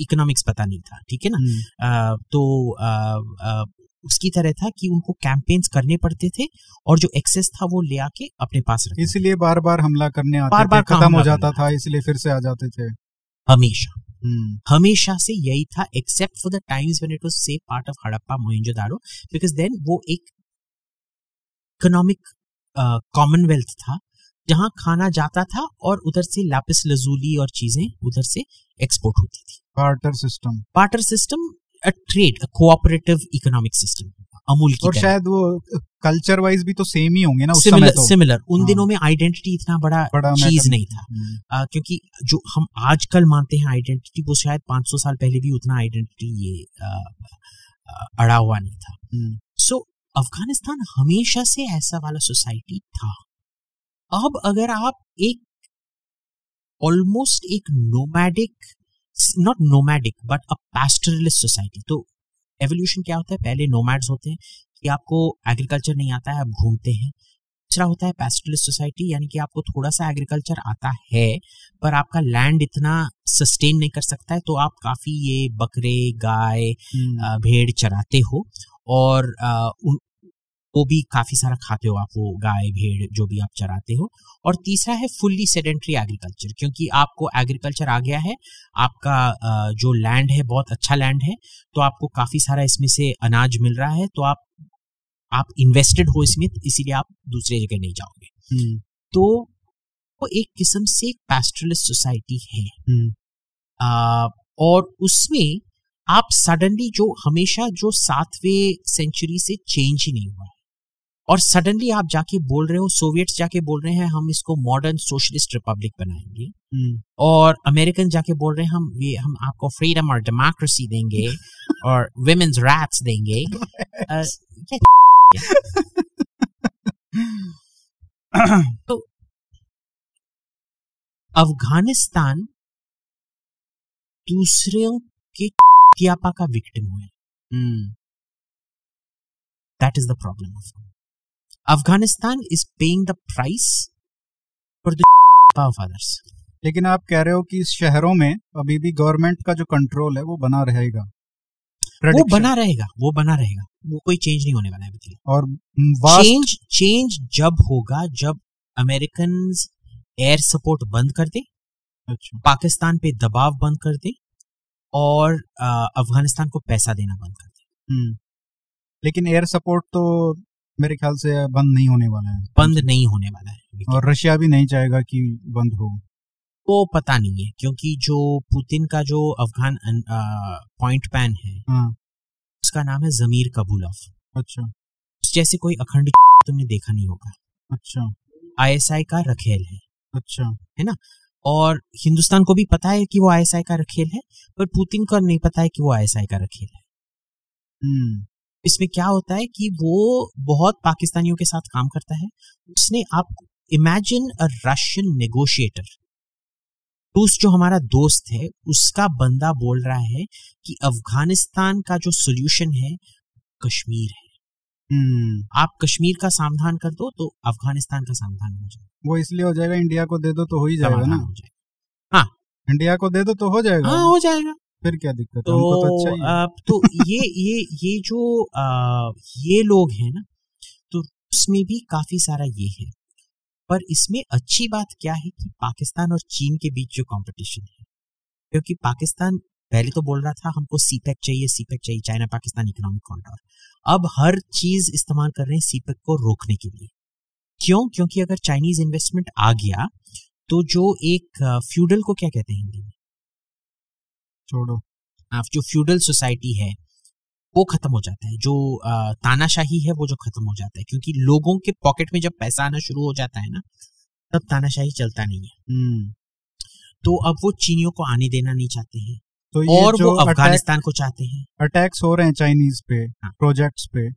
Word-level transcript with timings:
इकोनॉमिक्स 0.00 0.42
पता 0.46 0.64
नहीं 0.64 0.80
था 0.80 0.98
ठीक 1.10 1.24
है 1.24 1.30
ना? 1.30 1.38
हम्म, 1.38 2.16
तो 2.32 2.42
उसकी 4.04 4.30
तरह 4.30 4.52
था 4.52 4.68
कि 4.78 4.88
उनको 4.88 5.12
कैंपेन्स 5.22 5.68
करने 5.68 5.96
पड़ते 5.96 6.28
थे 6.28 6.46
और 6.86 6.98
जो 6.98 7.08
एक्सेस 7.16 7.50
था 7.54 7.66
वो 7.66 7.80
ले 7.82 7.96
आके 7.98 8.26
अपने 8.40 8.60
पास 8.60 8.84
रखते 8.88 9.02
इसलिए 9.02 9.34
बार 9.36 9.60
बार 9.60 9.80
हमला 9.80 10.08
करने 10.08 10.38
आते 10.38 10.50
बार-बार 10.50 10.82
खत्म 10.82 11.14
हो 11.16 11.22
जाता 11.22 11.50
था 11.50 11.68
इसलिए 11.70 12.00
फिर 12.00 12.16
से 12.16 12.30
आ 12.30 12.38
जाते 12.38 12.68
थे। 12.68 12.90
हमेशा। 13.48 14.00
हम्म, 14.24 14.58
हमेशा 14.68 15.16
से 15.18 15.32
यही 15.48 15.64
था 15.64 15.84
except 15.96 16.42
for 16.42 16.52
the 16.52 16.60
times 16.68 17.02
when 17.02 17.12
it 17.12 17.24
was 17.24 17.32
से 17.34 17.56
part 17.68 17.88
of 17.88 17.96
Harappa 18.06 18.36
Mohenjodaro 18.36 18.96
because 19.32 19.54
then 19.56 19.76
वो 19.82 20.00
एक 20.10 20.24
इकोनॉमिक 21.80 22.18
कॉमनवेल्थ 23.14 23.74
था 23.80 23.98
जहाँ 24.48 24.68
खाना 24.78 25.08
जाता 25.10 25.44
था 25.44 25.68
और 25.82 25.98
उधर 25.98 26.22
से 26.22 26.48
लापिस 26.48 26.82
लजूली 26.86 27.36
और 27.36 27.48
चीज़ें 27.48 27.86
उधर 28.02 28.22
से 28.22 28.40
एक्सपोर्ट 28.80 29.14
होती 29.20 29.38
थी। 29.38 29.58
Barter 29.78 30.12
system 30.12 30.62
barter 30.74 31.00
system 31.00 31.48
a 31.86 31.90
trade 31.90 32.42
a 32.42 32.46
cooperative 32.52 33.18
economic 33.34 33.74
system 33.74 34.24
Amul 34.50 34.72
की 34.72 34.86
और 34.86 34.94
शायद 34.94 35.22
वो 35.22 35.60
कल्चर 36.02 36.40
वाइज 36.40 36.64
भी 36.64 36.72
तो 36.72 36.84
सेम 36.84 37.14
ही 37.14 37.22
होंगे 37.22 37.46
ना 37.46 37.52
उस 37.52 37.64
समय 37.64 37.70
सिमिलर 37.70 37.90
तो। 37.90 38.08
सिमिलर 38.08 38.38
उन 38.48 38.60
हाँ। 38.60 38.66
दिनों 38.66 38.86
में 38.86 38.96
आइडेंटिटी 38.96 39.54
इतना 39.54 39.78
बड़ा 39.78 40.04
बड़ा 40.04 40.34
चीज़ 40.34 40.70
नहीं 40.70 40.86
था। 40.86 41.06
हम्म, 41.10 41.38
आ, 41.52 41.64
क्योंकि 41.64 42.00
जो 42.24 42.42
हम 42.54 42.66
आजकल 42.78 43.24
मानते 43.24 43.56
हैं 43.56 43.66
आइडेंटिटी 43.66 44.22
वो 44.22 44.34
शायद 44.34 44.60
500 44.68 44.98
साल 44.98 45.16
पहले 45.16 45.40
भी 45.40 45.50
उतना 45.50 45.76
आइडेंटिटी 45.76 46.48
ये 46.48 46.64
आ, 46.84 46.88
आ, 46.88 48.06
अड़ा 48.18 48.36
हुआ 48.36 48.58
नहीं 48.58 48.74
था। 48.74 48.96
हम्म, 49.14 49.38
सो 49.58 49.86
अफ़गानिस्तान 50.16 50.78
हमेशा 50.96 51.44
से 51.44 51.62
ऐसा 51.76 51.98
वाला 51.98 52.18
सोसाइटी 52.18 52.78
था। 52.78 53.14
अब 54.12 54.40
अगर 54.44 54.70
आप 54.70 54.94
एक 55.20 55.40
ऑलमोस्ट 56.82 57.44
एक 57.52 57.70
nomadic 57.70 58.66
not 59.38 59.56
nomadic 59.62 60.14
but 60.26 60.40
a 60.50 60.54
pastoralist 60.74 61.40
society 61.40 61.80
तो 61.88 61.98
एवोल्यूशन 62.60 63.02
क्या 63.02 63.16
होता 63.16 63.34
है? 63.34 63.38
पहले 63.38 63.66
नोमैड्स 63.66 64.10
होते 64.10 64.30
हैं 64.30 64.38
कि 64.82 64.88
आपको 64.88 65.18
एग्रीकल्चर 65.48 65.94
नहीं 65.94 66.12
आता 66.12 66.32
है 66.32 66.40
आप 66.40 66.48
घूमते 66.62 66.92
हैं। 66.92 67.10
दूसरा 67.10 67.84
होता 67.84 68.06
है 68.06 68.12
पैस्टरलिस्ट 68.12 68.66
सोसाइटी 68.66 69.12
यानी 69.12 69.26
कि 69.26 69.38
आपको 69.38 69.62
थोड़ा 69.62 69.90
सा 69.90 70.10
एग्रीकल्चर 70.10 70.60
आता 70.66 70.92
है 71.12 71.28
पर 71.82 71.94
आपका 71.94 72.20
लैंड 72.20 72.62
इतना 72.62 72.94
सस्टेन 73.28 73.76
नहीं 73.76 73.90
कर 73.90 74.02
सकता 74.02 74.34
है 74.34 74.40
तो 74.46 74.56
आप 74.58 74.72
काफ़ी 74.82 75.12
ये 75.28 75.48
बकरे 75.56 75.96
गाय 76.18 76.70
हम्म, 76.94 77.38
भेड़ 77.40 77.70
चराते 77.70 78.18
हो 78.32 78.44
और 78.98 79.34
उन 79.84 79.98
वो 80.78 80.84
भी 80.86 81.00
काफ़ी 81.12 81.36
सारा 81.36 81.56
खाते 81.62 81.88
हो 81.88 81.94
आप 81.98 82.08
वो 82.16 82.32
गाय 82.38 82.70
भेड़ 82.72 83.06
जो 83.12 83.26
भी 83.26 83.38
आप 83.40 83.48
चराते 83.56 83.94
हो। 83.94 84.08
और 84.44 84.56
तीसरा 84.64 84.94
है 84.94 85.06
फुल्ली 85.12 85.46
सेडेंट्री 85.46 85.94
एग्रीकल्चर 85.96 86.52
क्योंकि 86.58 86.88
आपको 86.94 87.28
एग्रीकल्चर 87.36 87.88
आ 87.88 87.98
गया 88.00 88.18
है 88.18 88.34
आपका 88.78 89.16
जो 89.74 89.92
लैंड 89.94 90.30
है 90.30 90.42
बहुत 90.46 90.72
अच्छा 90.72 90.94
लैंड 90.94 91.22
है 91.22 91.34
तो 91.76 91.80
आपको 91.80 92.08
काफ़ी 92.16 92.40
सारा 92.40 92.62
इसमें 92.62 92.88
से 92.88 93.10
अनाज 93.22 93.56
मिल 93.60 93.76
रहा 93.78 93.94
है 93.94 94.06
तो 94.16 94.22
आप 94.24 94.44
आप 95.32 95.46
इन्वेस्टेड 95.60 96.08
हो 96.08 96.22
इसमें 96.22 96.46
इसीलिए 96.66 96.94
आप 96.94 97.06
दूसरी 97.28 97.60
जगह 97.60 97.78
नहीं 97.80 97.92
जाओगे। 97.92 98.28
हम्म, 98.50 98.78
तो 99.12 99.22
वो 100.22 100.28
एक 100.36 100.48
किस्म 100.58 100.84
से 100.88 101.08
एक 101.08 101.16
पैस्ट्रलिस्ट 101.28 101.86
सोसाइटी 101.86 102.38
है। 102.52 102.64
हम्म, 102.88 103.12
आ, 103.80 104.28
और 104.58 104.82
उसमें 105.00 105.60
आप 106.08 106.28
सडनली 106.32 106.90
जो 106.90 107.06
हमेशा 107.24 107.68
जो 107.72 107.90
सातवें 107.94 108.74
सेंचुरी 108.86 109.38
से 109.38 109.56
चेंज 109.68 110.04
ही 110.06 110.12
नहीं 110.12 110.28
हुआ 110.28 110.44
है। 110.44 110.57
और 111.28 111.38
सडनली 111.38 111.90
आप 111.90 112.06
जाके 112.06 112.38
बोल 112.38 112.68
रहे 112.68 112.78
हो 112.78 112.88
सोवियट्स 112.88 113.36
जाके 113.38 113.60
बोल 113.60 113.82
रहे 113.84 113.94
हैं 113.94 114.06
हम 114.06 114.30
इसको 114.30 114.56
मॉडर्न 114.56 114.96
सोशलिस्ट 114.96 115.54
रिपब्लिक 115.54 115.92
बनाएँगे। 116.00 116.44
हम्म, 116.44 117.02
और 117.18 117.56
अमेरिकन 117.66 118.08
जाके 118.08 118.34
बोल 118.34 118.56
रहे 118.56 118.66
हैं 118.66 118.72
हम 118.72 118.92
ये 118.96 119.16
हम 119.16 119.36
आपको 119.42 119.68
फ्रीडम 119.68 120.10
और 120.10 120.20
डेमोक्रेसी 120.20 120.88
देंगे 120.88 121.28
और 121.84 122.10
वेमेन्स 122.18 122.58
राइट्स 122.58 123.02
देंगे। 123.02 123.44
तो 128.88 129.06
अफ़गानिस्तान 131.36 132.40
दूसरों 134.28 134.98
के 135.36 135.48
का 136.32 136.44
विक्टिम 136.44 136.86
हुए 136.86 137.06
that 139.80 139.98
is 139.98 140.08
the 140.08 140.12
problem 140.12 140.56
of 140.56 140.97
Afghanistan 141.68 142.40
is 142.52 142.64
paying 142.78 143.06
the 143.06 143.14
price 143.32 143.64
for 144.84 144.94
the 144.94 145.02
of 145.58 145.82
others 145.82 146.06
लेकिन 146.64 146.86
आप 146.86 147.02
कह 147.08 147.22
रहे 147.22 147.34
हो 147.34 147.42
कि 147.42 147.60
इस 147.60 147.70
शहरों 147.70 148.12
में 148.14 148.30
अभी 148.30 148.78
भी 148.78 148.92
गवर्नमेंट 148.92 149.42
का 149.46 149.54
जो 149.54 149.64
कंट्रोल 149.64 150.16
है 150.16 150.22
वो 150.22 150.36
बना 150.36 150.62
रहेगा। 150.62 151.02
वो 152.06 152.24
बना 152.30 152.54
रहेगा 152.54 152.86
वो 152.98 153.12
बना 153.12 153.34
रहेगा। 153.34 153.64
वो 153.86 154.00
कोई 154.06 154.16
चेंज 154.16 154.44
नहीं 154.44 154.54
होने 154.54 154.70
वाला 154.70 154.86
है 154.86 155.14
और 155.26 155.46
चेंज 156.24 156.56
चेंज 156.70 157.18
जब 157.36 157.62
होगा 157.70 158.06
जब 158.14 158.40
अमेरिकन 158.76 159.36
एयर 160.18 160.38
सपोर्ट 160.40 160.88
बंद 160.88 161.12
कर 161.16 161.28
दे 161.28 161.40
अच्छा। 162.08 162.38
पाकिस्तान 162.38 162.98
पे 162.98 163.12
दबाव 163.26 163.58
बंद 163.62 163.78
कर 163.82 163.96
दे 163.96 164.12
और 164.94 165.34
अफ़गानिस्तान 165.62 166.48
को 166.48 166.60
पैसा 166.68 166.94
देना 166.94 167.14
बंद 167.14 167.34
कर 167.36 167.46
दे। 167.46 167.94
हम्म, 167.94 168.16
लेकिन 169.04 169.26
एयर 169.26 169.44
सपोर्ट 169.46 169.84
तो 169.84 170.04
मेरे 170.80 170.96
ख्याल 170.96 171.14
से 171.14 171.46
बंद 171.46 171.74
नहीं 171.74 171.88
होने 171.88 172.08
वाला 172.08 172.30
है। 172.30 172.44
बंद 172.58 172.78
नहीं 172.78 173.06
होने 173.06 173.28
वाला 173.28 173.50
है। 173.50 173.58
और 173.88 174.10
रशिया 174.10 174.36
भी 174.36 174.48
नहीं 174.48 174.66
चाहेगा 174.66 175.00
कि 175.00 175.40
बंद 175.44 175.74
हो। 175.74 176.00
वो 176.68 176.86
पता 176.94 177.18
नहीं 177.18 177.44
है 177.44 177.50
क्योंकि 177.58 177.96
जो 178.00 178.40
पुतिन 178.40 178.86
का 178.86 179.02
जो 179.02 179.30
अफगान 179.30 179.76
पॉइंट 180.80 181.06
पैन 181.06 181.36
है 181.44 181.58
हाँ। 181.68 181.90
उसका 182.64 182.82
नाम 182.82 183.04
है 183.04 183.10
जमीर 183.10 183.50
कबूलफ 183.56 184.14
अच्छा। 184.36 184.72
जैसे 185.34 185.58
कोई 185.58 185.74
अखंड 185.74 186.08
तुमने 186.46 186.64
देखा 186.64 186.92
नहीं 186.92 187.06
होगा। 187.06 187.32
अच्छा। 187.72 188.12
आईएसआई 188.60 189.04
का 189.04 189.20
रखेल 189.20 189.64
है। 189.72 189.78
अच्छा। 190.14 190.44
है 190.78 190.84
ना? 190.84 190.96
और 191.44 191.82
हिंदुस्तान 192.04 192.44
को 192.44 192.54
भी 192.54 192.64
पता 192.64 192.88
है 192.88 193.04
कि 193.04 193.20
वो 193.20 193.30
आईएसआई 193.30 193.62
का 193.62 193.74
रखेल 193.74 194.10
है 194.14 194.20
पर 194.58 194.66
पुतिन 194.66 195.04
को 195.04 195.18
नहीं 195.18 195.38
पता 195.38 195.62
है 195.62 195.68
कि 195.68 195.82
वो 195.82 195.92
आईएसआई 195.92 196.26
का 196.26 196.36
रखेल 196.36 196.68
है। 196.74 196.80
हम्म। 197.84 198.26
इसमें 198.68 198.88
क्या 198.94 199.06
होता 199.06 199.34
है 199.34 199.46
कि 199.46 199.68
वो 199.74 199.98
बहुत 200.46 200.80
पाकिस्तानियों 200.84 201.36
के 201.36 201.44
साथ 201.44 201.68
काम 201.72 201.88
करता 201.88 202.16
है। 202.16 202.28
उसने 202.68 203.02
आप 203.14 203.34
इमेजिन 203.72 204.28
अ 204.40 204.46
रशियन 204.66 205.16
नेगोशिएटर 205.16 205.82
रूस 207.14 207.36
जो 207.40 207.50
हमारा 207.50 207.78
दोस्त 207.92 208.30
है 208.32 208.48
उसका 208.66 209.06
बंदा 209.08 209.52
बोल 209.52 209.82
रहा 209.84 209.98
है 209.98 210.24
कि 210.66 210.76
अफ़गानिस्तान 210.84 211.80
का 211.80 211.96
जो 211.98 212.10
सोल्यूशन 212.10 212.72
है 212.72 212.90
कश्मीर 213.62 214.10
है। 214.10 214.26
हम्म। 214.90 215.46
आप 215.56 215.70
कश्मीर 215.82 216.16
का 216.22 216.28
समाधान 216.28 216.76
कर 216.76 216.90
दो 216.90 217.10
तो 217.10 217.26
अफ़गानिस्तान 217.46 218.04
का 218.04 218.14
समाधान 218.14 218.52
हो 218.52 218.68
जाएगा। 218.68 218.88
वो 219.06 219.16
इसलिए 219.16 219.44
हो 219.44 219.52
जाएगा 219.54 219.74
इंडिया 219.74 220.04
को 220.04 220.18
दे 220.18 220.32
दो 220.32 220.44
तो 220.44 220.60
हो 220.60 220.66
ही 220.66 220.76
जाएगा 220.76 221.06
ना? 221.06 221.16
हो 221.16 221.32
जाएगा। 221.32 222.18
हाँ। 222.18 222.26
इंडिया 222.68 222.96
को 222.96 223.10
दे 223.10 223.24
दो 223.24 223.34
तो 223.34 223.50
हो 223.50 223.62
जाएगा। 223.62 223.88
हाँ 223.88 224.04
हो 224.04 224.18
जाएगा। 224.18 224.54
फिर 224.82 224.96
क्या 224.96 225.12
दिक्कत 225.12 225.36
है? 225.38 225.42
तो 225.44 225.52
तो 225.74 225.86
अच्छा 225.86 226.46
तो 226.68 226.80
ये 227.04 227.18
ये 227.38 227.54
ये 227.84 227.98
जो 228.06 228.18
आ, 228.56 229.10
ये 229.38 229.62
लोग 229.62 229.92
हैं 229.92 230.10
ना 230.12 230.22
तो 230.92 231.00
उसमें 231.00 231.62
भी 231.66 231.78
काफ़ी 231.90 232.18
सारा 232.20 232.44
ये 232.48 232.68
है। 232.80 232.90
पर 233.70 233.80
इसमें 233.90 234.22
अच्छी 234.32 234.68
बात 234.68 234.94
क्या 235.00 235.14
है 235.14 235.30
कि 235.30 235.48
पाकिस्तान 235.62 236.12
और 236.12 236.20
चीन 236.32 236.56
के 236.62 236.70
बीच 236.72 236.96
जो 236.96 237.04
कंपटीशन 237.04 237.62
है 237.62 237.84
क्योंकि 238.52 238.74
पाकिस्तान 238.84 239.38
पहले 239.72 239.90
तो 239.90 240.02
बोल 240.02 240.22
रहा 240.24 240.32
था 240.34 240.52
हमको 240.56 240.78
सीपेक 240.78 241.16
चाहिए 241.24 241.48
सीपेक 241.48 241.80
चाहिए 241.84 242.00
चाइना 242.06 242.26
पाकिस्तान 242.32 242.68
इकोनॉमिक 242.68 243.02
कॉरिडोर 243.06 243.38
अब 243.86 244.08
हर 244.18 244.38
चीज़ 244.54 244.90
इस्तेमाल 244.94 245.30
कर 245.30 245.44
रहे 245.44 245.54
हैं 245.54 245.60
सीपेक 245.62 245.96
को 246.06 246.16
रोकने 246.22 246.56
के 246.56 246.68
लिए। 246.70 246.88
क्यों? 247.60 247.88
क्योंकि 247.88 248.20
अगर 248.20 248.36
चाइनीज़ 248.44 248.82
इन्वेस्टमेंट 248.82 249.30
आ 249.40 249.52
गया 249.64 249.86
तो 250.48 250.62
जो 250.74 250.94
एक 251.06 251.44
फ्यूडल 251.72 252.02
को 252.02 252.14
क्या 252.14 252.28
कहते 252.28 252.52
हैं 252.54 252.60
हिंदी 252.60 252.82
में? 252.82 252.90
छोड़ो। 254.48 254.78
जो 255.52 255.60
फ्यूडल 255.62 255.98
सोसाइटी 255.98 256.52
है 256.58 256.72
वो 257.56 257.64
खत्म 257.64 257.90
हो 257.90 258.00
जाता 258.00 258.28
है। 258.28 258.36
जो 258.36 258.54
तानाशाही 259.24 259.80
है 259.80 259.92
वो 259.92 260.06
जो 260.08 260.16
खत्म 260.16 260.44
हो 260.44 260.54
जाता 260.54 260.78
है। 260.80 260.84
क्योंकि 260.84 261.12
लोगों 261.18 261.58
के 261.58 261.72
पॉकेट 261.82 262.08
में 262.14 262.20
जब 262.20 262.32
पैसा 262.40 262.64
आना 262.64 262.78
शुरू 262.78 263.04
हो 263.04 263.14
जाता 263.14 263.40
है 263.40 263.48
ना 263.50 263.60
तब 264.32 264.40
तानाशाही 264.50 264.90
चलता 264.90 265.24
नहीं 265.24 265.40
है। 265.40 265.50
हम्म। 265.70 266.12
तो 267.04 267.16
अब 267.28 267.36
वो 267.44 267.52
चीनियों 267.64 267.90
को 267.90 268.04
आने 268.12 268.28
देना 268.28 268.52
नहीं 268.52 268.68
चाहते 268.68 268.98
हैं। 269.00 269.18
तो 269.54 269.62
ये 269.62 269.80
और 269.84 269.96
जो 269.96 270.10
वो 270.10 270.16
अफ़गानिस्तान 270.20 270.80
को 270.80 270.92
चाहते 270.92 271.24
हैं। 271.24 271.44
अटैक्स 271.60 272.02
हो 272.02 272.14
रहे 272.14 272.26
हैं 272.26 272.34
चाइनीज़ 272.34 272.80
पे 272.88 272.94
हाँ। 272.94 273.30
प्रोजेक्ट्स 273.38 273.86
पे 273.94 274.10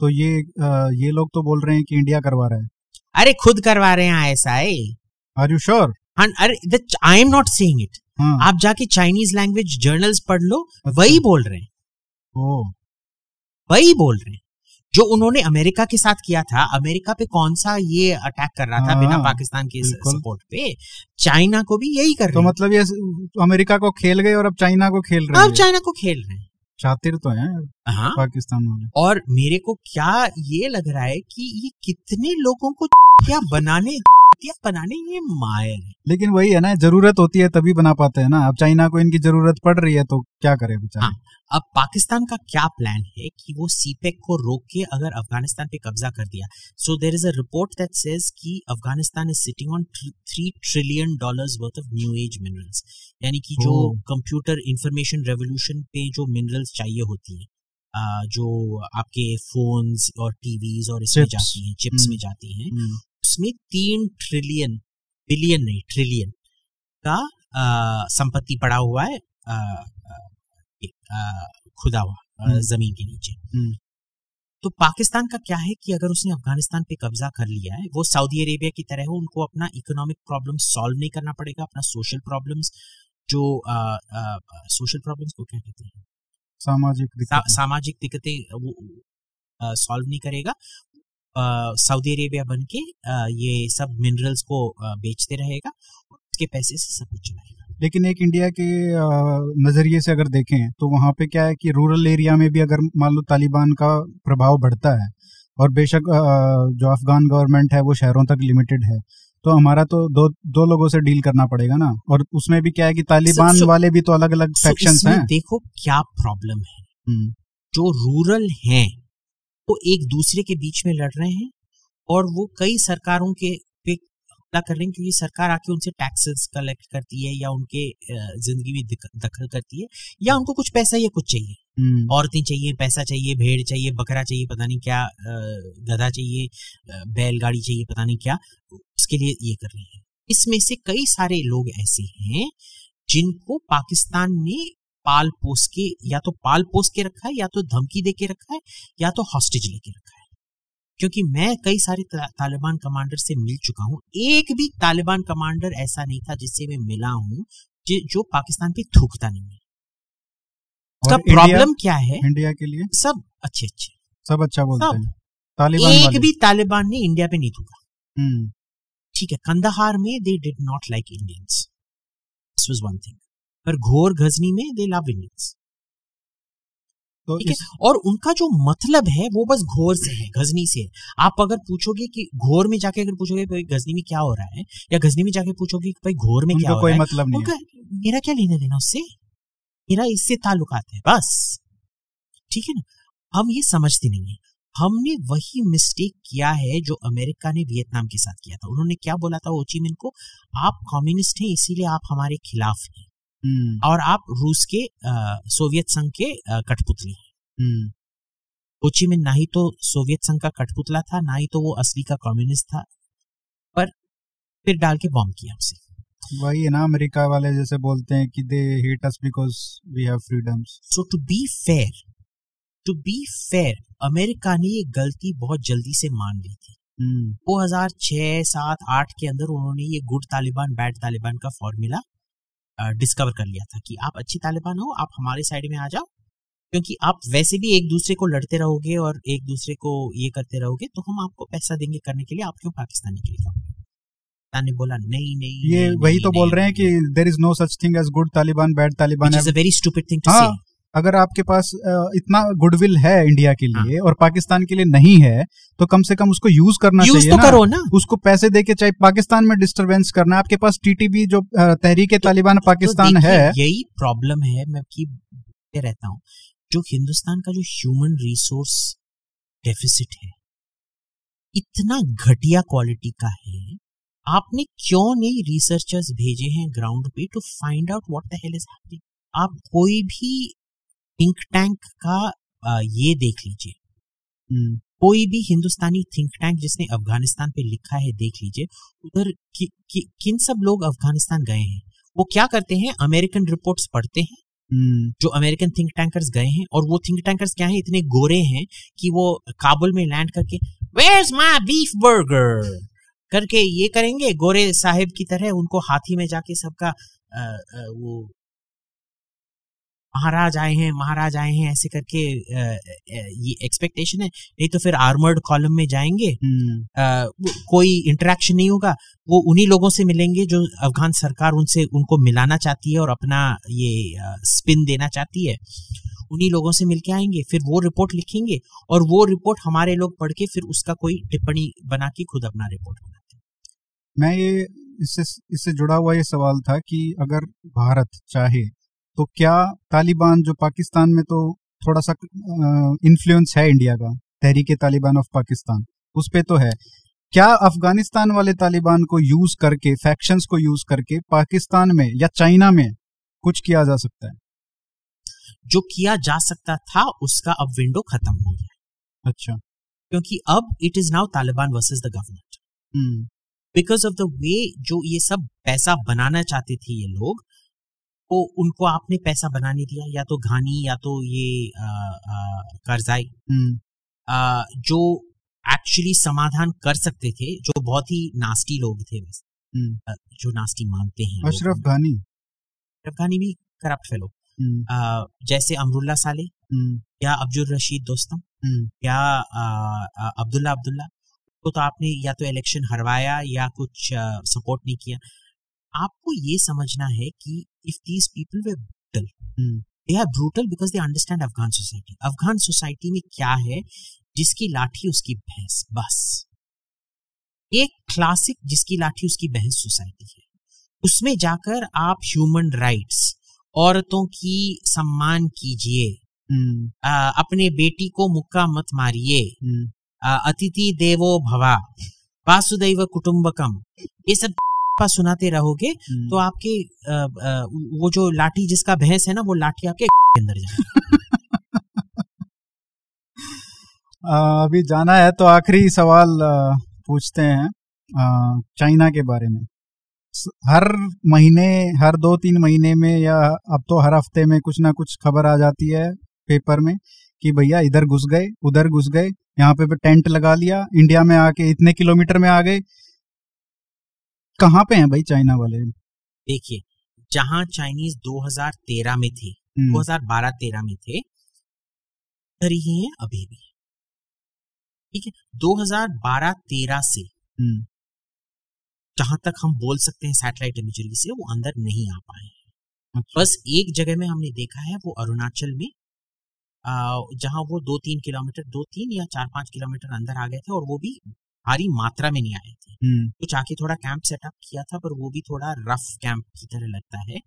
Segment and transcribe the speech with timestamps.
[0.00, 2.68] तो ये अ, ये लोग तो बोल रहे हैं कि इंडिया करवा रहा है।
[3.14, 4.72] अरे खुद करवा रहे हैं ऐसा है
[5.38, 10.20] आर यू श्योर अरे I am not saying it हाँ आप जाके चाइनीज़ लैंग्वेज जर्नल्स
[10.28, 11.68] पढ़ लो अच्छा। वही बोल रहे हैं।
[13.70, 14.40] वही बोल रहे हैं।
[14.94, 18.78] जो उन्होंने अमेरिका के साथ किया था अमेरिका पे कौन सा ये अटैक कर रहा
[18.78, 20.74] था हाँ, बिना पाकिस्तान के सपोर्ट पे
[21.18, 22.80] चाइना को भी यही कर तो रहे हैं। मतलब ये
[23.42, 26.36] अमेरिका को खेल गए और अब चाइना को खेल रहे अब चाइना को खेल रहे
[26.38, 26.46] हैं।
[26.78, 27.46] शातिर तो है
[27.94, 32.72] हाँ। पाकिस्तान वाले। और मेरे को क्या ये लग रहा है कि ये कितने लोगों
[32.72, 32.86] को
[33.26, 33.98] क्या बनाने
[34.34, 38.20] क्या बनाने ये मायर है। लेकिन वही है ना ज़रूरत होती है तभी बना पाते
[38.20, 41.04] हैं ना। अब चाइना को इनकी ज़रूरत पड़ रही है तो क्या करे बेचारे?
[41.04, 41.14] हाँ।
[41.50, 45.78] अब पाकिस्तान का क्या प्लान है कि वो सीपेक को रोक के अगर अफ़गानिस्तान पे
[45.78, 46.46] कब्जा कर दिया।
[46.78, 51.56] So there is a report that says कि Afghanistan is sitting on three trillion dollars
[51.62, 52.82] worth of new age minerals
[53.22, 53.74] यानी कि जो
[54.08, 57.46] कंप्यूटर इंफॉर्मेशन रेवोल्यूशन पे जो मिनरल्स चाहिए होती हैं
[58.28, 58.46] जो
[58.96, 62.70] आपके फोन्स और टीवीज और इसमें जाती हैं चिप्स में हम्म। जाती हैं
[63.24, 64.76] हम्म, उसमें तीन ट्रिलियन
[65.30, 66.30] बिलियन नहीं ट्रिलियन
[67.04, 67.18] का
[68.08, 69.18] संपत्ति पड़ा हुआ है
[69.48, 69.56] आ,
[71.12, 71.46] आ,
[71.78, 73.74] खुदा हुआ हम्म। ज़मीन के नीचे हम्म।
[74.64, 78.04] तो पाकिस्तान का क्या है कि अगर उसने अफ़गानिस्तान पे कब्जा कर लिया है वो
[78.04, 82.18] सऊदी अरेबिया की तरह हो उनको अपना इकोनॉमिक प्रॉब्लम सॉल्व नहीं करना पड़ेगा अपना सोशल
[82.18, 82.72] प्रॉब्लम्स
[83.28, 83.62] जो
[84.70, 86.04] सोशल प्रॉब्लम्स को क्या कहते हैं
[86.60, 88.74] सामाजिक सा। सामाजिक दिक्कतें वो
[89.74, 90.54] सॉल्व नहीं करेगा
[91.76, 92.78] सऊदी अरेबिया बन के
[93.34, 95.70] ये सब मिनरल्स को बेचते रहेगा
[96.12, 98.68] और उसके पैसे से सब कुछ चलाएगा। लेकिन एक इंडिया के
[99.68, 102.88] नज़रिए से अगर देखें तो वहाँ पे क्या है कि रूरल एरिया में भी अगर
[102.96, 105.10] मान लो तालिबान का प्रभाव बढ़ता है
[105.58, 106.00] और बेशक
[106.74, 109.00] जो अफगान गवर्नमेंट है वो शहरों तक लिमिटेड है
[109.44, 112.86] तो हमारा तो दो दो लोगों से डील करना पड़ेगा ना। और उसमें भी क्या
[112.86, 116.84] है कि तालिबान so- वाले भी तो अलग अलग इसमें हैं। देखो क्या प्रॉब्लम है।
[117.08, 117.30] हम्म,
[117.74, 119.03] जो रूरल हैं
[119.68, 121.50] वो एक दूसरे के बीच में लड़ रहे हैं
[122.08, 123.50] और वो कई सरकारों के
[123.86, 127.88] पे हमला कर रहे हैं क्योंकि सरकार आके उनसे टैक्सेस कलेक्ट करती है या उनके
[128.40, 128.82] ज़िंदगी में
[129.18, 129.86] दखल करती है
[130.22, 134.22] या उनको कुछ पैसा या कुछ चाहिए। हम्म, औरतें चाहिए पैसा चाहिए भेड़ चाहिए बकरा
[134.24, 135.02] चाहिए पता नहीं क्या
[135.90, 136.48] गधा चाहिए
[137.14, 138.38] बैलगाड़ी चाहिए पता नहीं क्या
[138.72, 142.48] उसके लिए ये कर रही है। इसमें से कई सारे लोग ऐसे हैं
[143.08, 144.58] जिनको पाकिस्तान ने
[145.06, 148.26] पाल पोस के या तो पाल पोस के रखा है या तो धमकी दे के
[148.26, 148.60] रखा है
[149.00, 150.22] या तो हॉस्टेज लेके रखा है।
[151.00, 156.04] क्योंकि मैं कई सारे तालिबान कमांडर से मिल चुका हूँ। एक भी तालिबान कमांडर ऐसा
[156.04, 157.44] नहीं था जिससे मैं मिला हूँ
[157.86, 159.58] जो पाकिस्तान पे थूकता नहीं है।
[161.02, 162.16] उसका प्रॉब्लम क्या है?
[162.18, 162.84] इंडिया के लिए?
[162.94, 163.92] सब अच्छे अच्छे।
[164.26, 165.12] सब अच्छा बोलते सब। हैं।
[165.58, 167.76] तालिबान एक भी तालिबान ने इंडिया पे नहीं थूका।
[168.16, 168.48] हम्म,
[169.14, 171.60] ठीक है कंदाहार में they did not like Indians
[172.58, 173.16] this was one thing
[173.66, 175.54] पर घोर गजनी में दे लव इंडियंस
[177.28, 180.66] तो ठीक है इस और उनका जो मतलब है वो बस घोर से है गजनी
[180.66, 180.88] से है।
[181.18, 184.46] आप अगर पूछोगे कि घोर में जाके अगर पूछोगे भाई गजनी में क्या हो रहा
[184.46, 184.64] है?
[184.92, 187.02] या गजनी में जाके पूछोगे कि भाई घोर में क्या हो कोई रहा है?
[187.02, 189.00] मतलब नहीं है। उनका मेरा क्या लेना देना उससे?
[189.90, 191.58] मेरा इससे ताल्लुकात है बस।
[192.50, 192.82] ठीक है ना?
[193.34, 194.36] हम ये समझते नहीं है।
[194.76, 199.16] हमने वही मिस्टेक किया है जो अमेरिका ने वियतनाम के साथ किया था। उन्होंने क्या
[199.16, 200.12] बोला था ओचिमिन को?
[200.56, 203.03] आप कम्युनिस्ट हैं इसीलिए आप हमारे खिलाफ हैं।
[203.84, 206.32] और आप रूस के अ, सोवियत संघ के
[206.68, 207.88] कठपुतली हैं। हम्म,
[208.82, 212.16] होचिमिन ना ही तो सोवियत संघ का कठपुतला था ना ही तो वो असली का
[212.16, 212.82] कम्युनिस्ट था
[213.76, 213.90] पर
[214.66, 215.76] फिर डाल के बॉम्ब किया उसे
[216.42, 219.56] वही है ना अमेरिका वाले जैसे बोलते हैं कि they hate us because
[219.94, 221.90] we have freedoms so to be fair
[222.86, 226.74] to be fair America ने ये गलती बहुत जल्दी से मान ली थी।
[227.48, 231.98] 2006 7 8 के अंदर उन्होंने ये गुड तालिबान बैड तालिबान का फॉर्मूला
[232.78, 236.04] डिस्कवर कर लिया था कि आप अच्छी तालिबान हो आप हमारे साइड में आ जाओ।
[236.72, 240.60] क्योंकि आप वैसे भी एक दूसरे को लड़ते रहोगे और एक दूसरे को ये करते
[240.60, 244.64] रहोगे तो हम आपको पैसा देंगे करने के लिए आप क्यों पाकिस्तानी के लिए पाकिस्तान
[244.64, 247.28] ने बोला नहीं नहीं ये नहीं, वही नहीं, तो नहीं, बोल रहे हैं कि there
[247.28, 249.56] is no such thing as good Taliban bad Taliban which is a
[250.94, 251.02] हाँ.
[251.02, 251.70] अगर आपके पास
[252.16, 255.44] इतना गुडविल है इंडिया के हाँ। लिए और पाकिस्तान के लिए नहीं है
[255.78, 258.50] तो कम से कम उसको यूज़ करना यूज़ चाहिए तो ना करो ना उसको पैसे
[258.50, 263.26] दे के चाहे पाकिस्तान में डिस्टरबेंस करना आपके पास टीटीबी जो तहरीक तालिबान पाकिस्तान तो
[263.26, 265.06] है यही प्रॉब्लम है मैं की
[265.76, 266.20] रहता हूँ
[266.72, 268.74] जो हिंदुस्तान का जो ह्यूमन रिसोर्स
[269.64, 270.30] डेफिसिट है
[271.54, 273.76] इतना घटिया क्वालिटी का है
[274.26, 278.66] आपने क्यों नहीं रिसर्चर्स भेजे हैं ग्राउंड पे to find out what the hell is
[278.70, 279.00] happening
[279.34, 280.30] आप कोई भी
[281.20, 282.32] थिंक टैंक का
[282.82, 283.72] ये देख लीजिए।
[284.52, 288.66] हम्म, कोई भी हिंदुस्तानी थिंक टैंक जिसने अफ़गानिस्तान पे लिखा है देख लीजिए।
[289.04, 291.80] उधर कि, कि, किन सब लोग अफ़गानिस्तान गए हैं?
[292.16, 292.94] वो क्या करते हैं?
[293.00, 294.36] अमेरिकन रिपोर्ट्स पढ़ते हैं
[294.72, 297.78] हम्म, जो अमेरिकन थिंक टैंकर्स गए हैं और वो थिंक टैंकर्स क्या है?
[297.78, 298.64] इतने गोरे हैं
[298.98, 300.56] कि वो काबुल में लैंड करके
[300.96, 302.80] वेयर्स माय बीफ बर्गर
[303.30, 306.90] करके ये करेंगे गोरे साहिब की तरह उनको हाथी में जाके सबका
[307.88, 308.30] वो
[310.16, 312.18] महाराज आए हैं महाराज आए हैं ऐसे करके
[313.48, 318.54] ये एक्सपेक्टेशन है। नहीं तो फिर आर्मर्ड कॉलम में जाएँगे। हम्म, अ, वो- कोई इंटरेक्शन
[318.56, 318.96] नहीं होगा।
[319.28, 323.56] वो उन्हीं लोगों से मिलेंगे जो अफगान सरकार उनसे उनको मिलाना चाहती है और अपना
[323.70, 325.56] ये स्पिन देना चाहती है।
[326.30, 328.60] उन्हीं लोगों से मिलके आएँगे फिर वो रिपोर्ट लिखेंगे
[328.90, 332.66] और वो रिपोर्ट हमारे लोग पढ़ के फिर उसका कोई टिप्पणी बना के खुद अपना
[332.66, 333.42] रिपोर्ट बनाते हैं।
[334.18, 334.66] मैं ये
[335.00, 338.83] इससे इससे जुड़ा हुआ ये सवाल था कि अगर भारत चाहे
[339.18, 339.54] तो क्या
[339.90, 341.38] तालिबान जो पाकिस्तान में तो
[341.82, 342.12] थोड़ा सा
[343.06, 344.12] इन्फ्लुएंस है इंडिया का?
[344.42, 345.84] तहरीक तालिबान ऑफ़ पाकिस्तान।
[346.16, 346.70] उस पे तो है।
[347.32, 352.70] क्या अफ़गानिस्तान वाले तालिबान को यूज़ करके फैक्शंस को यूज़ करके पाकिस्तान में या चाइना
[352.70, 352.86] में
[353.44, 354.34] कुछ किया जा सकता है?
[355.66, 358.74] जो किया जा सकता था उसका अब विंडो खत्म हो गया।
[359.24, 359.56] अच्छा।
[360.12, 363.28] क्योंकि अब it is now Taliban versus the government
[363.74, 367.42] because of the way जो ये सब पैसा बनाना चाहते थे ये लोग
[368.30, 371.70] तो उनको आपने पैसा बनाने दिया या तो घानी या तो ये
[372.86, 375.00] करजाई। हम्म। जो
[375.64, 379.42] एक्चुअली समाधान कर सकते थे जो बहुत ही नास्टी लोग थे वैसे
[379.74, 382.12] हम्म। जो नास्टी मानते हैं अशरफ घानी?
[382.14, 383.52] अशरफ घानी भी
[383.82, 384.26] करप्ट फेलो
[384.58, 386.48] हम्म। जैसे अमरुल्ला साले
[387.22, 388.40] या अब्दुल रशीद दोस्तम
[389.04, 389.18] या
[390.38, 391.06] अब्दुल्ला अब्दुल्ला
[391.64, 394.08] को तो आपने या तो इलेक्शन हरवाया या कुछ
[394.52, 395.18] सपोर्ट नहीं किया।
[395.94, 399.26] आपको ये समझना है कि if these people were brutal
[400.08, 403.80] they are brutal because they understand Afghan society Afghan society में क्या है?
[404.36, 406.46] जिसकी लाठी उसकी भैंस बस।
[407.72, 410.42] एक क्लासिक जिसकी लाठी उसकी भैंस सोसाइटी है।
[411.04, 413.34] उसमें जाकर आप ह्यूमन राइट्स
[413.76, 416.10] औरतों की सम्मान कीजिए।
[416.50, 416.90] हम्म
[417.38, 419.90] अपने बेटी को मुक्का मत मारिए। हम्म
[420.48, 421.74] अतिथि देवो भवा
[422.46, 423.82] वासुदैव कुटुंबकम।
[424.28, 424.52] ये सब
[425.02, 426.74] सुनाते रहोगे हम्म। तो आपके
[427.10, 427.62] आ, आ,
[427.94, 430.04] वो जो लाठी जिसका भैंस है ना वो लाठी आपके
[430.38, 430.76] अंदर जाए
[434.24, 436.38] अभी जाना है तो आखिरी सवाल
[437.06, 437.68] पूछते हैं
[438.78, 439.60] चाइना के बारे में
[440.68, 440.84] हर
[441.26, 441.66] महीने
[442.00, 443.36] हर दो तीन महीने में या
[443.74, 446.10] अब तो हर हफ़्ते में कुछ ना कुछ खबर आ जाती है
[446.48, 446.96] पेपर में
[447.42, 449.28] कि भैया इधर घुस गए उधर घुस गए
[449.58, 452.78] यहाँ पे टेंट लगा लिया इंडिया में आके इतने किलोमीटर में आ गए
[454.60, 455.78] कहाँ पे हैं भाई चाइना वाले?
[456.48, 456.80] देखिए
[457.32, 461.20] जहाँ चाइनीज़ 2013 में थे हम्म, 2012-13 में थे
[462.60, 463.56] ही हैं अभी भी।
[465.14, 467.84] ठीक है 2012-13 से हम्म,
[469.18, 472.72] जहाँ तक हम बोल सकते हैं सैटेलाइट इमेजरी से वो अंदर नहीं आ पाए हैं।
[473.14, 475.88] अच्छा, बस एक जगह में हमने देखा है वो अरुणाचल में
[477.38, 480.72] जहाँ वो दो तीन किलोमीटर दो तीन या चार पाँच किलोमीटर अंदर आ गए थे
[480.72, 481.20] और वो भी
[481.66, 485.12] भारी मात्रा में नहीं आए थे। हम्म, कुछ आके थोड़ा कैंप सेटअप किया था पर
[485.12, 487.40] वो भी थोड़ा रफ कैंप की तरह लगता है।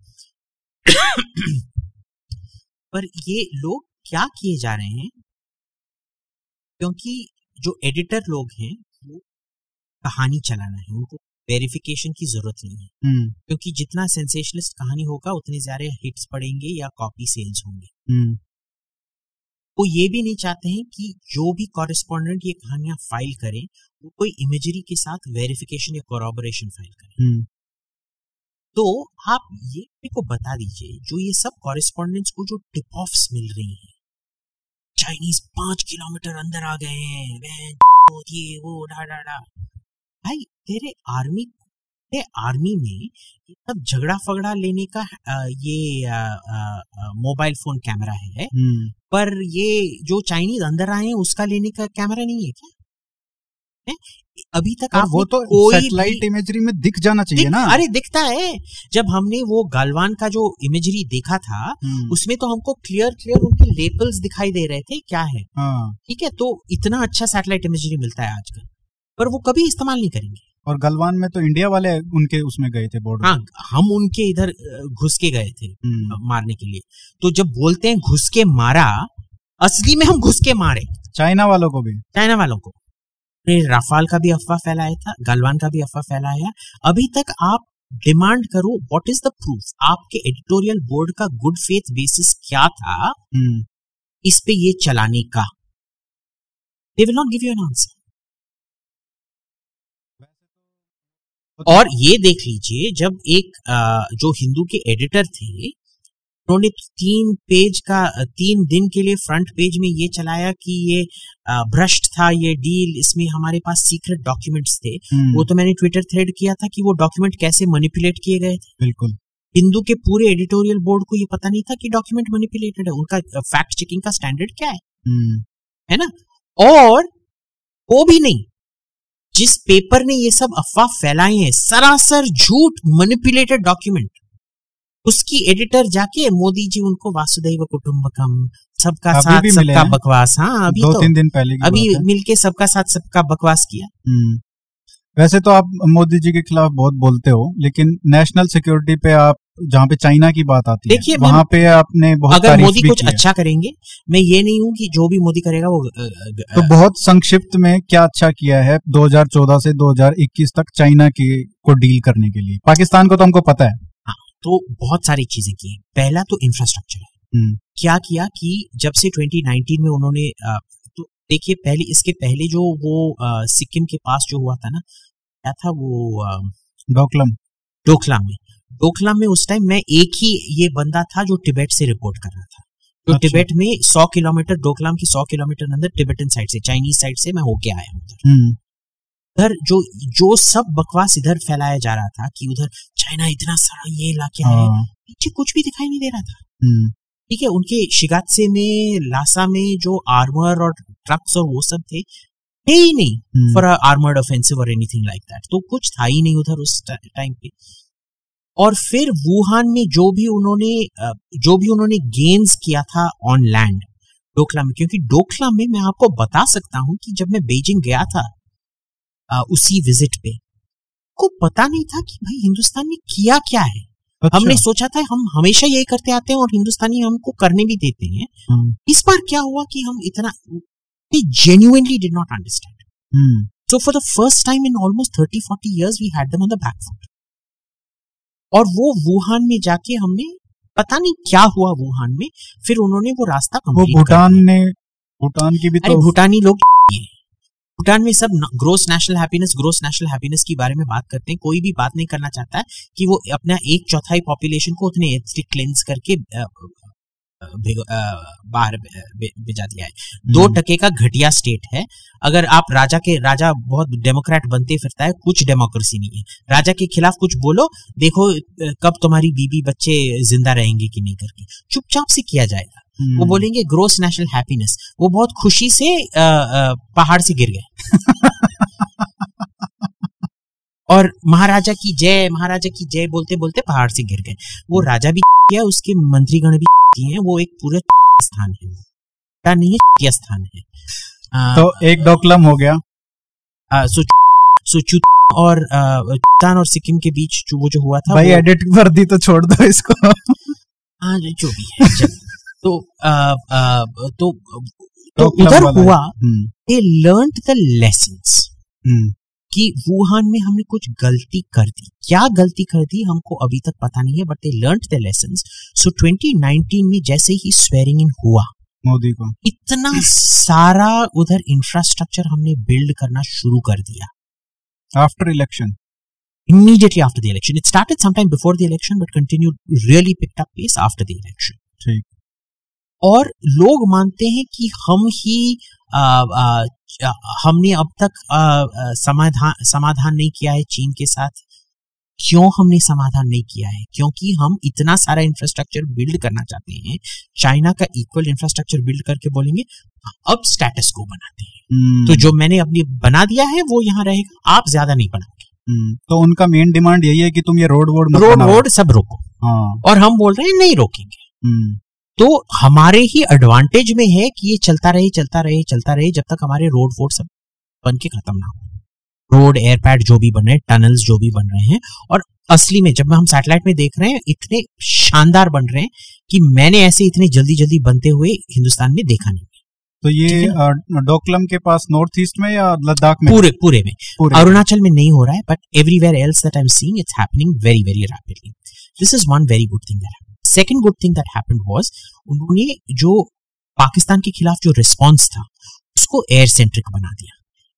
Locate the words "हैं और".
226.33-226.47, 371.67-372.21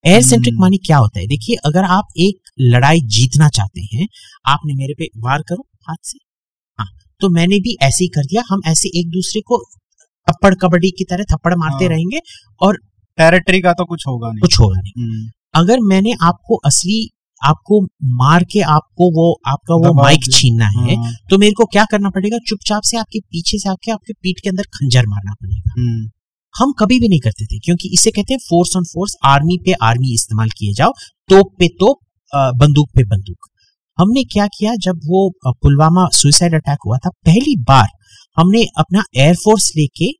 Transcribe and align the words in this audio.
एयर 0.05 0.21
सेंट्रिक 0.21 0.53
हम्म। 0.53 0.61
मानी 0.61 0.77
क्या 0.77 0.97
होता 0.97 1.19
है? 1.19 1.25
देखिए 1.27 1.55
अगर 1.65 1.83
आप 1.93 2.07
एक 2.17 2.51
लड़ाई 2.73 2.99
जीतना 3.15 3.49
चाहते 3.49 3.81
हैं 3.93 4.07
आपने 4.45 4.73
मेरे 4.73 4.93
पे 4.99 5.05
वार 5.17 5.41
करो 5.41 5.65
हाथ 5.89 5.95
से। 6.03 6.17
हाँ 6.79 6.87
तो 7.21 7.29
मैंने 7.29 7.59
भी 7.59 7.75
ऐसे 7.81 8.03
ही 8.03 8.07
कर 8.09 8.25
दिया। 8.25 8.43
हम 8.49 8.61
ऐसे 8.67 8.89
एक 8.99 9.09
दूसरे 9.09 9.41
को 9.41 9.63
थप्पड़ 10.27 10.53
कबड्डी 10.55 10.91
की 10.91 11.03
तरह 11.03 11.23
थप्पड़ 11.33 11.53
मारते 11.55 11.85
हाँ। 11.85 11.93
रहेंगे 11.93 12.21
और 12.61 12.77
टेरिटरी 13.17 13.61
का 13.61 13.73
तो 13.73 13.85
कुछ 13.85 14.07
होगा 14.07 14.29
नहीं। 14.29 14.41
कुछ 14.41 14.59
होगा 14.59 14.79
नहीं। 14.81 15.03
हम्म, 15.03 15.29
अगर 15.55 15.79
मैंने 15.83 16.13
आपको 16.23 16.55
असली 16.65 16.99
आपको 17.41 17.81
मार 18.17 18.43
के 18.43 18.61
आपको 18.69 19.09
वो 19.13 19.31
आपका 19.47 19.75
वो 19.77 19.93
माइक 19.95 20.31
छीनना 20.31 20.65
है 20.67 20.95
हाँ, 20.95 21.11
तो 21.29 21.37
मेरे 21.37 21.53
को 21.53 21.65
क्या 21.65 21.85
करना 21.91 22.09
पड़ेगा? 22.09 22.37
चुपचाप 22.47 22.81
से 22.83 22.97
आपके 22.97 23.19
पीछे 23.21 23.59
से 23.59 23.69
आके 23.69 23.91
आपके 23.91 24.13
पीठ 24.13 24.39
के 24.43 24.49
अंदर 24.49 24.63
खंजर 24.73 25.05
मारना 25.07 25.33
पड़ेगा। 25.33 25.73
हम्म, 25.73 26.09
हम 26.55 26.71
कभी 26.79 26.99
भी 26.99 27.07
नहीं 27.09 27.19
करते 27.19 27.45
थे 27.45 27.59
क्योंकि 27.59 27.89
इसे 27.93 28.11
कहते 28.11 28.33
हैं 28.33 28.39
फोर्स 28.39 28.75
ऑन 28.77 28.83
फोर्स 28.85 29.15
आर्मी 29.25 29.57
पे 29.65 29.73
आर्मी 29.83 30.13
इस्तेमाल 30.13 30.49
किए 30.57 30.73
जाओ 30.73 30.91
तोप 31.29 31.55
पे 31.59 31.67
तोप 31.79 31.99
बंदूक 32.57 32.89
पे 32.95 33.03
बंदूक। 33.05 33.47
हमने 33.97 34.23
क्या 34.23 34.47
किया 34.47 34.73
जब 34.81 34.99
वो 35.07 35.29
पुलवामा 35.47 36.07
सुसाइड 36.13 36.53
अटैक 36.55 36.77
हुआ 36.85 36.97
था 36.97 37.09
पहली 37.25 37.55
बार 37.63 37.87
हमने 38.37 38.63
अपना 38.77 39.03
एयरफोर्स 39.17 39.71
लेके 39.77 40.11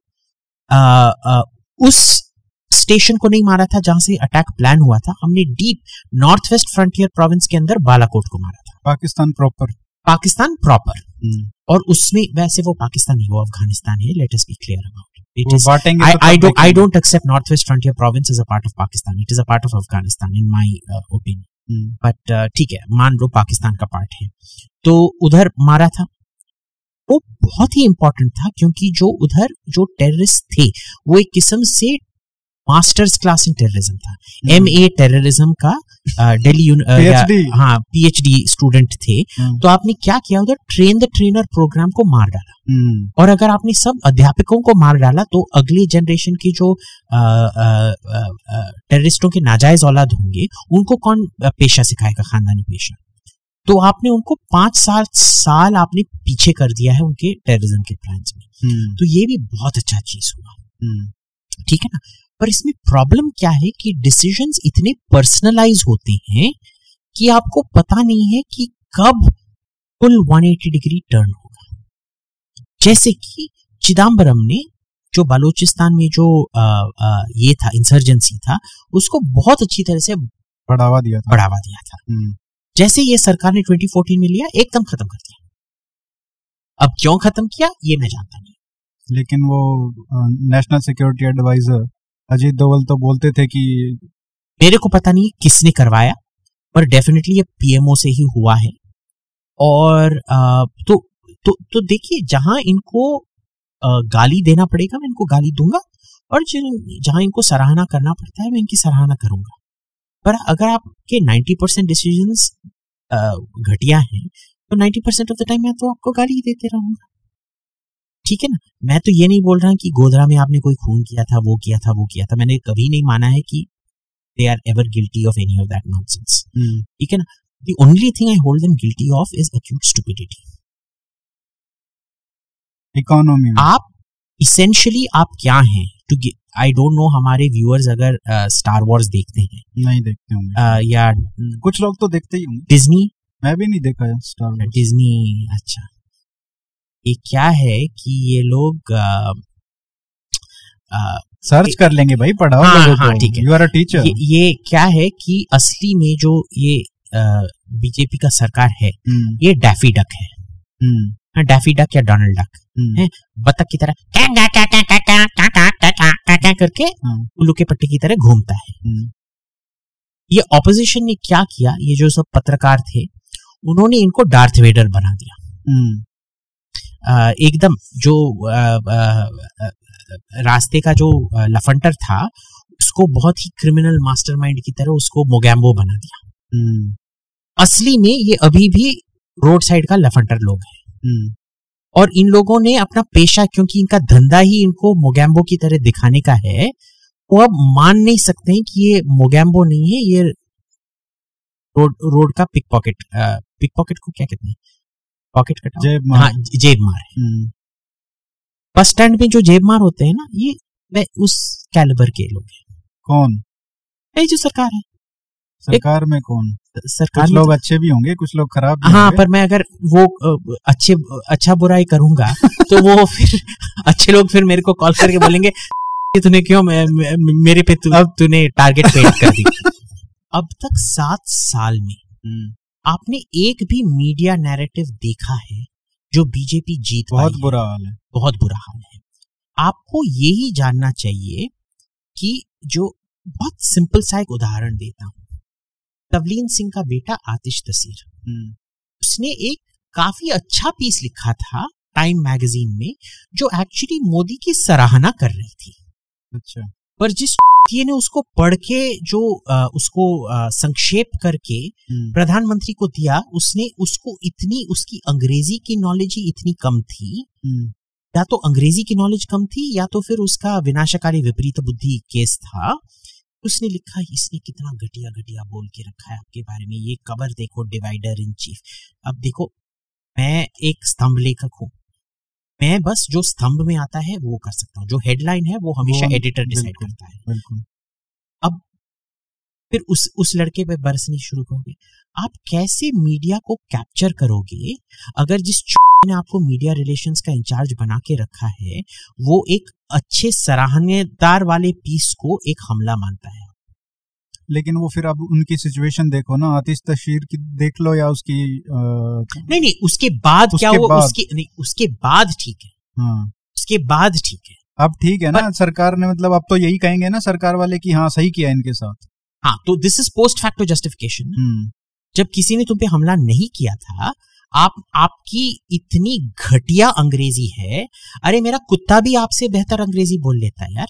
उस 1.80 2.00
स्टेशन 2.72 3.18
को 3.18 3.28
नहीं 3.30 3.44
मारा 3.44 3.66
था 3.66 3.80
जहाँ 3.80 4.00
से 4.00 4.16
अटैक 4.24 4.52
प्लान 4.58 4.80
हुआ 4.80 4.98
था। 5.00 5.14
हमने 5.24 5.44
deep 5.54 5.80
north 6.16 6.52
west 6.52 6.74
frontier 6.76 7.10
province 7.16 7.48
के 7.52 7.58
अंदर 7.58 7.78
बालाकोट 7.84 8.28
को 8.32 8.40
मारा 8.40 8.62
था। 8.70 8.78
पाकिस्तान 8.86 9.32
प्रॉपर 9.32 9.72
पाकिस्तान 10.08 10.56
प्रॉपर 10.56 11.00
हम्म, 11.00 11.50
और 11.70 11.84
उसमें 11.90 12.22
वैसे 12.36 12.62
वो 12.62 12.74
पाकिस्तान 12.80 13.18
नहीं 13.18 13.28
वो 13.32 13.42
अफ़गानिस्तान 13.42 14.00
है 14.02 14.14
let 14.20 14.34
us 14.34 14.46
be 14.50 14.54
clear 14.66 14.86
about 14.86 15.24
it 15.38 15.48
वो 15.48 15.56
इज़ 15.56 15.68
बांटेंगे 15.68 16.06
I, 16.06 16.10
I 16.10 16.36
तब 16.36 16.42
don't 16.42 16.60
I 16.60 16.64
देखेंगे। 16.64 16.74
don't 16.80 16.96
accept 17.00 17.28
Northwest 17.32 17.68
Frontier 17.68 17.94
Province 18.00 18.32
as 18.34 18.40
a 18.44 18.48
part 18.52 18.70
of 18.70 18.74
Pakistan. 18.82 19.20
It 19.26 19.34
is 19.36 19.42
a 19.44 19.48
part 19.52 19.68
of 19.70 19.76
Afghanistan 19.82 20.38
in 20.42 20.48
my 20.56 20.68
uh, 20.94 21.04
opinion. 21.18 21.46
uh, 22.06 22.48
ठीक 22.58 22.72
है 22.74 22.80
मान 22.98 23.14
लो 23.14 23.28
पाकिस्तान 23.36 23.76
का 23.76 23.86
part 23.86 24.16
है। 24.22 24.28
तो 24.86 24.96
उधर 25.22 25.52
मारा 25.62 25.88
था। 25.90 26.06
वो 27.10 27.20
बहुत 27.44 27.76
ही 27.78 27.84
इंपॉर्टेंट 27.86 28.32
था 28.32 28.50
क्योंकि 28.58 28.92
जो 28.96 29.08
उधर 29.26 29.54
जो 29.70 29.86
टेररिस्ट 30.00 30.44
थे 30.58 30.68
वो 31.08 31.18
एक 31.20 31.30
किस्म 31.34 31.58
से 31.70 31.96
मास्टर्स 32.74 33.18
क्लास 33.18 33.48
इन 33.48 33.54
टेररिज्म 33.54 33.98
था. 33.98 34.16
एम 34.50 34.68
ए 34.68 34.88
टेररिज्म 34.98 35.54
का 35.54 35.80
अ, 36.20 36.36
दिल्ली 36.36 36.64
यून- 36.64 36.86
अ, 36.86 36.98
या- 37.00 37.28
PhD 37.28 37.46
हाँ 37.56 37.80
पीएचडी 37.80 38.46
स्टूडेंट 38.48 38.94
थे. 38.94 39.12
हम्म, 39.12 39.60
तो 39.60 39.68
आपने 39.68 39.94
क्या 39.94 40.20
किया 40.28 40.42
उधर? 40.42 40.54
ट्रेन 40.54 40.98
द 40.98 41.04
ट्रेनर 41.04 41.42
प्रोग्राम 41.42 41.90
को 41.90 42.18
मार 42.18 42.28
डाला. 42.28 42.74
हम्म, 42.74 43.12
और 43.18 43.30
अगर 43.30 43.50
आपने 43.50 43.74
सब 43.74 44.00
अध्यापकों 44.06 44.62
को 44.62 44.80
मार 44.80 44.96
डाला 44.96 45.24
तो 45.24 45.48
अगली 45.56 45.88
जनरेशन 45.88 46.34
की 46.34 46.52
जो 46.52 46.78
टेररिस्टों 48.90 49.30
के 49.30 49.40
नाजायज 49.40 49.84
औलाद 49.84 50.10
होंगे 50.14 50.46
उनको 50.72 50.96
कौन 50.96 51.28
पेशा 51.44 51.84
सिखाएगा 51.84 52.24
खानदानी 52.24 52.62
पेशा? 52.62 52.96
तो 53.68 53.80
आपने 53.80 54.10
उनको 54.10 54.36
पाँच 54.36 54.76
सात 54.76 55.06
साल 55.14 55.76
आपने 55.76 56.02
पीछे 56.04 56.52
कर 56.52 56.68
दिया 56.68 56.94
है 56.94 57.02
उनके 57.02 57.34
टेररिज्म 57.34 57.82
के 57.82 57.96
प्लान्स 57.96 58.34
में। 58.38 58.72
हम्म, 58.72 58.94
तो 58.94 59.06
ये 59.06 59.26
भी 59.26 59.38
बहुत 59.38 59.78
अच्छा 59.78 60.00
चीज़ 60.00 60.34
हुआ। 60.38 60.54
ठीक 61.70 61.80
है 61.84 61.90
ना? 61.94 62.00
पर 62.40 62.50
इसमें 62.50 62.74
प्रॉब्लम 62.74 63.30
क्या 63.30 63.50
है 63.50 63.70
कि 63.70 63.94
डिसीजंस 63.98 64.60
इतने 64.66 64.94
पर्सनलाइज 65.12 65.84
होते 65.88 66.14
हैं 66.14 66.54
कि 67.18 67.28
आपको 67.28 67.64
पता 67.64 68.02
नहीं 68.04 68.36
है 68.36 68.42
कि 68.42 68.72
कब 69.00 69.34
फुल 70.02 70.26
180 70.26 70.72
डिग्री 70.72 71.00
टर्न 71.00 71.34
होगा। 71.38 71.84
जैसे 72.82 73.12
कि 73.12 73.50
चिदम्बरम 73.82 74.38
ने 74.38 74.64
जो 75.14 75.24
बलूचिस्तान 75.24 75.94
में 75.94 76.10
जो 76.10 76.50
आ, 76.58 76.62
आ, 77.02 77.24
ये 77.36 77.54
था 77.54 77.70
इंसर्जेंसी 77.76 78.38
था 78.38 78.60
उसको 78.94 79.20
बहुत 79.20 79.62
अच्छी 79.62 79.84
तरह 79.84 80.00
से 80.00 80.16
बढ़ावा 80.16 81.02
दिया 81.02 81.20
था। 81.20 81.32
बढ़ावा 81.32 81.58
दिया 81.58 81.82
था। 81.86 82.14
हम्म, 82.14 82.36
जैसे 82.78 83.02
ये 83.02 83.18
सरकार 83.18 83.54
ने 83.54 83.62
2014 83.62 84.20
में 84.20 84.28
लिया 84.28 84.48
एकदम 84.56 84.84
खत्म 84.84 85.06
कर 85.06 85.18
दिया। 85.18 85.50
अब 86.86 86.92
क्यों 87.02 87.18
खत्म 87.18 87.48
किया 87.48 87.70
ये 87.86 87.98
मैं 87.98 88.08
जानता 88.08 88.40
नहीं। 88.40 88.54
लेकिन 89.12 89.40
वो 89.42 89.90
national 90.56 90.80
security 90.80 91.26
adviser 91.26 91.90
Ajit 92.30 92.56
Doval 92.56 92.84
तो 92.86 92.96
बोलते 93.00 93.32
थे 93.32 93.46
कि 93.48 93.62
मेरे 94.62 94.78
को 94.78 94.90
पता 94.90 95.12
नहीं 95.12 95.30
किसने 95.44 95.72
करवाया, 95.74 96.14
पर 96.76 96.86
डेफिनेटली 96.88 97.36
ये 97.38 97.44
पीएमओ 97.60 97.96
से 97.96 98.10
ही 98.12 98.24
हुआ 98.36 98.56
है। 98.58 98.72
और 99.60 100.20
तो 100.88 100.96
तो 101.46 101.52
तो 101.74 101.82
देखिए, 101.84 102.22
जहाँ 102.26 102.60
इनको 102.62 103.04
गाली 104.10 104.42
देना 104.44 104.66
पड़ेगा, 104.66 104.98
मैं 104.98 105.08
इनको 105.08 105.26
गाली 105.28 105.52
दूँगा, 105.54 105.80
और 106.32 106.44
जहाँ 106.46 107.22
इनको 107.24 107.42
सराहना 107.44 107.86
करना 107.92 108.14
पड़ता 108.14 108.44
है, 108.44 108.50
मैं 108.52 108.60
इनकी 108.60 108.78
सराहना 108.78 109.16
करूँगा। 109.24 109.56
पर 110.26 110.36
अगर 110.50 110.68
आपके 110.70 111.20
90 111.26 111.56
परसेंट 111.62 111.88
डिसीज़न 111.88 112.34
घटिया 113.64 114.00
हैं 114.02 114.28
तो 114.72 114.76
90 114.78 115.02
परसेंट 115.06 115.32
ऑफ़ 115.32 115.44
द 115.44 115.48
टाइम 115.48 115.62
मैं 115.64 115.74
तो 115.76 115.90
आपको 115.90 116.12
गाली 116.14 116.34
ही 116.34 116.42
देते 116.44 116.68
रहूँगा। 116.68 117.06
ठीक 118.30 118.44
है 118.44 118.50
ना? 118.50 118.58
मैं 118.84 119.00
तो 119.00 119.12
ये 119.12 119.28
नहीं 119.28 119.42
बोल 119.42 119.60
रहा 119.60 119.74
कि 119.82 119.90
गोधरा 120.00 120.26
में 120.28 120.36
आपने 120.38 120.60
कोई 120.60 120.76
खून 120.76 121.04
किया 121.04 121.24
था 121.24 121.38
वो 121.46 121.56
किया 121.64 121.78
था 121.78 121.92
वो 121.92 122.06
किया 122.14 122.26
था। 122.26 122.36
मैंने 122.36 122.58
कभी 122.68 122.90
नहीं 122.90 123.04
माना 123.06 123.28
है 123.28 123.42
कि 123.50 123.66
they 124.38 124.48
are 124.48 124.60
ever 124.68 124.88
guilty 124.90 125.26
of 125.26 125.40
any 125.40 125.62
of 125.62 125.68
that 125.70 125.84
nonsense 125.88 126.44
ठीक 126.56 127.12
है 127.12 127.18
ना? 127.18 127.26
The 127.64 127.76
only 127.82 128.12
thing 128.12 128.30
I 128.30 128.36
hold 128.46 128.62
them 128.62 128.76
guilty 128.84 129.10
of 129.22 129.36
is 129.36 129.50
acute 129.56 129.86
stupidity 129.86 130.44
economy 132.96 133.54
आप 133.60 133.88
इसेंशियली 134.40 135.06
आप 135.16 135.38
क्या 135.42 135.58
हैं? 135.68 135.88
टू 136.10 136.16
आई 136.60 136.72
डोंट 136.72 136.94
नो 136.94 137.08
हमारे 137.18 137.48
व्यूअर्स 137.50 137.88
अगर 137.88 138.18
स्टार 138.50 138.82
uh, 138.82 138.88
वॉर्स 138.88 139.08
देखते 139.08 139.42
हैं। 139.42 139.62
नहीं 139.78 140.02
देखते 140.02 140.36
होंगे। 140.36 140.54
Uh, 140.56 140.92
या 140.94 141.12
कुछ 141.64 141.82
लोग 141.82 141.96
तो 142.02 142.08
देखते 142.08 142.38
ही 142.38 142.44
होंगे। 142.44 142.66
डिज्नी 142.70 143.10
मैं 143.44 143.56
भी 143.58 143.68
नहीं 143.68 143.80
देखा 143.82 144.06
है 144.06 144.20
स्टार 144.24 144.68
डिज्नी 144.68 145.48
अच्छा। 145.54 145.82
ये 147.06 147.14
क्या 147.26 147.48
है 147.56 147.78
कि 147.96 148.12
ये 148.28 148.42
लोग 148.44 148.94
आ, 148.94 149.32
आ, 150.92 151.20
सर्च 151.44 151.76
कर 151.80 151.92
लेंगे 151.92 152.16
भाई 152.16 152.34
पढ़ाओ 152.40 152.64
हाँ, 152.64 152.96
हाँ, 152.96 153.14
ठीक 153.14 153.38
है 153.38 153.44
यू 153.44 153.54
आर 153.54 153.62
अ 153.62 153.66
टीचर 153.74 154.06
ये, 154.06 154.14
ये 154.18 154.54
क्या 154.70 154.84
है 154.86 155.10
कि 155.22 155.46
असली 155.54 155.94
में 155.96 156.16
जो 156.20 156.34
ये 156.58 156.82
बीजेपी 157.76 158.18
का 158.18 158.30
सरकार 158.30 158.70
है 158.82 158.90
ये 159.44 159.54
डैफी 159.58 159.92
डक 159.92 160.14
है 160.14 160.28
हाँ, 161.36 161.44
डैफी 161.46 161.74
डक 161.74 161.96
या 161.96 162.02
डोनाल्ड 162.02 162.40
डक 162.40 162.60
है 163.00 163.08
बतख 163.40 163.66
की 163.72 163.78
तरह 163.78 163.94
करके 166.56 166.84
उल्लू 166.84 167.54
के 167.54 167.64
पट्टी 167.64 167.88
की 167.88 167.98
तरह 167.98 168.28
घूमता 168.28 168.56
है 168.56 168.94
ये 170.32 170.42
ऑपोजिशन 170.54 171.04
ने 171.04 171.16
क्या 171.24 171.44
किया 171.56 171.76
ये 171.82 171.96
जो 171.96 172.10
सब 172.10 172.26
पत्रकार 172.36 172.82
थे 172.90 173.06
उन्होंने 173.64 173.98
इनको 173.98 174.24
डार्थ 174.30 174.60
वेडर 174.62 174.88
बना 174.90 175.14
दिया 175.14 175.36
एकदम 177.42 177.76
जो 177.98 178.16
रास्ते 180.44 180.80
का 180.82 180.94
जो 180.94 181.10
लफंटर 181.48 181.94
था 181.96 182.24
उसको 182.82 183.08
बहुत 183.14 183.40
ही 183.40 183.50
क्रिमिनल 183.62 183.98
मास्टरमाइंड 184.02 184.60
की 184.66 184.72
तरह 184.72 184.92
उसको 184.92 185.26
मोगैम्बो 185.26 185.74
बना 185.74 185.98
दिया। 185.98 186.96
असली 187.58 187.98
में 187.98 188.10
ये 188.10 188.36
अभी 188.44 188.70
भी 188.70 188.90
रोड 189.38 189.64
साइड 189.64 189.88
का 189.90 189.96
लफंटर 189.96 190.38
लोग 190.40 190.62
हैं। 190.68 191.36
और 191.96 192.12
इन 192.16 192.28
लोगों 192.28 192.60
ने 192.62 192.76
अपना 192.76 193.02
पेशा 193.14 193.46
क्योंकि 193.46 193.80
इनका 193.80 194.00
धंधा 194.00 194.40
ही 194.40 194.62
इनको 194.64 194.94
मोगैम्बो 195.02 195.44
की 195.44 195.58
तरह 195.58 195.78
दिखाने 195.78 196.22
का 196.22 196.34
है 196.46 196.68
वो 197.32 197.42
अब 197.42 197.58
मान 197.76 197.98
नहीं 197.98 198.18
सकते 198.18 198.52
हैं 198.52 198.62
कि 198.64 198.94
ये 198.94 199.02
मोगैम्बो 199.14 199.64
नहीं 199.64 199.92
है 199.92 200.02
ये 200.04 200.24
रोड 201.76 201.96
रोड 202.06 202.34
का 202.34 202.46
पिक 202.46 202.66
पॉकेट 202.72 203.04
पिक 203.16 203.72
पॉकेट 203.78 203.98
को 204.06 204.12
क्या 204.12 204.26
कहते 204.26 204.48
हैं? 204.48 204.56
पॉकेट 205.36 205.60
कटा 205.60 205.80
जेब 205.82 206.14
हाँ 206.14 206.22
मार 206.22 206.32
जेब 206.60 206.78
मार 206.82 207.00
है। 207.00 207.24
हम्म, 207.24 207.50
बस 208.76 208.90
स्टैंड 208.90 209.20
में 209.22 209.28
जो 209.30 209.42
जेब 209.42 209.62
मार 209.64 209.80
होते 209.80 210.06
हैं 210.06 210.14
ना 210.14 210.28
ये 210.36 210.54
वे 210.92 211.06
उस 211.18 211.36
कैलिबर 211.74 212.10
के 212.10 212.28
लोग 212.34 212.44
हैं। 212.44 212.82
कौन? 213.08 213.34
ये 214.16 214.26
जो 214.26 214.38
सरकार 214.38 214.70
है। 214.76 214.82
सरकार 215.68 216.06
में 216.06 216.20
कौन? 216.22 216.56
सरकार 216.88 217.26
कुछ 217.26 217.34
लोग 217.34 217.50
अच्छे 217.52 217.78
भी 217.80 217.90
होंगे 217.90 218.14
कुछ 218.16 218.36
लोग 218.36 218.50
खराब 218.54 218.78
भी 218.80 218.92
हाँ 218.92 219.12
पर 219.12 219.28
मैं 219.28 219.42
अगर 219.44 219.64
वो 219.94 220.04
अच्छे 220.68 220.94
अच्छा 221.30 221.56
बुराई 221.56 221.86
करूँगा 221.86 222.28
तो 222.70 222.82
वो 222.82 223.06
फिर 223.16 223.40
अच्छे 223.88 224.12
लोग 224.12 224.30
फिर 224.30 224.44
मेरे 224.46 224.62
को 224.62 224.74
कॉल 224.74 224.94
करके 224.94 225.18
बोलेंगे 225.18 225.48
"ये 225.48 226.20
तूने 226.22 226.42
क्यों 226.42 226.62
मैं, 226.64 226.86
मैं, 226.86 227.14
मेरे 227.44 227.62
पे 227.62 227.76
तू, 227.76 227.92
अब 227.92 228.14
तूने 228.20 228.48
टारगेट 228.50 228.88
पेंट 228.94 229.20
कर 229.22 229.30
दी? 229.30 229.44
अब 230.34 230.48
तक 230.64 230.78
सात 230.78 231.20
साल 231.26 231.80
में 231.82 231.96
हम्म, 231.96 232.54
आपने 232.86 233.18
एक 233.18 233.64
भी 233.64 233.84
मीडिया 233.84 234.36
नैरेटिव 234.36 234.86
देखा 234.86 235.40
है 235.52 235.66
जो 236.14 236.26
बीजेपी 236.26 236.78
जीत 236.82 237.06
बहुत? 237.12 237.34
बुरा 237.40 237.62
हाल 237.62 237.86
है। 237.86 237.98
बहुत 238.14 238.36
बुरा 238.36 238.58
हाल 238.58 238.82
है। 238.94 239.00
आपको 239.58 240.04
यही 240.06 240.52
जानना 240.52 240.92
चाहिए 240.92 241.48
कि 242.18 242.44
जो 242.66 242.98
बहुत 243.28 243.54
सिंपल 243.60 244.02
सा 244.02 244.20
एक 244.20 244.32
उदाहरण 244.32 244.78
देता 244.78 245.06
हूँ। 245.06 245.40
तवलीन 246.12 246.48
सिंह 246.48 246.72
का 246.76 246.82
बेटा 246.82 247.14
आतिश 247.14 247.62
तसीर। 247.62 248.12
हम्म, 248.30 248.56
उसने 249.04 249.28
एक 249.28 249.58
काफ़ी 249.94 250.30
अच्छा 250.30 250.70
पीस 250.70 251.00
लिखा 251.04 251.34
था 251.34 251.68
टाइम 251.96 252.18
मैगजीन 252.18 252.78
में 252.78 252.96
जो 253.36 253.50
एक्चुअली 253.62 254.00
मोदी 254.00 254.36
की 254.36 254.54
सराहना 254.54 255.12
कर 255.12 255.30
रही 255.30 255.50
थी। 255.50 255.86
अच्छा। 256.34 256.62
पर 257.00 257.12
जिस 257.12 257.36
ये 257.74 257.84
ने 257.84 257.92
उसको 257.92 258.22
पढ़ 258.38 258.56
के 258.56 258.80
जो 259.04 259.20
आ, 259.52 259.66
उसको 259.66 260.06
आ, 260.28 260.50
संक्षेप 260.50 261.18
करके 261.24 261.54
हम्म, 261.54 262.12
प्रधानमंत्री 262.14 262.74
को 262.74 262.88
दिया 262.88 263.22
उसने 263.34 263.68
उसको 263.80 264.18
इतनी 264.24 264.66
उसकी 264.72 264.98
अंग्रेज़ी 265.08 265.58
की 265.58 265.76
नॉलेज 265.78 266.16
ही 266.18 266.28
इतनी 266.30 266.54
कम 266.54 266.82
थी। 266.82 267.26
हम्म, 267.46 267.68
या 268.16 268.24
तो 268.24 268.36
अंग्रेज़ी 268.48 268.84
की 268.84 268.96
नॉलेज 268.96 269.26
कम 269.26 269.46
थी 269.46 269.78
या 269.78 269.86
तो 269.86 270.02
फिर 270.02 270.18
उसका 270.18 270.58
विनाशकारी 270.60 271.22
विपरीत 271.22 271.60
बुद्धि 271.60 271.98
केस 272.12 272.38
था। 272.44 272.78
उसने 273.44 273.68
लिखा 273.68 274.02
इसने 274.14 274.40
कितना 274.40 274.72
घटिया 274.74 275.12
घटिया 275.12 275.44
बोल 275.44 275.68
के 275.68 275.84
रखा 275.84 276.12
है 276.12 276.18
आपके 276.18 276.42
बारे 276.42 276.66
में। 276.66 276.76
ये 276.78 276.96
कवर 277.08 277.34
देखो 277.34 277.64
डिवाइडर 277.64 278.22
इन 278.22 278.34
चीफ. 278.34 278.58
अब 279.06 279.20
देखो 279.20 279.54
मैं 280.18 280.48
एक 280.64 280.86
स्तंभ 280.86 281.20
लेखक 281.20 281.52
हूँ। 281.62 281.70
मैं 282.62 282.82
बस 282.82 283.08
जो 283.10 283.22
स्तंभ 283.22 283.68
में 283.68 283.76
आता 283.76 284.00
है 284.00 284.18
वो 284.18 284.38
कर 284.38 284.52
सकता 284.52 284.82
हूँ। 284.82 284.88
जो 284.88 284.98
हेडलाइन 284.98 285.46
है 285.46 285.58
वो 285.58 285.74
हमेशा 285.74 286.06
वो- 286.06 286.16
एडिटर 286.16 286.46
डिसाइड 286.46 286.76
करता 286.76 287.06
है। 287.06 287.20
अब 288.44 288.62
फिर 289.72 289.80
उस 289.90 290.10
उस 290.18 290.32
लड़के 290.36 290.66
पे 290.66 290.78
बरसनी 290.78 291.20
शुरू 291.20 291.44
करोगे। 291.44 291.74
आप 292.18 292.30
कैसे 292.52 292.92
मीडिया 292.92 293.40
को 293.46 293.56
कैप्चर 293.56 294.12
करोगे? 294.12 294.76
अगर 295.18 295.42
जिस 295.42 295.76
ने 296.06 296.14
आपको 296.14 296.40
मीडिया 296.40 296.74
रिलेशंस 296.74 297.22
का 297.22 297.32
इंचार्ज 297.32 297.74
बना 297.80 297.98
के 297.98 298.16
रखा 298.16 298.48
है 298.62 298.80
वो 299.22 299.46
एक 299.50 299.72
अच्छे 299.92 300.32
सराहनेदार 300.32 301.44
वाले 301.44 301.72
पीस 301.72 302.16
को 302.20 302.40
एक 302.48 302.58
हमला 302.70 302.96
मानता 302.96 303.30
है। 303.30 303.39
लेकिन 304.50 304.76
वो 304.76 304.90
फिर 304.94 305.06
अब 305.06 305.22
उनकी 305.22 305.58
सिचुएशन 305.58 306.10
देखो 306.10 306.38
ना 306.38 306.48
आतिश 306.58 306.82
तशीर 306.90 307.26
की 307.32 307.38
देख 307.58 307.82
लो 307.82 307.94
या 307.96 308.10
उसकी 308.10 308.40
अ, 308.60 308.80
नहीं 309.50 309.60
नहीं 309.62 309.74
उसके 309.84 310.10
बाद 310.20 310.54
उसके 310.54 310.58
क्या 310.60 310.72
वो 310.72 310.88
बाद। 310.90 311.04
उसके 311.04 311.28
नहीं 311.36 311.46
उसके 311.60 311.88
बाद 312.04 312.34
ठीक 312.42 312.58
है। 312.66 312.72
हाँ। 312.98 313.26
उसके 313.58 313.78
बाद 313.86 314.18
ठीक 314.26 314.42
है। 314.50 314.56
अब 314.80 314.94
ठीक 315.02 315.22
है 315.22 315.32
ना 315.32 315.50
सरकार 315.56 315.98
ने 315.98 316.08
मतलब 316.08 316.34
अब 316.34 316.44
तो 316.50 316.58
यही 316.58 316.78
कहेंगे 316.78 317.10
ना 317.10 317.20
सरकार 317.20 317.56
वाले 317.56 317.80
की 317.80 317.92
हाँ 317.92 318.08
सही 318.10 318.32
किया 318.32 318.50
इनके 318.52 318.74
साथ। 318.74 319.08
हाँ 319.44 319.56
तो 319.68 319.76
this 319.78 320.00
is 320.00 320.10
post 320.16 320.42
facto 320.42 320.66
justification 320.66 321.34
हम्म, 321.38 321.70
जब 322.16 322.28
किसी 322.36 322.56
ने 322.58 322.64
तुम 322.68 322.78
पे 322.78 322.86
हमला 322.86 323.16
नहीं 323.16 323.48
किया 323.56 323.76
था 323.78 324.12
आप 324.54 324.74
आपकी 324.96 325.42
इतनी 325.72 326.18
घटिया 326.48 326.88
अंग्रेज़ी 327.00 327.48
है 327.58 327.86
अरे 328.24 328.40
मेरा 328.42 328.58
कुत्ता 328.70 329.00
भी 329.02 329.14
आपसे 329.16 329.48
बेहतर 329.50 329.82
अंग्रेज़ी 329.82 330.18
बोल 330.20 330.40
लेता 330.40 330.66
है 330.66 330.74
यार। 330.74 330.88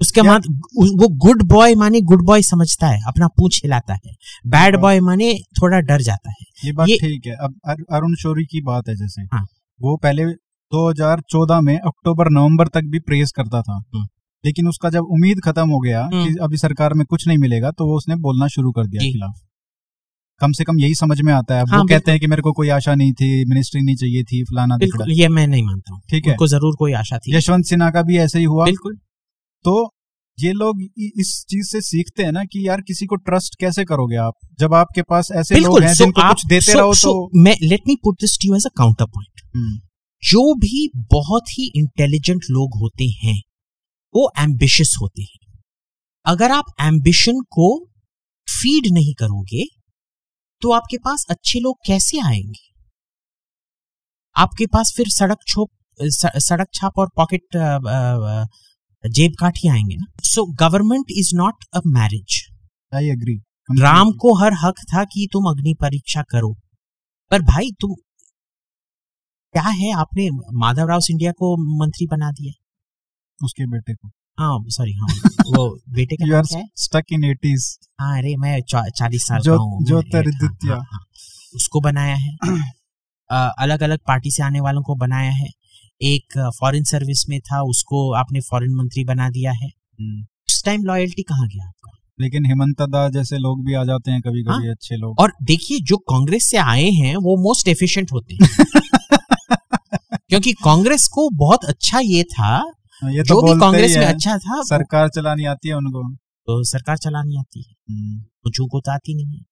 उसके 0.00 0.22
बाद 0.22 0.42
वो 0.76 1.08
गुड 1.08 1.42
बॉय 1.42 1.74
माने 1.74 2.00
गुड 2.00 2.24
बॉय 2.24 2.42
समझता 2.42 2.86
है 2.86 3.00
अपना 3.08 3.26
पूंछ 3.28 3.60
हिलाता 3.64 3.94
है। 3.94 4.14
बैड 4.46 4.76
बॉय 4.76 5.00
माने 5.00 5.34
थोड़ा 5.34 5.80
डर 5.80 6.02
जाता 6.02 6.30
है। 6.30 6.44
ये 6.64 6.72
बात 6.72 6.88
ठीक 6.88 7.26
है। 7.26 7.32
अब 7.32 7.54
अरुण 7.92 8.14
शोरी 8.14 8.44
की 8.44 8.60
बात 8.60 8.88
है 8.88 8.96
जैसे। 8.96 9.22
हाँ। 9.22 9.46
वो 9.80 9.96
पहले 9.96 10.24
2014 10.72 11.60
में 11.60 11.78
अक्टूबर 11.78 12.30
नवंबर 12.30 12.68
तक 12.68 12.82
भी 12.84 12.98
प्रेस 12.98 13.32
करता 13.32 13.62
था। 13.62 13.72
हम्म। 13.72 14.06
लेकिन 14.44 14.68
उसका 14.68 14.90
जब 14.90 15.00
उम्मीद 15.00 15.40
खत्म 15.44 15.68
हो 15.68 15.78
गया 15.80 16.08
कि 16.12 16.16
हम्म। 16.16 16.44
अभी 16.44 16.56
सरकार 16.56 16.94
में 16.94 17.04
कुछ 17.06 17.26
नहीं 17.28 17.38
मिलेगा 17.38 17.70
तो 17.70 17.86
वो 17.86 17.96
उसने 17.96 18.16
बोलना 18.16 18.48
शुरू 18.48 18.72
कर 18.72 18.86
दिया 18.86 19.12
खिलाफ। 19.12 19.40
कम 20.40 20.52
से 20.52 20.64
कम 20.64 20.78
यही 20.78 20.94
समझ 20.94 21.20
में 21.20 21.32
आता 21.32 21.54
है। 21.54 21.64
हाँ, 21.70 21.78
वो 21.78 21.84
कहते 21.84 22.10
हैं 22.10 22.20
कि 22.20 22.26
मेरे 22.26 22.42
को 22.42 22.52
कोई 22.52 22.68
आशा 22.68 22.94
नहीं 22.94 23.12
थी 23.12 23.44
मिनिस्ट्री 23.44 23.80
नहीं 23.80 23.96
चाहिए 23.96 24.22
थी 24.22 24.42
फलाना 24.44 24.78
ये 25.08 25.28
मैं 25.28 25.46
नहीं 25.46 25.62
मानता 25.62 25.94
हूँ। 25.94 26.02
ठीक 26.10 26.26
है। 26.26 26.36
ज़रूर 26.48 26.76
कोई 26.76 26.92
आशा 26.92 27.18
थी। 27.18 27.36
यशवंत 27.36 27.64
सिन्हा 27.64 27.90
का 27.90 28.02
भी 28.02 28.18
ऐसे 28.18 28.38
ही 28.38 28.44
हुआ। 28.44 28.64
बिल्कुल। 28.64 28.98
तो 29.64 29.74
ये 30.38 30.52
लोग 30.52 30.80
इस 31.20 31.44
चीज़ 31.48 31.66
से 31.68 31.80
सीखते 31.80 32.22
हैं 32.22 32.32
ना 32.32 32.44
कि 32.44 32.66
यार 32.68 32.80
किसी 32.80 33.06
को 33.06 33.16
ट्रस्ट 33.18 33.58
कैसे 33.60 33.84
करोगे 33.84 34.16
आप? 34.16 34.34
जब 34.60 34.74
आपके 34.74 35.02
पास 35.02 35.28
ऐसे 35.32 35.60
लोग 35.60 35.82
हैं 35.82 35.92
जिनको 35.94 36.20
आप 36.20 36.34
कुछ 36.34 36.46
देते 36.46 36.74
रहो 36.74 36.94
तो 36.94 37.42
मैं 37.42 37.54
let 37.62 37.80
me 37.88 37.96
put 37.96 38.16
this 38.20 38.36
to 38.38 38.54
as 38.56 38.66
a 38.66 38.70
counter 38.76 39.06
point 39.06 39.80
जो 40.22 40.42
भी 40.54 40.88
बहुत 41.12 41.50
ही 41.50 41.70
इंटेलिजेंट 41.76 42.42
लोग 42.50 42.78
होते 42.80 43.04
हैं 43.16 43.38
वो 44.14 44.30
एम्बिशियस 44.38 44.94
होते 45.00 45.22
हैं। 45.22 45.38
अगर 46.26 46.50
आप 46.50 46.64
एम्बिशन 46.80 47.40
को 47.50 47.68
फ़ीड 48.48 48.92
नहीं 48.92 49.14
करोगे 49.14 49.64
तो 50.62 50.72
आपके 50.72 50.98
पास 50.98 51.24
अच्छे 51.30 51.60
लोग 51.60 51.76
कैसे 51.86 52.20
आएँगे? 52.20 52.70
आपके 54.36 54.66
पास 54.66 54.92
फिर 54.96 55.08
सड़क 55.10 55.38
छोप 55.48 55.70
सड़क 56.40 56.68
छाप 56.74 56.98
और 56.98 57.08
पॉकेट 57.16 57.56
जेब 59.10 59.32
काट 59.40 59.58
ही 59.58 59.68
आएँगे 59.68 59.96
ना। 59.96 60.12
So 60.24 60.46
government 60.46 61.06
is 61.10 61.36
not 61.36 61.64
a 61.74 61.80
marriage 61.86 62.48
I 62.94 63.08
agree 63.08 63.34
Ram 63.80 64.12
को 64.12 64.34
हर 64.34 64.52
हक 64.52 64.74
था 64.94 65.04
कि 65.04 65.28
तुम 65.32 65.44
अग्नि 65.44 65.74
परीक्षा 65.80 66.22
करो। 66.22 66.56
पर 67.30 67.42
भाई 67.42 67.70
तुम 67.80 67.94
क्या 69.52 69.62
है? 69.62 69.92
आपने 69.92 70.30
माधवराव 70.52 71.00
सिंधिया 71.00 71.32
को 71.32 71.56
मंत्री 71.78 72.06
बना 72.06 72.30
दिया। 72.30 72.52
उसके 73.44 73.66
बेटे 73.66 73.94
को। 73.94 74.08
हाँ 74.08 74.58
सॉरी 74.68 74.92
हाँ। 74.92 75.08
वो 75.30 75.80
बेटे 75.88 76.16
का 76.16 76.26
नाम 76.26 76.42
क्या 76.42 76.58
है? 76.58 76.68
स्टक 76.76 77.04
इन 77.12 77.24
एटीज 77.24 77.78
हाँ 78.00 78.18
अरे 78.18 78.36
मैं 78.36 78.60
चालीस 78.70 79.26
साल 79.26 79.40
जो- 79.40 79.58
का 79.58 79.62
हूँ। 79.62 79.84
जो 79.84 79.98
हाँ, 79.98 80.22
हाँ, 80.76 80.84
हाँ, 80.92 81.06
उसको 81.54 81.80
बनाया 81.80 82.14
है। 82.14 82.36
अलग 83.58 83.82
अलग 83.82 83.98
पार्टी 83.98 84.30
से 84.30 84.42
आने 84.42 84.60
वालों 84.60 84.82
को 84.82 84.94
बनाया 84.94 85.30
है। 85.30 85.48
एक 86.02 86.52
फॉरेन 86.60 86.84
सर्विस 86.84 87.24
में 87.28 87.40
था 87.40 87.62
उसको 87.62 88.12
आपने 88.12 88.40
फॉरेन 88.40 88.74
मंत्री 88.74 89.04
बना 89.04 89.30
दिया 89.30 89.52
है। 89.52 89.68
उस 90.48 90.62
टाइम 90.64 90.84
लॉयल्टी 90.84 91.22
कहाँ 91.22 91.48
गया 91.48 91.68
आपका? 91.68 91.98
लेकिन 92.20 92.46
हेमंत 92.46 92.82
दा 92.82 93.08
जैसे 93.08 93.38
लोग 93.38 93.66
भी 93.66 93.74
आ 93.74 93.84
जाते 93.84 94.10
हैं 94.10 94.20
कभी 94.20 94.42
कभी 94.42 94.66
हाँ। 94.66 94.74
अच्छे 94.74 94.96
लोग। 94.96 95.20
और 95.20 95.32
देखिए 95.42 95.78
जो 95.80 95.96
कांग्रेस 95.96 96.50
से 96.50 96.56
आए 96.56 96.90
हैं 96.90 97.16
वो 97.16 97.36
मोस्ट 97.36 97.68
एफिशिएंट 97.68 98.12
होते 98.12 98.34
हैं। 98.34 98.48
क्योंकि 100.28 100.52
कांग्रेस 100.52 101.08
को 101.08 101.30
बहुत 101.30 101.64
अच्छा 101.64 101.98
ये 101.98 102.22
था 102.22 102.72
ये 103.04 103.22
तो 103.22 103.46
जो 103.46 103.54
भी 103.54 103.60
कांग्रेस 103.60 103.96
में 103.96 104.04
अच्छा 104.04 104.38
था 104.38 104.62
सरकार 104.62 105.08
चलानी 105.08 105.44
आती 105.44 105.68
है 105.68 105.74
उनको। 105.74 106.14
तो 106.14 106.64
सरकार 106.64 106.96
चलानी 106.96 107.36
आती 107.36 107.62
है। 107.62 107.74
हम्म, 107.90 108.18
मुझू 108.18 108.66
को 108.66 108.80
तो 108.80 108.92
आती 108.92 109.14
नहीं 109.14 109.26
है। 109.26 109.44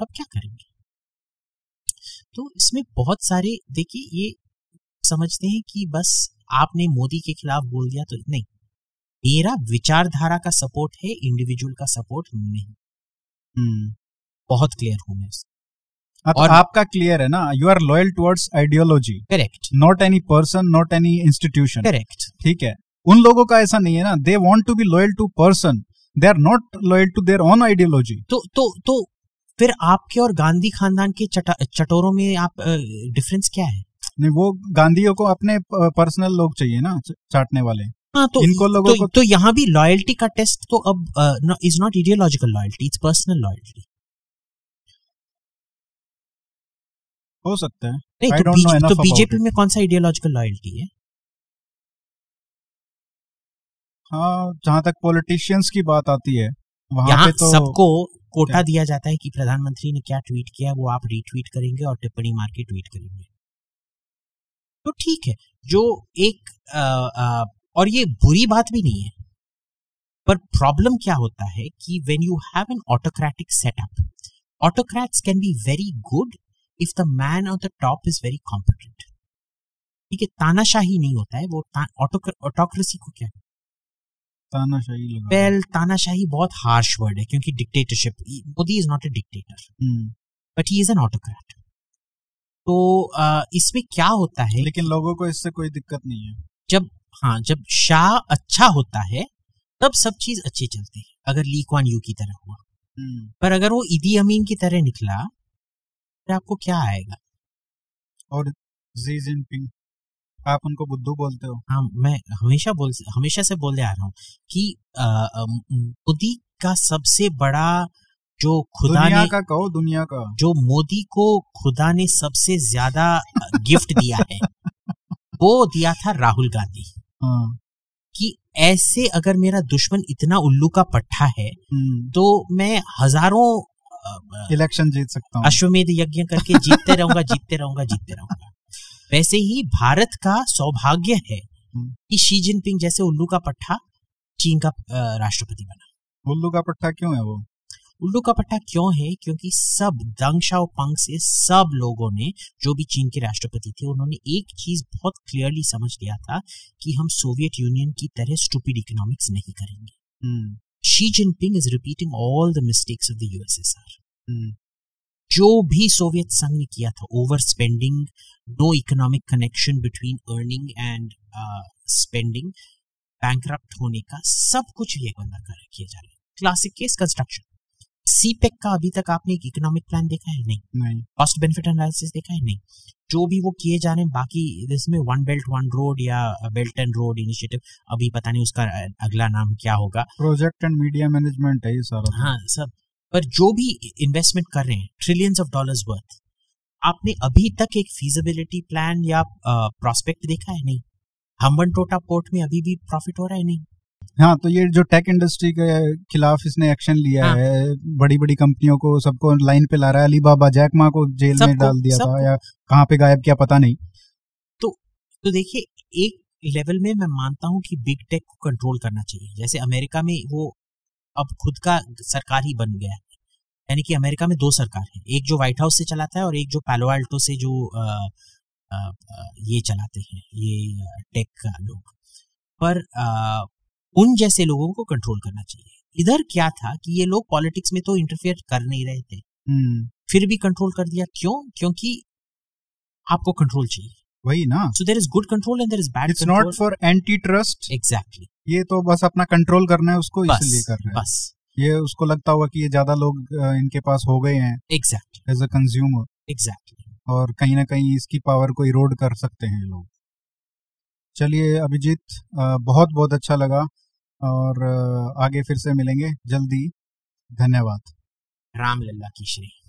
अब 0.00 0.06
क्या 0.16 0.24
करेंगे? 0.32 0.64
तो 2.34 2.50
इसमें 2.56 2.82
बहुत 2.96 3.24
सारे 3.24 3.58
देखिए 3.72 4.24
ये 4.24 4.32
समझते 5.08 5.46
हैं 5.46 5.60
कि 5.68 5.86
बस 5.88 6.08
आपने 6.52 6.86
मोदी 6.88 7.18
के 7.18 7.32
खिलाफ 7.32 7.62
बोल 7.66 7.90
दिया 7.90 8.04
तो 8.04 8.16
नहीं। 8.28 8.42
मेरा 9.26 9.54
विचारधारा 9.70 10.36
का 10.38 10.50
सपोर्ट 10.50 10.96
है 11.04 11.10
इंडिविजुअल 11.10 11.74
का 11.74 11.86
सपोर्ट 11.86 12.26
नहीं। 12.34 12.66
हम्म। 13.58 13.94
बहुत 14.50 14.74
क्लियर 14.78 14.98
हूँ 15.08 15.16
मैं 15.18 15.28
तो 16.26 16.40
और- 16.40 16.52
आपका 16.52 16.82
क्लियर 16.84 17.22
है 17.22 17.28
ना? 17.28 17.50
You 17.54 17.68
are 17.68 17.78
loyal 17.82 18.10
towards 18.10 18.48
ideology 18.56 19.14
correct 19.30 19.68
not 19.74 20.02
any 20.02 20.20
person 20.20 20.66
not 20.66 20.92
any 20.92 21.14
institution 21.20 21.82
correct 21.82 22.24
ठीक 22.42 22.62
है? 22.62 22.74
उन 23.06 23.18
लोगों 23.18 23.44
का 23.44 23.60
ऐसा 23.60 23.78
नहीं 23.78 23.96
है 23.96 24.02
ना? 24.02 24.14
They 24.16 24.36
want 24.36 24.66
to 24.66 24.74
be 24.74 24.84
loyal 24.84 25.12
to 25.18 25.26
person 25.38 25.82
they 26.18 26.26
are 26.26 26.36
not 26.38 26.62
loyal 26.84 27.08
to 27.08 27.22
their 27.22 27.40
own 27.40 27.62
ideology 27.62 28.16
तो 28.30 28.42
तो 28.54 28.64
तो 28.86 28.94
फिर 29.58 29.72
आपके 29.82 30.20
और 30.20 30.32
गांधी 30.32 30.70
खानदान 30.70 31.10
के 31.10 31.26
चटा, 31.26 31.54
चटोरों 31.74 32.12
में 32.12 32.36
आप 32.36 32.52
डिफरेंस 33.14 33.50
क्या 33.54 33.66
है? 33.66 33.82
नहीं 34.18 34.30
वो 34.32 34.52
गांधियों 34.74 35.14
को 35.14 35.24
अपने 35.26 35.58
पर्सनल 35.72 36.36
लोग 36.36 36.54
चाहिए 36.58 36.80
ना 36.80 36.98
चाटने 37.06 37.60
वाले। 37.62 37.84
हाँ 38.16 38.26
तो 38.34 38.42
इनको 38.42 38.66
लोगों 38.68 38.90
तो, 38.90 39.00
को 39.00 39.06
तो 39.14 39.22
यहाँ 39.24 39.52
भी 39.54 39.64
लॉयल्टी 39.70 40.14
का 40.14 40.26
टेस्ट 40.36 40.64
तो 40.70 40.78
अब 40.90 41.58
is 41.64 41.80
not 41.80 41.96
ideological 41.96 42.50
loyalty 42.50 42.86
it's 42.86 42.98
personal 43.02 43.40
loyalty 43.40 43.82
हो 47.44 47.56
सकता 47.56 47.86
है। 47.86 47.92
नहीं 47.92 48.30
I 48.32 48.38
तो, 48.38 48.88
तो 48.88 49.02
बीजेपी 49.02 49.38
में 49.42 49.52
कौन 49.56 49.68
सा 49.68 49.80
आइडियोलॉजिकल 49.80 50.30
लॉयल्टी 50.32 50.78
है? 50.78 50.86
हाँ 54.12 54.52
जहाँ 54.64 54.82
तक 54.82 54.94
पॉलिटिशियंस 55.02 55.70
की 55.74 55.82
बात 55.84 56.08
आती 56.08 56.36
है 56.36 56.48
वहाँ 56.90 57.26
पे 57.26 57.32
तो 57.34 57.50
सबको 57.52 57.86
कोटा 58.34 58.62
दिया 58.62 58.84
जाता 58.84 59.08
है 59.10 59.16
कि 59.16 59.30
प्रधानमंत्री 59.30 59.92
ने 59.92 60.00
क्या 60.00 60.18
ट्वीट 60.26 60.50
किया 60.56 60.72
वो 60.72 60.88
आप 60.90 61.06
रीट्वीट 61.12 61.48
करेंगे 61.54 61.84
और 61.84 61.96
टिप्पणी 62.02 62.32
मार 62.32 62.48
के 62.56 62.64
ट्वीट 62.64 62.88
करेंगे। 62.88 63.24
तो 64.86 64.92
ठीक 64.92 65.28
है 65.28 65.34
जो 65.66 66.06
एक 66.18 66.50
आ, 66.74 66.80
आ, 66.80 67.44
और 67.76 67.88
ये 67.88 68.04
बुरी 68.04 68.46
बात 68.46 68.64
भी 68.72 68.82
नहीं 68.82 69.02
है 69.02 69.10
पर 70.26 70.36
प्रॉब्लम 70.36 70.96
क्या 70.96 71.14
होता 71.14 71.44
है 71.50 71.68
कि 71.68 72.00
when 72.06 72.22
you 72.22 72.36
have 72.46 72.66
an 72.72 72.80
autocratic 72.88 73.52
setup 73.52 74.08
autocrats 74.62 75.20
can 75.20 75.38
be 75.38 75.52
very 75.66 75.90
good 75.92 76.34
if 76.80 77.02
the 77.02 77.06
man 77.06 77.48
on 77.48 77.58
the 77.64 77.70
top 77.80 78.08
is 78.08 78.20
very 78.24 78.36
competent 78.36 79.02
ठीक 80.12 80.22
है 80.22 80.26
तानाशाही 80.26 80.98
नहीं 80.98 81.14
होता 81.14 81.38
है 81.38 81.46
वो 81.46 81.64
ऑटोक्रेसी 82.44 82.98
को 82.98 83.12
क्या? 83.16 83.28
तानाशाही 84.52 85.08
लगा। 85.08 85.28
वेल 85.28 85.62
तानाशाही 85.62 86.26
बहुत 86.26 86.50
हार्श 86.54 86.96
वर्ड 87.00 87.18
है 87.18 87.24
क्योंकि 87.24 87.52
dictatorship 87.52 88.14
Modi 88.48 88.78
is 88.78 88.88
not 88.88 89.06
a 89.06 89.08
dictator 89.08 89.64
but 90.58 90.70
he 90.70 90.80
is 90.80 90.90
an 90.92 90.98
autocrat 90.98 91.65
तो 92.66 92.76
इसमें 93.54 93.82
क्या 93.92 94.06
होता 94.08 94.44
है? 94.44 94.62
लेकिन 94.64 94.84
लोगों 94.86 95.14
को 95.16 95.26
इससे 95.28 95.50
कोई 95.52 95.70
दिक्कत 95.70 96.00
नहीं 96.06 96.26
है। 96.26 96.34
जब 96.70 96.88
हाँ 97.22 97.38
जब 97.42 97.62
शाह 97.76 98.16
अच्छा 98.30 98.66
होता 98.68 99.02
है 99.08 99.24
तब 99.80 99.92
सब 99.96 100.14
चीज़ 100.22 100.40
अच्छी 100.46 100.66
चलती 100.68 101.00
है 101.00 101.14
अगर 101.28 101.44
ली 101.44 101.62
क्वान 101.70 101.86
यू 101.86 102.00
की 102.06 102.12
तरह 102.14 102.34
हुआ। 102.46 102.56
हम्म, 102.98 103.30
पर 103.42 103.52
अगर 103.52 103.72
वो 103.72 103.82
ईदी 103.92 104.16
अमीन 104.18 104.44
की 104.44 104.54
तरह 104.56 104.82
निकला 104.82 105.24
फिर 106.28 106.34
आपको 106.36 106.56
क्या 106.64 106.78
आएगा? 106.82 107.16
और 108.32 108.50
जी 108.94 109.20
जिनपिंग 109.22 109.68
आप 110.40 110.60
उनको 110.66 110.86
बुद्धू 110.86 111.14
बोलते 111.16 111.46
हो? 111.46 111.54
हाँ 111.70 111.82
मैं 111.96 112.16
हमेशा 112.42 112.72
बोल 112.74 112.92
हमेशा 113.16 113.42
से 113.42 113.54
बोलते 113.56 113.82
आ 113.82 113.90
रहा 113.90 114.04
हूँ 114.04 114.12
कि 114.50 114.76
मोदी 115.72 116.34
का 116.62 116.74
सबसे 116.76 117.28
बड़ा 117.36 117.68
जो 118.40 118.62
खुदा 118.78 119.00
दुनिया 119.00 119.22
ने 119.22 119.28
का 119.28 119.40
कहो 119.40 119.68
दुनिया 119.68 120.04
का। 120.04 120.34
जो 120.34 120.52
मोदी 120.54 121.02
को 121.02 121.40
खुदा 121.40 121.92
ने 121.92 122.06
सबसे 122.06 122.58
ज़्यादा 122.58 123.22
गिफ्ट 123.60 123.92
दिया 123.98 124.18
है 124.32 124.38
वो 125.42 125.66
दिया 125.66 125.92
था 125.94 126.10
राहुल 126.10 126.48
गांधी। 126.48 126.92
हाँ। 127.24 127.58
कि 128.14 128.34
ऐसे 128.56 129.06
अगर 129.06 129.36
मेरा 129.36 129.60
दुश्मन 129.60 130.02
इतना 130.10 130.36
उल्लू 130.38 130.68
का 130.68 130.82
पट्टा 130.82 131.24
है 131.38 131.48
हम्म, 131.48 132.10
तो 132.10 132.46
मैं 132.52 132.82
हज़ारों 133.00 133.62
इलेक्शन 134.52 134.90
जीत 134.90 135.08
सकता 135.08 135.38
हूँ। 135.38 135.46
अश्वमेध 135.46 135.86
यज्ञ 135.90 136.22
करके 136.22 136.58
जीतते 136.58 136.94
रहूँगा 136.94 137.22
जीतते 137.22 137.56
रहूँगा 137.56 137.84
जीतते 137.84 138.14
रहूँगा। 138.14 138.50
वैसे 139.12 139.36
ही 139.36 139.62
भारत 139.62 140.08
का 140.22 140.42
सौभाग्य 140.48 141.20
है 141.30 141.38
हम्म। 141.38 141.94
कि 142.10 142.18
शी 142.18 142.40
जिनपिंग 142.40 142.80
जैसे 142.80 143.02
उल्लू 143.02 143.26
का 143.26 143.38
पट्टा 143.38 143.78
चीन 144.40 144.58
का 144.58 144.72
राष्ट्रपति 145.16 145.64
बना। 145.64 146.32
उल्लू 146.32 146.50
का 146.50 146.60
पट्टा 146.60 146.90
क्यों 146.90 147.14
है 147.14 147.22
वो? 147.22 147.44
उल्लू 148.02 148.20
का 148.20 148.32
पट्टा 148.32 148.58
क्यों 148.70 148.86
है? 148.96 149.14
क्योंकि 149.14 149.50
सब 149.54 149.98
दंग 150.20 150.40
शाओपंग 150.42 150.96
से 150.96 151.18
सब 151.18 151.70
लोगों 151.74 152.10
ने 152.14 152.32
जो 152.62 152.74
भी 152.74 152.84
चीन 152.84 153.08
के 153.08 153.20
राष्ट्रपति 153.20 153.72
थे 153.72 153.86
उन्होंने 153.86 154.16
एक 154.36 154.54
चीज़ 154.58 154.82
बहुत 154.94 155.14
क्लियरली 155.30 155.62
समझ 155.64 155.90
लिया 156.02 156.16
था 156.16 156.40
कि 156.82 156.92
हम 156.92 157.08
सोवियत 157.08 157.60
यूनियन 157.60 157.92
की 157.92 158.08
तरह 158.08 158.36
स्टूपिड 158.36 158.78
इकोनॉमिक्स 158.78 159.30
नहीं 159.30 159.52
करेंगे। 159.52 160.54
Xi 160.84 161.10
Jinping 161.10 161.56
is 161.56 161.68
repeating 161.68 162.14
all 162.14 162.54
the 162.54 162.64
mistakes 162.64 163.10
of 163.10 163.18
the 163.18 163.22
USSR 163.22 163.96
जो 165.30 165.46
भी 165.62 165.88
सोवियत 165.88 166.28
संघ 166.30 166.56
ने 166.58 166.64
किया 166.66 166.90
था 166.90 167.06
over 167.12 167.40
spending 167.40 168.06
no 168.50 168.72
economic 168.74 169.22
connection 169.28 169.80
between 169.80 170.16
earning 170.28 170.70
and 170.78 171.12
spending 171.88 172.52
bank 173.22 173.50
होने 173.80 174.00
का 174.00 174.20
सब 174.24 174.72
कुछ 174.76 174.96
ये 174.98 175.10
बंदा 175.10 175.38
कर 175.38 175.64
किया 175.74 175.86
जा 175.86 176.00
रहा 176.00 176.10
है। 176.10 176.16
क्लासिक 176.38 176.72
केस 176.72 176.96
कंस्ट्रक्शन 176.96 177.42
सीपेक 178.06 178.52
का 178.62 178.70
अभी 178.70 178.90
तक 178.90 179.10
आपने 179.10 179.34
एक 179.34 179.46
इकोनॉमिक 179.46 179.84
प्लान 179.88 180.06
देखा 180.06 180.30
है? 180.30 180.42
नहीं। 180.46 180.58
नहीं। 180.76 181.02
कॉस्ट 181.16 181.40
बेनिफिट 181.40 181.66
एनालिसिस 181.66 182.10
देखा 182.10 182.34
है? 182.34 182.40
नहीं। 182.40 182.58
जो 183.10 183.26
भी 183.26 183.40
वो 183.40 183.50
किए 183.50 183.78
जा 183.78 183.92
रहे 183.92 184.02
हैं 184.02 184.10
बाकी 184.10 184.74
इसमें 184.74 184.98
वन 184.98 185.24
बेल्ट 185.24 185.42
वन 185.48 185.66
रोड 185.66 186.00
या 186.00 186.20
बेल्ट 186.52 186.78
एंड 186.78 186.96
रोड 186.96 187.18
इनिशिएटिव 187.18 187.60
अभी 187.92 188.10
पता 188.14 188.30
नहीं 188.32 188.42
उसका 188.42 188.64
अगला 189.00 189.28
नाम 189.28 189.54
क्या 189.54 189.74
होगा। 189.74 190.02
प्रोजेक्ट 190.02 190.64
एंड 190.64 190.76
मीडिया 190.76 191.08
मैनेजमेंट 191.08 191.66
है 191.66 191.74
ये 191.76 191.82
सारा। 191.82 192.16
हाँ 192.16 192.36
सब। 192.46 192.70
पर 193.12 193.24
जो 193.24 193.52
भी 193.52 193.68
इन्वेस्टमेंट 194.00 194.46
कर 194.52 194.64
रहे 194.64 194.76
हैं 194.76 194.88
ट्रिलियंस 195.04 195.40
ऑफ़ 195.40 195.48
डॉलर्स 195.48 195.84
वर्थ 195.88 196.18
आपने 196.82 197.12
अभी 197.22 197.50
तक 197.50 197.76
एक 197.76 197.86
फीजिबिलिटी 197.92 198.60
प्लान 198.60 199.04
या 199.04 199.22
प्रोस्पेक्ट 199.48 200.26
देखा 200.26 200.52
है? 200.52 200.62
नहीं। 200.64 200.80
हम्बन 201.40 201.70
टोटा 201.70 201.98
पोर्ट 201.98 202.26
में 202.34 202.42
अभी 202.42 202.62
भी 202.62 202.76
प्रॉफिट 202.76 203.18
हो 203.18 203.26
रहा 203.26 203.38
है? 203.38 203.44
नहीं। 203.44 203.64
हाँ 204.20 204.36
तो 204.38 204.48
ये 204.48 204.68
जो 204.70 204.82
टेक 204.82 205.04
इंडस्ट्री 205.08 205.52
के 205.52 205.96
खिलाफ 205.96 206.38
इसने 206.46 206.72
एक्शन 206.72 206.94
लिया 206.94 207.26
हाँ। 207.26 207.36
है 207.36 207.74
बड़ी 207.96 208.18
बड़ी 208.18 208.34
कंपनियों 208.34 208.78
को 208.78 209.00
सबको 209.00 209.46
लाइन 209.46 209.66
पे 209.66 209.76
ला 209.76 209.90
रहा 209.90 210.02
है 210.02 210.08
अलीबाबा 210.08 210.50
जैकमा 210.50 210.88
को 210.88 211.16
जेल 211.16 211.36
में 211.46 211.56
डाल 211.56 211.80
दिया 211.80 211.98
था 211.98 212.30
या 212.30 212.36
कहाँ 212.68 212.84
पे 212.84 212.96
गायब 212.96 213.20
किया 213.20 213.34
पता 213.34 213.58
नहीं। 213.58 213.76
तो 214.60 214.78
तो 215.24 215.30
देखिए 215.30 215.60
एक 216.06 216.22
लेवल 216.44 216.78
में 216.78 216.94
मैं 216.94 217.06
मानता 217.06 217.48
हूँ 217.48 217.60
कि 217.60 217.76
बिग 217.76 217.98
टेक 218.10 218.22
को 218.28 218.50
कंट्रोल 218.50 218.78
करना 218.78 219.02
चाहिए। 219.02 219.34
जैसे 219.34 219.58
अमेरिका 219.58 220.02
में 220.02 220.22
वो 220.30 220.56
अब 221.18 221.26
खुद 221.42 221.58
का 221.58 221.80
सरकार 222.00 222.42
ही 222.44 222.54
बन 222.54 222.72
गया 222.72 222.92
है। 222.92 222.98
यानी 223.70 223.82
कि 223.82 223.94
अमेरिका 223.94 224.26
में 224.26 224.38
दो 224.38 224.50
सरकार 224.50 224.84
है 224.96 225.02
एक 225.16 225.24
जो 225.24 225.36
व्हाइट 225.36 225.60
हाउस 225.60 225.78
से 225.78 225.84
चलाता 225.84 226.18
है 226.18 226.24
और 226.24 226.36
एक 226.36 226.48
जो 226.48 226.60
पैलो 226.60 226.88
अल्टो 226.88 227.18
से 227.18 227.36
जो 227.36 227.66
अ, 227.66 228.08
अ, 228.72 228.92
अ, 229.10 229.24
ये 229.40 229.60
चलाते 229.60 230.00
हैं 230.00 230.22
ये 230.34 230.84
टेक 231.14 231.28
का 231.28 231.52
लोग। 231.60 231.82
पर 232.60 232.78
अ, 232.78 233.44
उन 233.96 234.14
जैसे 234.16 234.44
लोगों 234.44 234.72
को 234.72 234.84
कंट्रोल 234.86 235.20
करना 235.20 235.42
चाहिए। 235.44 235.72
इधर 235.96 236.22
क्या 236.30 236.48
था 236.52 236.74
कि 236.76 236.98
ये 236.98 237.04
लोग 237.06 237.24
पॉलिटिक्स 237.30 237.72
में 237.72 237.82
तो 237.86 237.96
इंटरफेयर 237.96 238.36
कर 238.50 238.60
नहीं 238.62 238.84
रहे 238.86 239.00
थे। 239.02 239.16
हम्म, 239.16 239.86
फिर 240.10 240.26
भी 240.26 240.36
कंट्रोल 240.38 240.72
कर 240.72 240.88
दिया। 240.88 241.04
क्यों? 241.16 241.34
क्योंकि 241.56 242.02
आपको 243.06 243.32
कंट्रोल 243.34 243.66
चाहिए। 243.66 243.94
वही 244.24 244.44
ना। 244.46 244.70
So 244.72 244.84
there 244.84 244.96
is 244.96 245.08
good 245.10 245.26
control 245.26 245.60
and 245.60 245.70
there 245.70 245.80
is 245.80 245.90
bad 245.90 246.10
it's 246.10 246.22
not 246.26 246.54
for 246.54 246.76
anti 246.84 247.16
trust 247.18 247.70
exactly 247.72 248.26
ये 248.48 248.62
तो 248.64 248.82
बस 248.84 249.04
अपना 249.04 249.24
कंट्रोल 249.26 249.66
करना 249.66 249.92
है 249.92 249.98
उसको 249.98 250.24
इसलिए 250.24 250.62
कर 250.62 250.74
रहे 250.74 250.88
हैं। 250.88 250.94
बस। 250.94 251.14
ये 251.56 251.72
उसको 251.80 252.04
लगता 252.04 252.32
होगा 252.32 252.46
कि 252.46 252.62
ये 252.62 252.68
ज़्यादा 252.68 252.94
लोग 252.96 253.18
इनके 253.34 253.80
पास 253.80 254.04
हो 254.08 254.18
गए 254.20 254.34
हैं। 254.36 254.56
Exactly 254.72 255.32
as 255.32 255.42
a 255.42 255.46
consumer 255.48 256.04
exactly 256.30 256.94
और 257.08 257.32
कहीं 257.32 257.56
ना 257.56 257.64
कहीं 257.64 257.94
इसकी 257.96 258.18
पावर 258.26 258.52
को 258.52 258.64
इरोड 258.64 258.94
कर 258.98 259.14
सकते 259.16 259.46
हैं 259.46 259.62
लोग। 259.62 259.86
चलिए 261.16 261.56
अभिजीत 261.60 262.20
बहुत 262.34 262.88
बहुत 262.92 263.12
अच्छा 263.12 263.36
लगा। 263.36 263.66
और 264.22 264.64
आगे 265.24 265.42
फिर 265.42 265.56
से 265.56 265.74
मिलेंगे। 265.74 266.12
जल्दी। 266.26 266.68
धन्यवाद। 267.32 267.80
राम 268.54 268.82
लल्ला 268.82 269.08
की 269.08 269.24
श्री। 269.26 269.65